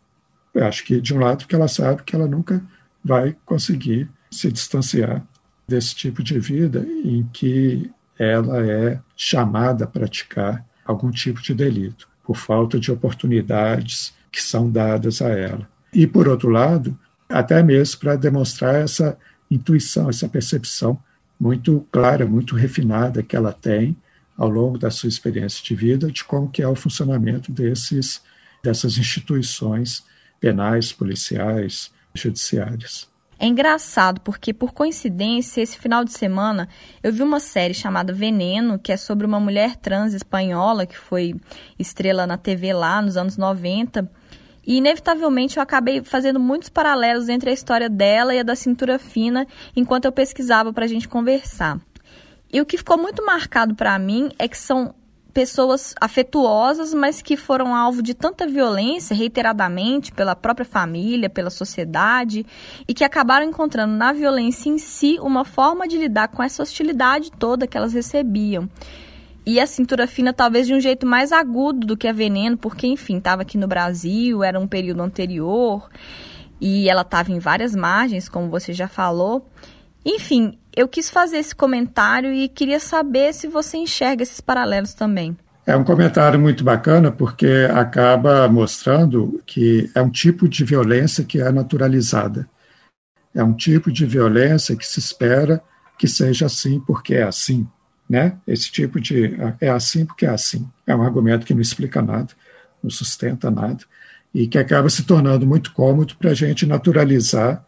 Eu 0.54 0.66
acho 0.66 0.84
que, 0.84 0.99
de 0.99 1.14
um 1.14 1.20
lado, 1.20 1.47
que 1.47 1.56
ela 1.56 1.70
sabe 1.70 2.04
que 2.04 2.14
ela 2.14 2.28
nunca 2.28 2.62
vai 3.04 3.36
conseguir 3.45 4.10
se 4.30 4.52
distanciar 4.52 5.26
desse 5.66 5.95
tipo 5.95 6.22
de 6.22 6.38
vida 6.38 6.86
em 7.06 7.24
que 7.32 7.89
ela 8.20 8.66
é 8.66 8.99
chamada 9.16 9.86
a 9.86 9.88
praticar 9.88 10.66
algum 10.86 11.10
tipo 11.10 11.41
de 11.41 11.54
delito, 11.54 12.08
por 12.24 12.36
falta 12.36 12.78
de 12.78 12.91
oportunidades 12.91 14.14
que 14.30 14.41
são 14.41 14.70
dadas 14.70 15.22
a 15.22 15.30
ela. 15.30 15.68
E, 15.93 16.06
por 16.06 16.28
outro 16.28 16.49
lado, 16.49 16.97
até 17.32 17.62
mesmo 17.64 18.00
para 18.00 18.16
demonstrar 18.16 18.76
essa 18.76 19.18
intuição, 19.50 20.10
essa 20.10 20.28
percepção 20.28 20.98
muito 21.40 21.86
clara, 21.92 22.26
muito 22.26 22.56
refinada 22.56 23.24
que 23.24 23.36
ela 23.36 23.52
tem 23.52 23.96
ao 24.38 24.50
longo 24.50 24.78
da 24.78 24.90
sua 24.90 25.10
experiência 25.10 25.64
de 25.64 25.76
vida 25.76 26.12
de 26.12 26.24
como 26.24 26.50
que 26.50 26.62
é 26.62 26.68
o 26.68 26.76
funcionamento 26.76 27.52
desses 27.52 28.22
dessas 28.64 28.98
instituições 28.98 30.04
penais, 30.40 30.92
policiais, 30.92 31.92
judiciárias. 32.14 33.10
É 33.40 33.48
engraçado 33.48 34.22
porque, 34.22 34.54
por 34.54 34.72
coincidência, 34.72 35.62
esse 35.62 35.76
final 35.76 36.06
de 36.06 36.12
semana 36.12 36.70
eu 37.02 37.12
vi 37.12 37.24
uma 37.24 37.40
série 37.40 37.74
chamada 37.74 38.14
Veneno, 38.14 38.78
que 38.78 38.92
é 38.92 38.98
sobre 38.98 39.26
uma 39.26 39.40
mulher 39.40 39.76
trans 39.76 40.14
espanhola 40.14 40.86
que 40.86 40.96
foi 40.96 41.34
estrela 41.80 42.28
na 42.28 42.38
TV 42.38 42.72
lá 42.72 43.02
nos 43.02 43.18
anos 43.18 43.38
90. 43.38 44.08
E, 44.72 44.78
inevitavelmente, 44.78 45.57
eu 45.57 45.63
acabei 45.63 46.01
fazendo 46.01 46.39
muitos 46.39 46.69
paralelos 46.69 47.28
entre 47.28 47.49
a 47.49 47.53
história 47.53 47.89
dela 47.89 48.34
e 48.34 48.39
a 48.39 48.43
da 48.43 48.55
cintura 48.55 48.97
fina 48.97 49.45
enquanto 49.76 50.05
eu 50.05 50.13
pesquisava 50.13 50.72
para 50.72 50.86
a 50.86 50.88
gente 50.88 51.09
conversar. 51.09 51.78
E 52.49 52.61
o 52.61 52.65
que 52.65 52.78
ficou 52.78 52.97
muito 52.97 53.26
marcado 53.26 53.76
para 53.76 53.99
mim 53.99 54.32
é 54.39 54.47
que 54.47 54.57
são 54.57 54.95
pessoas 55.34 55.93
afetuosas, 55.99 56.93
mas 56.93 57.22
que 57.22 57.36
foram 57.36 57.76
alvo 57.76 58.01
de 58.01 58.13
tanta 58.13 58.47
violência 58.47 59.13
reiteradamente 59.13 60.09
pela 60.13 60.38
própria 60.38 60.65
família, 60.65 61.30
pela 61.30 61.49
sociedade, 61.49 62.45
e 62.88 62.93
que 62.93 63.03
acabaram 63.03 63.45
encontrando 63.45 63.93
na 63.93 64.13
violência 64.13 64.69
em 64.69 64.78
si 64.78 65.17
uma 65.19 65.43
forma 65.43 65.86
de 65.86 65.97
lidar 65.97 66.30
com 66.30 66.41
essa 66.41 66.63
hostilidade 66.63 67.30
toda 67.30 67.67
que 67.67 67.76
elas 67.76 67.91
recebiam. 67.91 68.69
E 69.46 69.60
a 69.60 69.66
cintura 69.66 70.06
fina 70.06 70.32
talvez 70.34 70.68
de 70.68 70.74
um 70.74 70.80
jeito 70.80 71.06
mais 71.06 71.32
agudo 71.32 71.88
do 71.88 71.98
que 71.98 72.08
a 72.08 72.14
veneno, 72.14 72.58
porque 72.58 72.86
enfim, 72.86 73.18
estava 73.18 73.42
aqui 73.42 73.58
no 73.58 73.68
Brasil, 73.68 74.44
era 74.44 74.60
um 74.60 74.68
período 74.68 75.02
anterior, 75.02 75.89
e 76.60 76.88
ela 76.88 77.02
estava 77.02 77.32
em 77.32 77.39
várias 77.39 77.76
margens, 77.76 78.30
como 78.30 78.50
você 78.50 78.72
já 78.72 78.88
falou. 78.88 79.50
Enfim, 80.06 80.58
eu 80.76 80.88
quis 80.88 81.10
fazer 81.10 81.38
esse 81.38 81.56
comentário 81.56 82.32
e 82.32 82.48
queria 82.48 82.80
saber 82.80 83.34
se 83.34 83.48
você 83.48 83.78
enxerga 83.78 84.24
esses 84.24 84.39
paralelos 84.39 84.94
também. 84.94 85.36
É 85.66 85.76
um 85.76 85.84
comentário 85.84 86.39
muito 86.39 86.64
bacana 86.64 87.12
porque 87.12 87.68
acaba 87.74 88.48
mostrando 88.48 89.42
que 89.46 89.89
é 89.94 90.02
um 90.02 90.10
tipo 90.10 90.50
de 90.50 90.64
violência 90.64 91.24
que 91.24 91.39
é 91.39 91.52
naturalizada. 91.52 92.48
É 93.34 93.44
um 93.44 93.54
tipo 93.54 93.92
de 93.92 94.06
violência 94.06 94.76
que 94.76 94.86
se 94.86 95.00
espera 95.00 95.62
que 95.98 96.08
seja 96.08 96.48
assim 96.48 96.80
porque 96.80 97.14
é 97.14 97.24
assim, 97.24 97.68
né? 98.12 98.38
Esse 98.45 98.70
tipo 98.70 98.99
de 98.99 99.38
é 99.62 99.70
assim 99.70 100.05
porque 100.05 100.26
é 100.26 100.30
assim. 100.30 100.68
É 100.86 100.93
um 100.93 101.01
argumento 101.01 101.45
que 101.45 101.53
não 101.53 101.62
explica 101.62 102.01
nada, 102.01 102.28
não 102.84 102.89
sustenta 102.89 103.49
nada 103.49 103.86
e 104.34 104.47
que 104.47 104.57
acaba 104.57 104.89
se 104.89 105.03
tornando 105.03 105.47
muito 105.47 105.72
cômodo 105.72 106.16
para 106.18 106.32
a 106.32 106.34
gente 106.34 106.66
naturalizar 106.66 107.66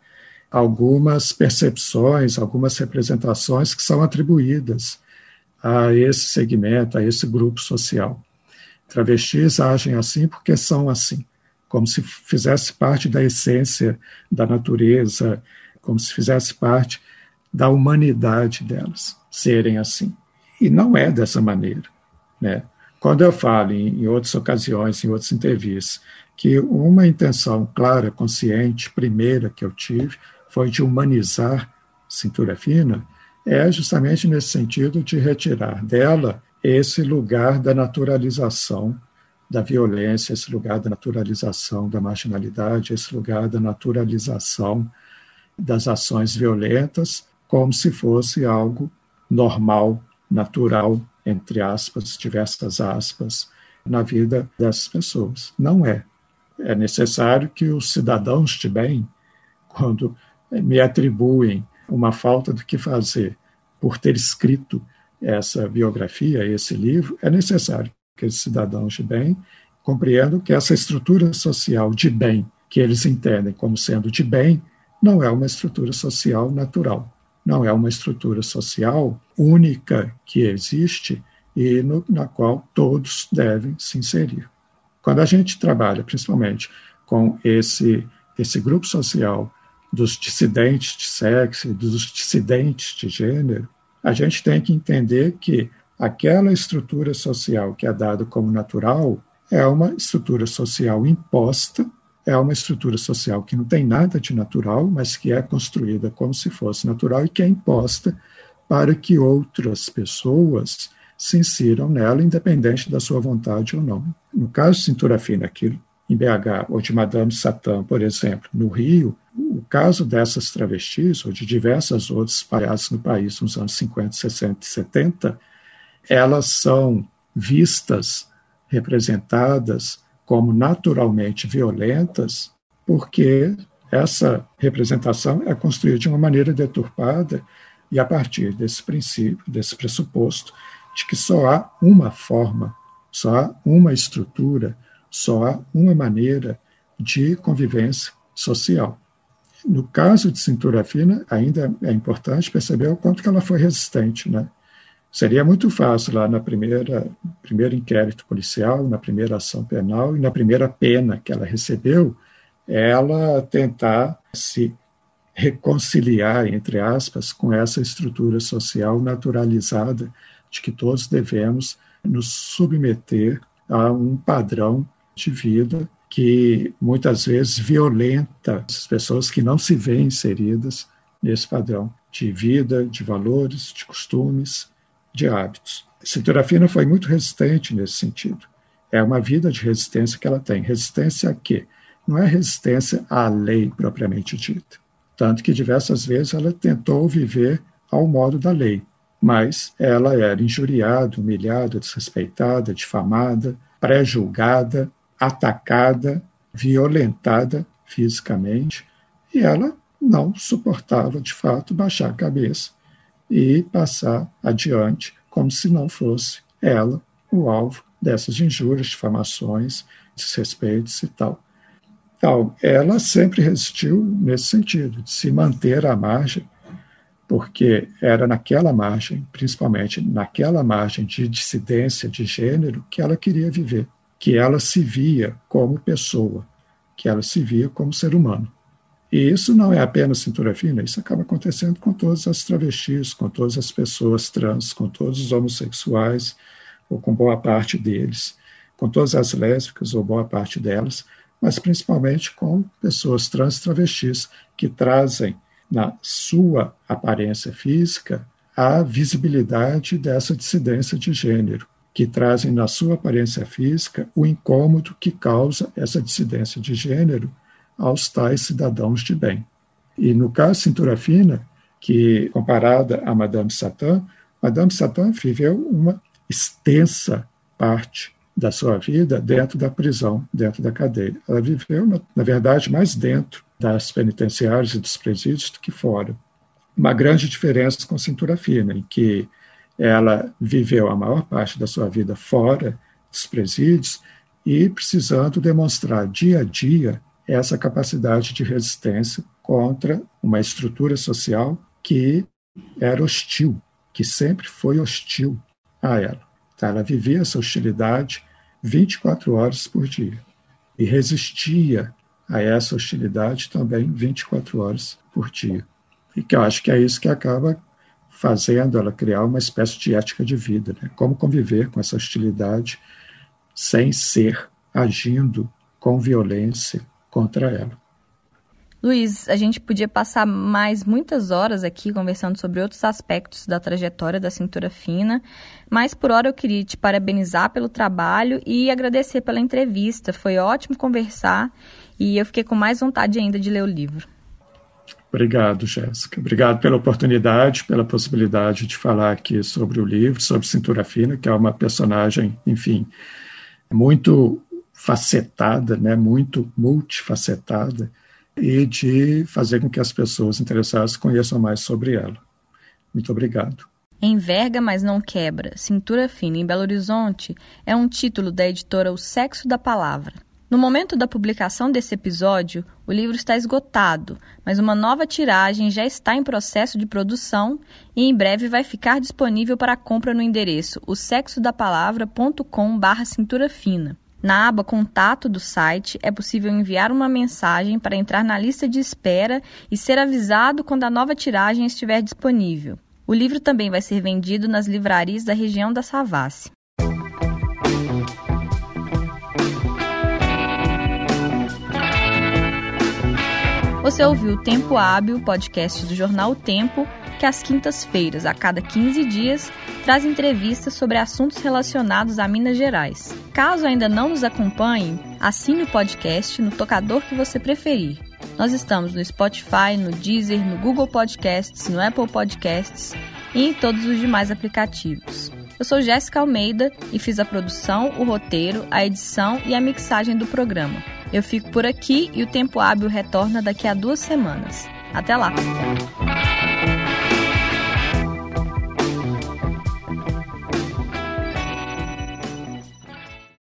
algumas 0.51 1.31
percepções, 1.31 2.37
algumas 2.37 2.77
representações 2.77 3.73
que 3.73 3.81
são 3.81 4.03
atribuídas 4.03 4.99
a 5.63 5.93
esse 5.93 6.25
segmento, 6.25 6.97
a 6.97 7.03
esse 7.03 7.25
grupo 7.25 7.61
social. 7.61 8.21
Travestis 8.89 9.61
agem 9.61 9.95
assim 9.95 10.27
porque 10.27 10.57
são 10.57 10.89
assim, 10.89 11.23
como 11.69 11.87
se 11.87 12.01
fizesse 12.01 12.73
parte 12.73 13.07
da 13.07 13.23
essência 13.23 13.97
da 14.29 14.45
natureza, 14.45 15.41
como 15.81 15.97
se 15.97 16.13
fizesse 16.13 16.53
parte 16.53 17.01
da 17.51 17.69
humanidade 17.69 18.65
delas, 18.65 19.15
serem 19.31 19.77
assim. 19.77 20.13
E 20.64 20.70
não 20.70 20.95
é 20.95 21.11
dessa 21.11 21.41
maneira. 21.41 21.84
Né? 22.39 22.64
Quando 22.97 23.22
eu 23.22 23.34
falo 23.34 23.74
em, 23.74 24.01
em 24.01 24.07
outras 24.07 24.34
ocasiões, 24.34 25.03
em 25.03 25.09
outras 25.09 25.30
entrevistas, 25.34 25.99
que 26.38 26.57
uma 26.57 27.05
intenção 27.05 27.70
clara, 27.76 28.09
consciente, 28.09 28.89
primeira 28.89 29.49
que 29.49 29.66
eu 29.66 29.72
tive, 29.72 30.16
foi 30.47 30.70
de 30.70 30.82
humanizar 30.82 31.70
cintura 32.07 32.55
fina, 32.55 33.05
é 33.45 33.70
justamente 33.74 34.26
nesse 34.26 34.47
sentido 34.47 35.03
de 35.03 35.20
retirar 35.20 35.84
dela 35.84 36.41
esse 36.64 37.03
lugar 37.03 37.59
da 37.59 37.74
naturalização 37.74 38.97
da 39.51 39.61
violência, 39.61 40.32
esse 40.32 40.49
lugar 40.49 40.80
da 40.80 40.89
naturalização 40.89 41.89
da 41.89 41.99
marginalidade, 41.99 42.93
esse 42.93 43.14
lugar 43.14 43.49
da 43.49 43.59
naturalização 43.59 44.89
das 45.59 45.89
ações 45.89 46.34
violentas, 46.34 47.26
como 47.49 47.74
se 47.74 47.91
fosse 47.91 48.45
algo 48.45 48.89
normal, 49.30 50.01
natural, 50.34 50.99
entre 51.23 51.61
aspas, 51.61 52.17
diversas 52.17 52.81
aspas, 52.81 53.47
na 53.86 54.01
vida 54.01 54.49
dessas 54.57 54.88
pessoas. 54.88 55.53
Não 55.57 55.86
é. 55.86 56.03
É 56.59 56.73
necessário 56.73 57.49
que 57.49 57.69
os 57.69 57.91
cidadãos 57.91 58.51
de 58.51 58.67
bem, 58.67 59.07
quando 59.67 60.15
me 60.51 60.79
atribuem 60.79 61.63
uma 61.88 62.11
falta 62.11 62.51
do 62.51 62.65
que 62.65 62.77
fazer 62.77 63.38
por 63.79 63.97
ter 63.97 64.15
escrito 64.15 64.81
essa 65.21 65.67
biografia, 65.67 66.45
esse 66.45 66.73
livro, 66.73 67.17
é 67.21 67.29
necessário 67.29 67.91
que 68.17 68.25
os 68.25 68.41
cidadãos 68.41 68.93
de 68.93 69.03
bem 69.03 69.38
compreendam 69.84 70.39
que 70.39 70.53
essa 70.53 70.73
estrutura 70.73 71.34
social 71.34 71.93
de 71.93 72.09
bem, 72.09 72.45
que 72.69 72.79
eles 72.79 73.05
entendem 73.05 73.53
como 73.53 73.77
sendo 73.77 74.09
de 74.09 74.23
bem, 74.23 74.61
não 75.01 75.21
é 75.21 75.29
uma 75.29 75.45
estrutura 75.45 75.91
social 75.91 76.49
natural, 76.49 77.12
não 77.45 77.65
é 77.65 77.71
uma 77.71 77.89
estrutura 77.89 78.41
social 78.41 79.19
única 79.37 80.13
que 80.25 80.41
existe 80.41 81.21
e 81.55 81.81
no, 81.83 82.03
na 82.09 82.27
qual 82.27 82.67
todos 82.73 83.27
devem 83.31 83.75
se 83.77 83.97
inserir. 83.97 84.49
Quando 85.01 85.19
a 85.19 85.25
gente 85.25 85.59
trabalha, 85.59 86.03
principalmente, 86.03 86.69
com 87.05 87.37
esse 87.43 88.07
esse 88.37 88.59
grupo 88.59 88.85
social 88.87 89.53
dos 89.91 90.17
dissidentes 90.17 90.97
de 90.97 91.05
sexo 91.05 91.71
dos 91.73 92.01
dissidentes 92.11 92.95
de 92.95 93.09
gênero, 93.09 93.67
a 94.03 94.11
gente 94.11 94.43
tem 94.43 94.59
que 94.59 94.73
entender 94.73 95.33
que 95.39 95.69
aquela 95.99 96.51
estrutura 96.51 97.13
social 97.13 97.75
que 97.75 97.85
é 97.85 97.93
dada 97.93 98.25
como 98.25 98.51
natural 98.51 99.19
é 99.51 99.65
uma 99.67 99.93
estrutura 99.93 100.47
social 100.47 101.05
imposta, 101.05 101.85
é 102.26 102.38
uma 102.38 102.53
estrutura 102.53 102.97
social 102.97 103.43
que 103.43 103.55
não 103.55 103.65
tem 103.65 103.86
nada 103.86 104.19
de 104.19 104.34
natural, 104.34 104.88
mas 104.88 105.17
que 105.17 105.32
é 105.32 105.41
construída 105.41 106.09
como 106.09 106.34
se 106.34 106.49
fosse 106.49 106.88
natural 106.88 107.26
e 107.26 107.30
que 107.30 107.43
é 107.43 107.47
imposta 107.47 108.17
para 108.67 108.95
que 108.95 109.17
outras 109.19 109.89
pessoas 109.89 110.89
se 111.17 111.38
insiram 111.38 111.89
nela, 111.89 112.21
independente 112.21 112.89
da 112.89 112.99
sua 112.99 113.19
vontade 113.19 113.76
ou 113.76 113.82
não. 113.82 114.03
No 114.34 114.47
caso 114.47 114.80
de 114.80 114.86
Cintura 114.86 115.19
Fina, 115.19 115.45
aqui 115.45 115.78
em 116.09 116.15
BH, 116.15 116.69
ou 116.69 116.82
de 116.82 116.93
Madame 116.93 117.32
Satã, 117.32 117.84
por 117.84 118.01
exemplo, 118.01 118.49
no 118.53 118.67
Rio, 118.67 119.15
o 119.36 119.63
caso 119.69 120.05
dessas 120.05 120.51
travestis, 120.51 121.26
ou 121.26 121.32
de 121.32 121.45
diversas 121.45 122.09
outras 122.09 122.38
espalhadas 122.38 122.89
no 122.89 122.99
país 122.99 123.39
nos 123.41 123.57
anos 123.57 123.74
50, 123.74 124.13
60 124.13 124.59
e 124.61 124.65
70, 124.65 125.39
elas 126.09 126.47
são 126.47 127.07
vistas, 127.36 128.28
representadas 128.67 130.02
como 130.26 130.53
naturalmente 130.53 131.47
violentas, 131.47 132.51
porque 132.86 133.55
essa 133.91 134.45
representação 134.57 135.43
é 135.45 135.53
construída 135.53 135.99
de 135.99 136.09
uma 136.09 136.17
maneira 136.17 136.53
deturpada 136.53 137.41
e 137.91 137.99
a 137.99 138.05
partir 138.05 138.53
desse 138.53 138.82
princípio, 138.82 139.43
desse 139.47 139.76
pressuposto, 139.76 140.53
de 140.95 141.05
que 141.05 141.15
só 141.15 141.47
há 141.47 141.69
uma 141.82 142.09
forma, 142.09 142.76
só 143.11 143.36
há 143.38 143.55
uma 143.65 143.93
estrutura, 143.93 144.76
só 145.11 145.45
há 145.45 145.59
uma 145.74 145.93
maneira 145.93 146.59
de 146.99 147.36
convivência 147.36 148.11
social. 148.34 148.99
No 149.65 149.84
caso 149.84 150.32
de 150.32 150.39
cintura 150.39 150.84
fina, 150.84 151.26
ainda 151.30 151.74
é 151.84 151.91
importante 151.91 152.51
perceber 152.51 152.88
o 152.88 152.97
quanto 152.97 153.21
que 153.21 153.30
ela 153.30 153.41
foi 153.41 153.59
resistente, 153.59 154.30
né? 154.30 154.49
Seria 155.14 155.45
muito 155.45 155.70
fácil 155.70 156.16
lá 156.16 156.28
na 156.28 156.39
primeira 156.39 157.07
primeiro 157.43 157.76
inquérito 157.76 158.26
policial, 158.26 158.84
na 158.89 158.97
primeira 158.97 159.38
ação 159.38 159.64
penal 159.64 160.18
e 160.18 160.20
na 160.20 160.32
primeira 160.32 160.68
pena 160.68 161.22
que 161.24 161.32
ela 161.32 161.45
recebeu, 161.45 162.18
ela 162.68 163.39
tentar 163.43 164.18
se 164.34 164.74
reconciliar, 165.36 166.47
entre 166.47 166.80
aspas, 166.80 167.32
com 167.32 167.53
essa 167.53 167.80
estrutura 167.80 168.39
social 168.39 168.99
naturalizada 168.99 170.11
de 170.49 170.61
que 170.61 170.72
todos 170.72 171.05
devemos 171.05 171.78
nos 172.03 172.34
submeter 172.34 173.39
a 173.70 173.91
um 173.91 174.18
padrão 174.18 174.84
de 175.16 175.30
vida 175.30 175.88
que 176.09 176.74
muitas 176.82 177.26
vezes 177.26 177.59
violenta 177.59 178.66
as 178.68 178.88
pessoas 178.88 179.30
que 179.30 179.43
não 179.43 179.59
se 179.59 179.76
veem 179.76 180.07
inseridas 180.07 180.88
nesse 181.22 181.47
padrão 181.47 181.93
de 182.11 182.32
vida, 182.32 182.84
de 182.84 183.03
valores, 183.03 183.72
de 183.72 183.86
costumes, 183.86 184.72
de 185.14 185.28
hábitos. 185.28 185.86
A 186.01 186.05
cintura 186.05 186.43
fina 186.43 186.68
foi 186.68 186.86
muito 186.86 187.07
resistente 187.07 187.76
nesse 187.76 187.93
sentido. 187.93 188.45
É 188.91 189.01
uma 189.01 189.20
vida 189.20 189.51
de 189.51 189.61
resistência 189.61 190.20
que 190.20 190.28
ela 190.28 190.39
tem. 190.39 190.61
Resistência 190.61 191.30
a 191.30 191.34
quê? 191.34 191.66
Não 192.07 192.18
é 192.18 192.26
resistência 192.26 193.05
à 193.09 193.28
lei 193.30 193.72
propriamente 193.76 194.36
dita 194.36 194.84
tanto 195.16 195.43
que 195.43 195.53
diversas 195.53 196.05
vezes 196.05 196.34
ela 196.34 196.51
tentou 196.51 197.07
viver 197.07 197.61
ao 197.89 198.07
modo 198.07 198.39
da 198.39 198.51
lei, 198.51 198.82
mas 199.22 199.74
ela 199.80 200.16
era 200.16 200.41
injuriada, 200.41 201.20
humilhada, 201.20 201.80
desrespeitada, 201.80 202.74
difamada, 202.74 203.55
pré-julgada, 203.80 204.91
atacada, 205.20 206.22
violentada 206.53 207.66
fisicamente, 207.86 208.86
e 209.34 209.39
ela 209.39 209.74
não 210.01 210.36
suportava, 210.36 211.22
de 211.22 211.34
fato, 211.34 211.74
baixar 211.74 212.09
a 212.09 212.14
cabeça 212.14 212.72
e 213.34 213.63
passar 213.63 214.31
adiante 214.43 215.11
como 215.27 215.49
se 215.49 215.67
não 215.67 215.89
fosse 215.89 216.41
ela 216.61 217.01
o 217.31 217.49
alvo 217.49 217.84
dessas 217.99 218.39
injúrias, 218.39 218.88
difamações, 218.88 219.84
desrespeitos 220.15 221.01
e 221.01 221.07
tal. 221.07 221.43
Então, 222.15 222.55
ela 222.61 222.99
sempre 222.99 223.41
resistiu 223.41 224.03
nesse 224.03 224.45
sentido, 224.45 225.01
de 225.01 225.09
se 225.09 225.31
manter 225.31 225.84
à 225.84 225.95
margem, 225.95 226.47
porque 227.27 227.88
era 227.99 228.27
naquela 228.27 228.71
margem, 228.71 229.27
principalmente 229.31 229.99
naquela 229.99 230.63
margem 230.63 231.03
de 231.03 231.27
dissidência 231.27 232.07
de 232.07 232.25
gênero, 232.25 232.86
que 232.91 233.01
ela 233.01 233.17
queria 233.17 233.49
viver, 233.49 233.88
que 234.19 234.38
ela 234.38 234.59
se 234.59 234.81
via 234.81 235.34
como 235.49 235.79
pessoa, 235.79 236.45
que 236.95 237.09
ela 237.09 237.23
se 237.23 237.41
via 237.41 237.67
como 237.67 237.91
ser 237.91 238.13
humano. 238.13 238.47
E 239.14 239.30
isso 239.30 239.53
não 239.53 239.72
é 239.72 239.80
apenas 239.80 240.18
cintura 240.18 240.55
fina, 240.55 240.82
isso 240.82 240.99
acaba 240.99 241.22
acontecendo 241.22 241.80
com 241.80 241.93
todas 241.93 242.28
as 242.28 242.43
travestis, 242.43 243.14
com 243.14 243.30
todas 243.30 243.59
as 243.59 243.72
pessoas 243.72 244.28
trans, 244.32 244.74
com 244.74 244.89
todos 244.89 245.20
os 245.20 245.32
homossexuais, 245.32 246.36
ou 246.89 246.99
com 246.99 247.14
boa 247.14 247.38
parte 247.38 247.78
deles, 247.78 248.36
com 248.76 248.89
todas 248.89 249.14
as 249.14 249.32
lésbicas, 249.34 249.93
ou 249.93 250.03
boa 250.03 250.26
parte 250.26 250.59
delas, 250.59 251.05
mas 251.39 251.59
principalmente 251.59 252.34
com 252.34 252.64
pessoas 252.82 253.30
trans 253.30 253.59
travestis 253.59 254.30
que 254.57 254.68
trazem 254.68 255.36
na 255.70 255.93
sua 256.01 256.74
aparência 256.89 257.53
física 257.53 258.26
a 258.57 258.82
visibilidade 258.82 259.95
dessa 259.95 260.36
dissidência 260.36 260.97
de 260.97 261.14
gênero, 261.14 261.68
que 261.93 262.07
trazem 262.07 262.51
na 262.51 262.68
sua 262.68 262.95
aparência 262.95 263.45
física 263.45 264.09
o 264.16 264.26
incômodo 264.26 264.97
que 264.99 265.11
causa 265.11 265.72
essa 265.76 266.01
dissidência 266.01 266.59
de 266.59 266.74
gênero 266.74 267.30
aos 267.78 268.09
tais 268.09 268.41
cidadãos 268.41 269.01
de 269.01 269.15
bem. 269.15 269.45
E 269.97 270.13
no 270.13 270.32
caso 270.32 270.61
Cintura 270.61 270.97
Fina, 270.97 271.45
que 271.80 272.30
comparada 272.30 273.03
a 273.05 273.13
Madame 273.13 273.51
Satã, 273.51 274.03
Madame 274.41 274.71
Satã 274.71 275.11
viveu 275.11 275.55
uma 275.55 276.01
extensa 276.30 277.28
parte 277.57 278.13
da 278.36 278.51
sua 278.51 278.78
vida 278.78 279.19
dentro 279.19 279.57
da 279.57 279.69
prisão, 279.69 280.28
dentro 280.34 280.63
da 280.63 280.71
cadeia. 280.71 281.15
Ela 281.28 281.39
viveu, 281.41 281.86
na, 281.86 282.24
verdade, 282.24 282.71
mais 282.71 282.95
dentro 282.95 283.43
das 283.59 283.91
penitenciárias 283.91 284.74
e 284.74 284.80
dos 284.80 284.97
presídios 284.97 285.51
do 285.51 285.59
que 285.59 285.71
fora. 285.71 286.15
Uma 286.76 286.93
grande 286.93 287.30
diferença 287.30 287.86
com 287.86 287.97
cintura 287.97 288.36
fina, 288.36 288.74
em 288.74 288.82
que 288.82 289.28
ela 289.78 290.34
viveu 290.41 290.89
a 290.89 290.95
maior 290.95 291.24
parte 291.24 291.59
da 291.59 291.67
sua 291.67 291.88
vida 291.89 292.15
fora 292.15 292.78
dos 293.11 293.28
presídios 293.28 294.01
e 294.45 294.67
precisando 294.67 295.39
demonstrar 295.39 296.07
dia 296.07 296.39
a 296.39 296.43
dia 296.43 296.99
essa 297.28 297.57
capacidade 297.57 298.34
de 298.34 298.43
resistência 298.43 299.24
contra 299.41 300.01
uma 300.21 300.39
estrutura 300.39 300.97
social 300.97 301.57
que 301.82 302.26
era 302.80 303.03
hostil, 303.03 303.61
que 303.91 304.03
sempre 304.03 304.47
foi 304.47 304.80
hostil 304.80 305.38
a 305.82 305.99
ela. 305.99 306.21
Tá? 306.57 306.67
Ela 306.69 306.84
vivia 306.84 307.21
essa 307.21 307.39
hostilidade 307.39 308.24
24 308.61 309.34
horas 309.34 309.67
por 309.67 309.88
dia 309.88 310.19
e 310.78 310.86
resistia 310.86 311.93
a 312.30 312.41
essa 312.41 312.76
hostilidade 312.76 313.49
também 313.49 313.91
24 313.91 314.59
horas 314.61 314.97
por 315.13 315.30
dia. 315.30 315.65
E 316.15 316.24
que 316.24 316.36
eu 316.36 316.41
acho 316.41 316.63
que 316.63 316.71
é 316.71 316.80
isso 316.80 317.01
que 317.01 317.09
acaba 317.09 317.61
fazendo 318.09 318.78
ela 318.78 318.91
criar 318.91 319.24
uma 319.26 319.39
espécie 319.39 319.78
de 319.80 319.93
ética 319.93 320.24
de 320.24 320.36
vida, 320.36 320.76
né? 320.82 320.89
como 320.95 321.15
conviver 321.15 321.69
com 321.69 321.80
essa 321.80 321.95
hostilidade 321.95 322.80
sem 323.53 323.91
ser 323.91 324.47
agindo 324.74 325.49
com 325.80 325.99
violência 325.99 326.82
contra 327.14 327.51
ela. 327.51 327.84
Luiz, 328.82 329.30
a 329.30 329.38
gente 329.38 329.61
podia 329.61 329.88
passar 329.88 330.26
mais 330.26 330.84
muitas 330.84 331.32
horas 331.32 331.64
aqui 331.64 331.93
conversando 331.93 332.38
sobre 332.38 332.59
outros 332.59 332.84
aspectos 332.84 333.47
da 333.47 333.57
trajetória 333.57 334.20
da 334.20 334.30
cintura 334.30 334.70
fina, 334.70 335.22
mas 335.70 335.93
por 335.93 336.11
hora 336.11 336.28
eu 336.28 336.34
queria 336.34 336.66
te 336.66 336.76
parabenizar 336.76 337.51
pelo 337.51 337.70
trabalho 337.70 338.41
e 338.45 338.70
agradecer 338.70 339.22
pela 339.22 339.39
entrevista. 339.39 340.11
Foi 340.11 340.38
ótimo 340.38 340.76
conversar 340.76 341.49
e 341.97 342.18
eu 342.18 342.26
fiquei 342.26 342.43
com 342.43 342.55
mais 342.55 342.82
vontade 342.82 343.20
ainda 343.20 343.39
de 343.39 343.49
ler 343.49 343.64
o 343.64 343.68
livro. 343.68 344.05
Obrigado, 345.07 345.66
Jéssica. 345.66 346.20
Obrigado 346.20 346.59
pela 346.59 346.76
oportunidade, 346.76 347.64
pela 347.64 347.86
possibilidade 347.86 348.68
de 348.68 348.76
falar 348.76 349.11
aqui 349.14 349.41
sobre 349.43 349.80
o 349.80 349.86
livro, 349.86 350.20
sobre 350.20 350.45
Cintura 350.45 350.84
Fina, 350.84 351.16
que 351.16 351.30
é 351.30 351.34
uma 351.34 351.53
personagem, 351.53 352.38
enfim, 352.45 352.86
muito 353.72 354.41
facetada, 354.84 355.77
né, 355.77 355.95
muito 355.95 356.51
multifacetada 356.57 357.89
e 358.36 358.65
de 358.65 359.23
fazer 359.25 359.61
com 359.61 359.69
que 359.69 359.79
as 359.79 359.93
pessoas 359.93 360.41
interessadas 360.41 360.97
conheçam 360.97 361.39
mais 361.39 361.61
sobre 361.61 361.95
ela. 361.95 362.17
Muito 362.93 363.09
obrigado. 363.09 363.65
Enverga, 364.01 364.59
mas 364.59 364.84
não 364.84 364.99
quebra. 364.99 365.53
Cintura 365.55 366.09
fina 366.09 366.38
em 366.38 366.45
Belo 366.45 366.63
Horizonte 366.63 367.34
é 367.65 367.73
um 367.73 367.88
título 367.88 368.29
da 368.29 368.45
editora 368.45 368.91
O 368.91 368.97
Sexo 368.97 369.47
da 369.47 369.57
Palavra. 369.57 370.15
No 370.49 370.57
momento 370.57 370.97
da 370.97 371.07
publicação 371.07 371.71
desse 371.71 371.95
episódio, 371.95 372.65
o 372.86 372.91
livro 372.91 373.15
está 373.15 373.38
esgotado, 373.38 374.17
mas 374.45 374.59
uma 374.59 374.75
nova 374.75 375.07
tiragem 375.07 375.71
já 375.71 375.86
está 375.86 376.13
em 376.13 376.25
processo 376.25 376.77
de 376.77 376.86
produção 376.86 377.57
e 377.95 378.03
em 378.03 378.13
breve 378.13 378.49
vai 378.49 378.65
ficar 378.65 378.99
disponível 378.99 379.55
para 379.55 379.77
compra 379.77 380.13
no 380.13 380.21
endereço 380.21 380.81
o 380.86 380.93
sexodapalavra.com/cintura 380.93 383.47
fina. 383.47 383.97
Na 384.24 384.47
aba 384.47 384.63
Contato 384.63 385.28
do 385.28 385.38
site 385.38 385.99
é 386.01 386.09
possível 386.09 386.49
enviar 386.49 386.93
uma 386.93 387.09
mensagem 387.09 387.78
para 387.78 387.97
entrar 387.97 388.24
na 388.24 388.39
lista 388.39 388.69
de 388.69 388.80
espera 388.80 389.41
e 389.69 389.76
ser 389.76 389.99
avisado 389.99 390.63
quando 390.63 390.86
a 390.86 390.89
nova 390.89 391.13
tiragem 391.13 391.65
estiver 391.65 392.01
disponível. 392.01 392.80
O 393.05 393.13
livro 393.13 393.41
também 393.41 393.69
vai 393.69 393.82
ser 393.82 393.99
vendido 393.99 394.47
nas 394.47 394.65
livrarias 394.65 395.26
da 395.26 395.34
região 395.34 395.74
da 395.74 395.82
Savassi. 395.82 396.49
Você 403.82 404.05
ouviu 404.05 404.36
o 404.36 404.41
Tempo 404.41 404.78
Hábil, 404.78 405.19
podcast 405.19 405.86
do 405.86 405.93
jornal 405.93 406.32
o 406.32 406.36
Tempo, 406.36 406.88
que 407.24 407.28
às 407.28 407.41
quintas-feiras, 407.41 408.26
a 408.26 408.34
cada 408.34 408.61
15 408.61 409.05
dias, 409.05 409.49
traz 409.86 410.03
entrevistas 410.03 410.74
sobre 410.74 410.97
assuntos 410.97 411.38
relacionados 411.38 412.19
a 412.19 412.28
Minas 412.28 412.57
Gerais. 412.57 413.15
Caso 413.32 413.65
ainda 413.65 413.88
não 413.88 414.09
nos 414.09 414.26
acompanhe, 414.26 414.99
assine 415.21 415.63
o 415.63 415.67
podcast 415.67 416.41
no 416.41 416.51
tocador 416.51 417.01
que 417.03 417.15
você 417.15 417.39
preferir. 417.39 417.97
Nós 418.38 418.51
estamos 418.51 418.93
no 418.93 419.05
Spotify, 419.05 419.78
no 419.80 419.91
Deezer, 419.91 420.45
no 420.45 420.57
Google 420.57 420.86
Podcasts, 420.86 421.69
no 421.69 421.80
Apple 421.82 422.09
Podcasts 422.09 422.93
e 423.34 423.47
em 423.47 423.53
todos 423.53 423.86
os 423.86 424.01
demais 424.01 424.30
aplicativos. 424.30 425.32
Eu 425.57 425.63
sou 425.63 425.82
Jéssica 425.82 426.19
Almeida 426.19 426.74
e 426.91 426.99
fiz 426.99 427.19
a 427.19 427.26
produção, 427.26 427.93
o 427.99 428.03
roteiro, 428.03 428.67
a 428.69 428.86
edição 428.86 429.41
e 429.45 429.55
a 429.55 429.61
mixagem 429.61 430.17
do 430.17 430.26
programa. 430.26 430.84
Eu 431.13 431.24
fico 431.24 431.49
por 431.51 431.65
aqui 431.65 432.11
e 432.13 432.21
o 432.21 432.28
Tempo 432.28 432.59
Hábil 432.59 432.89
retorna 432.89 433.41
daqui 433.41 433.65
a 433.65 433.74
duas 433.74 434.01
semanas. 434.01 434.67
Até 434.93 435.15
lá! 435.15 435.32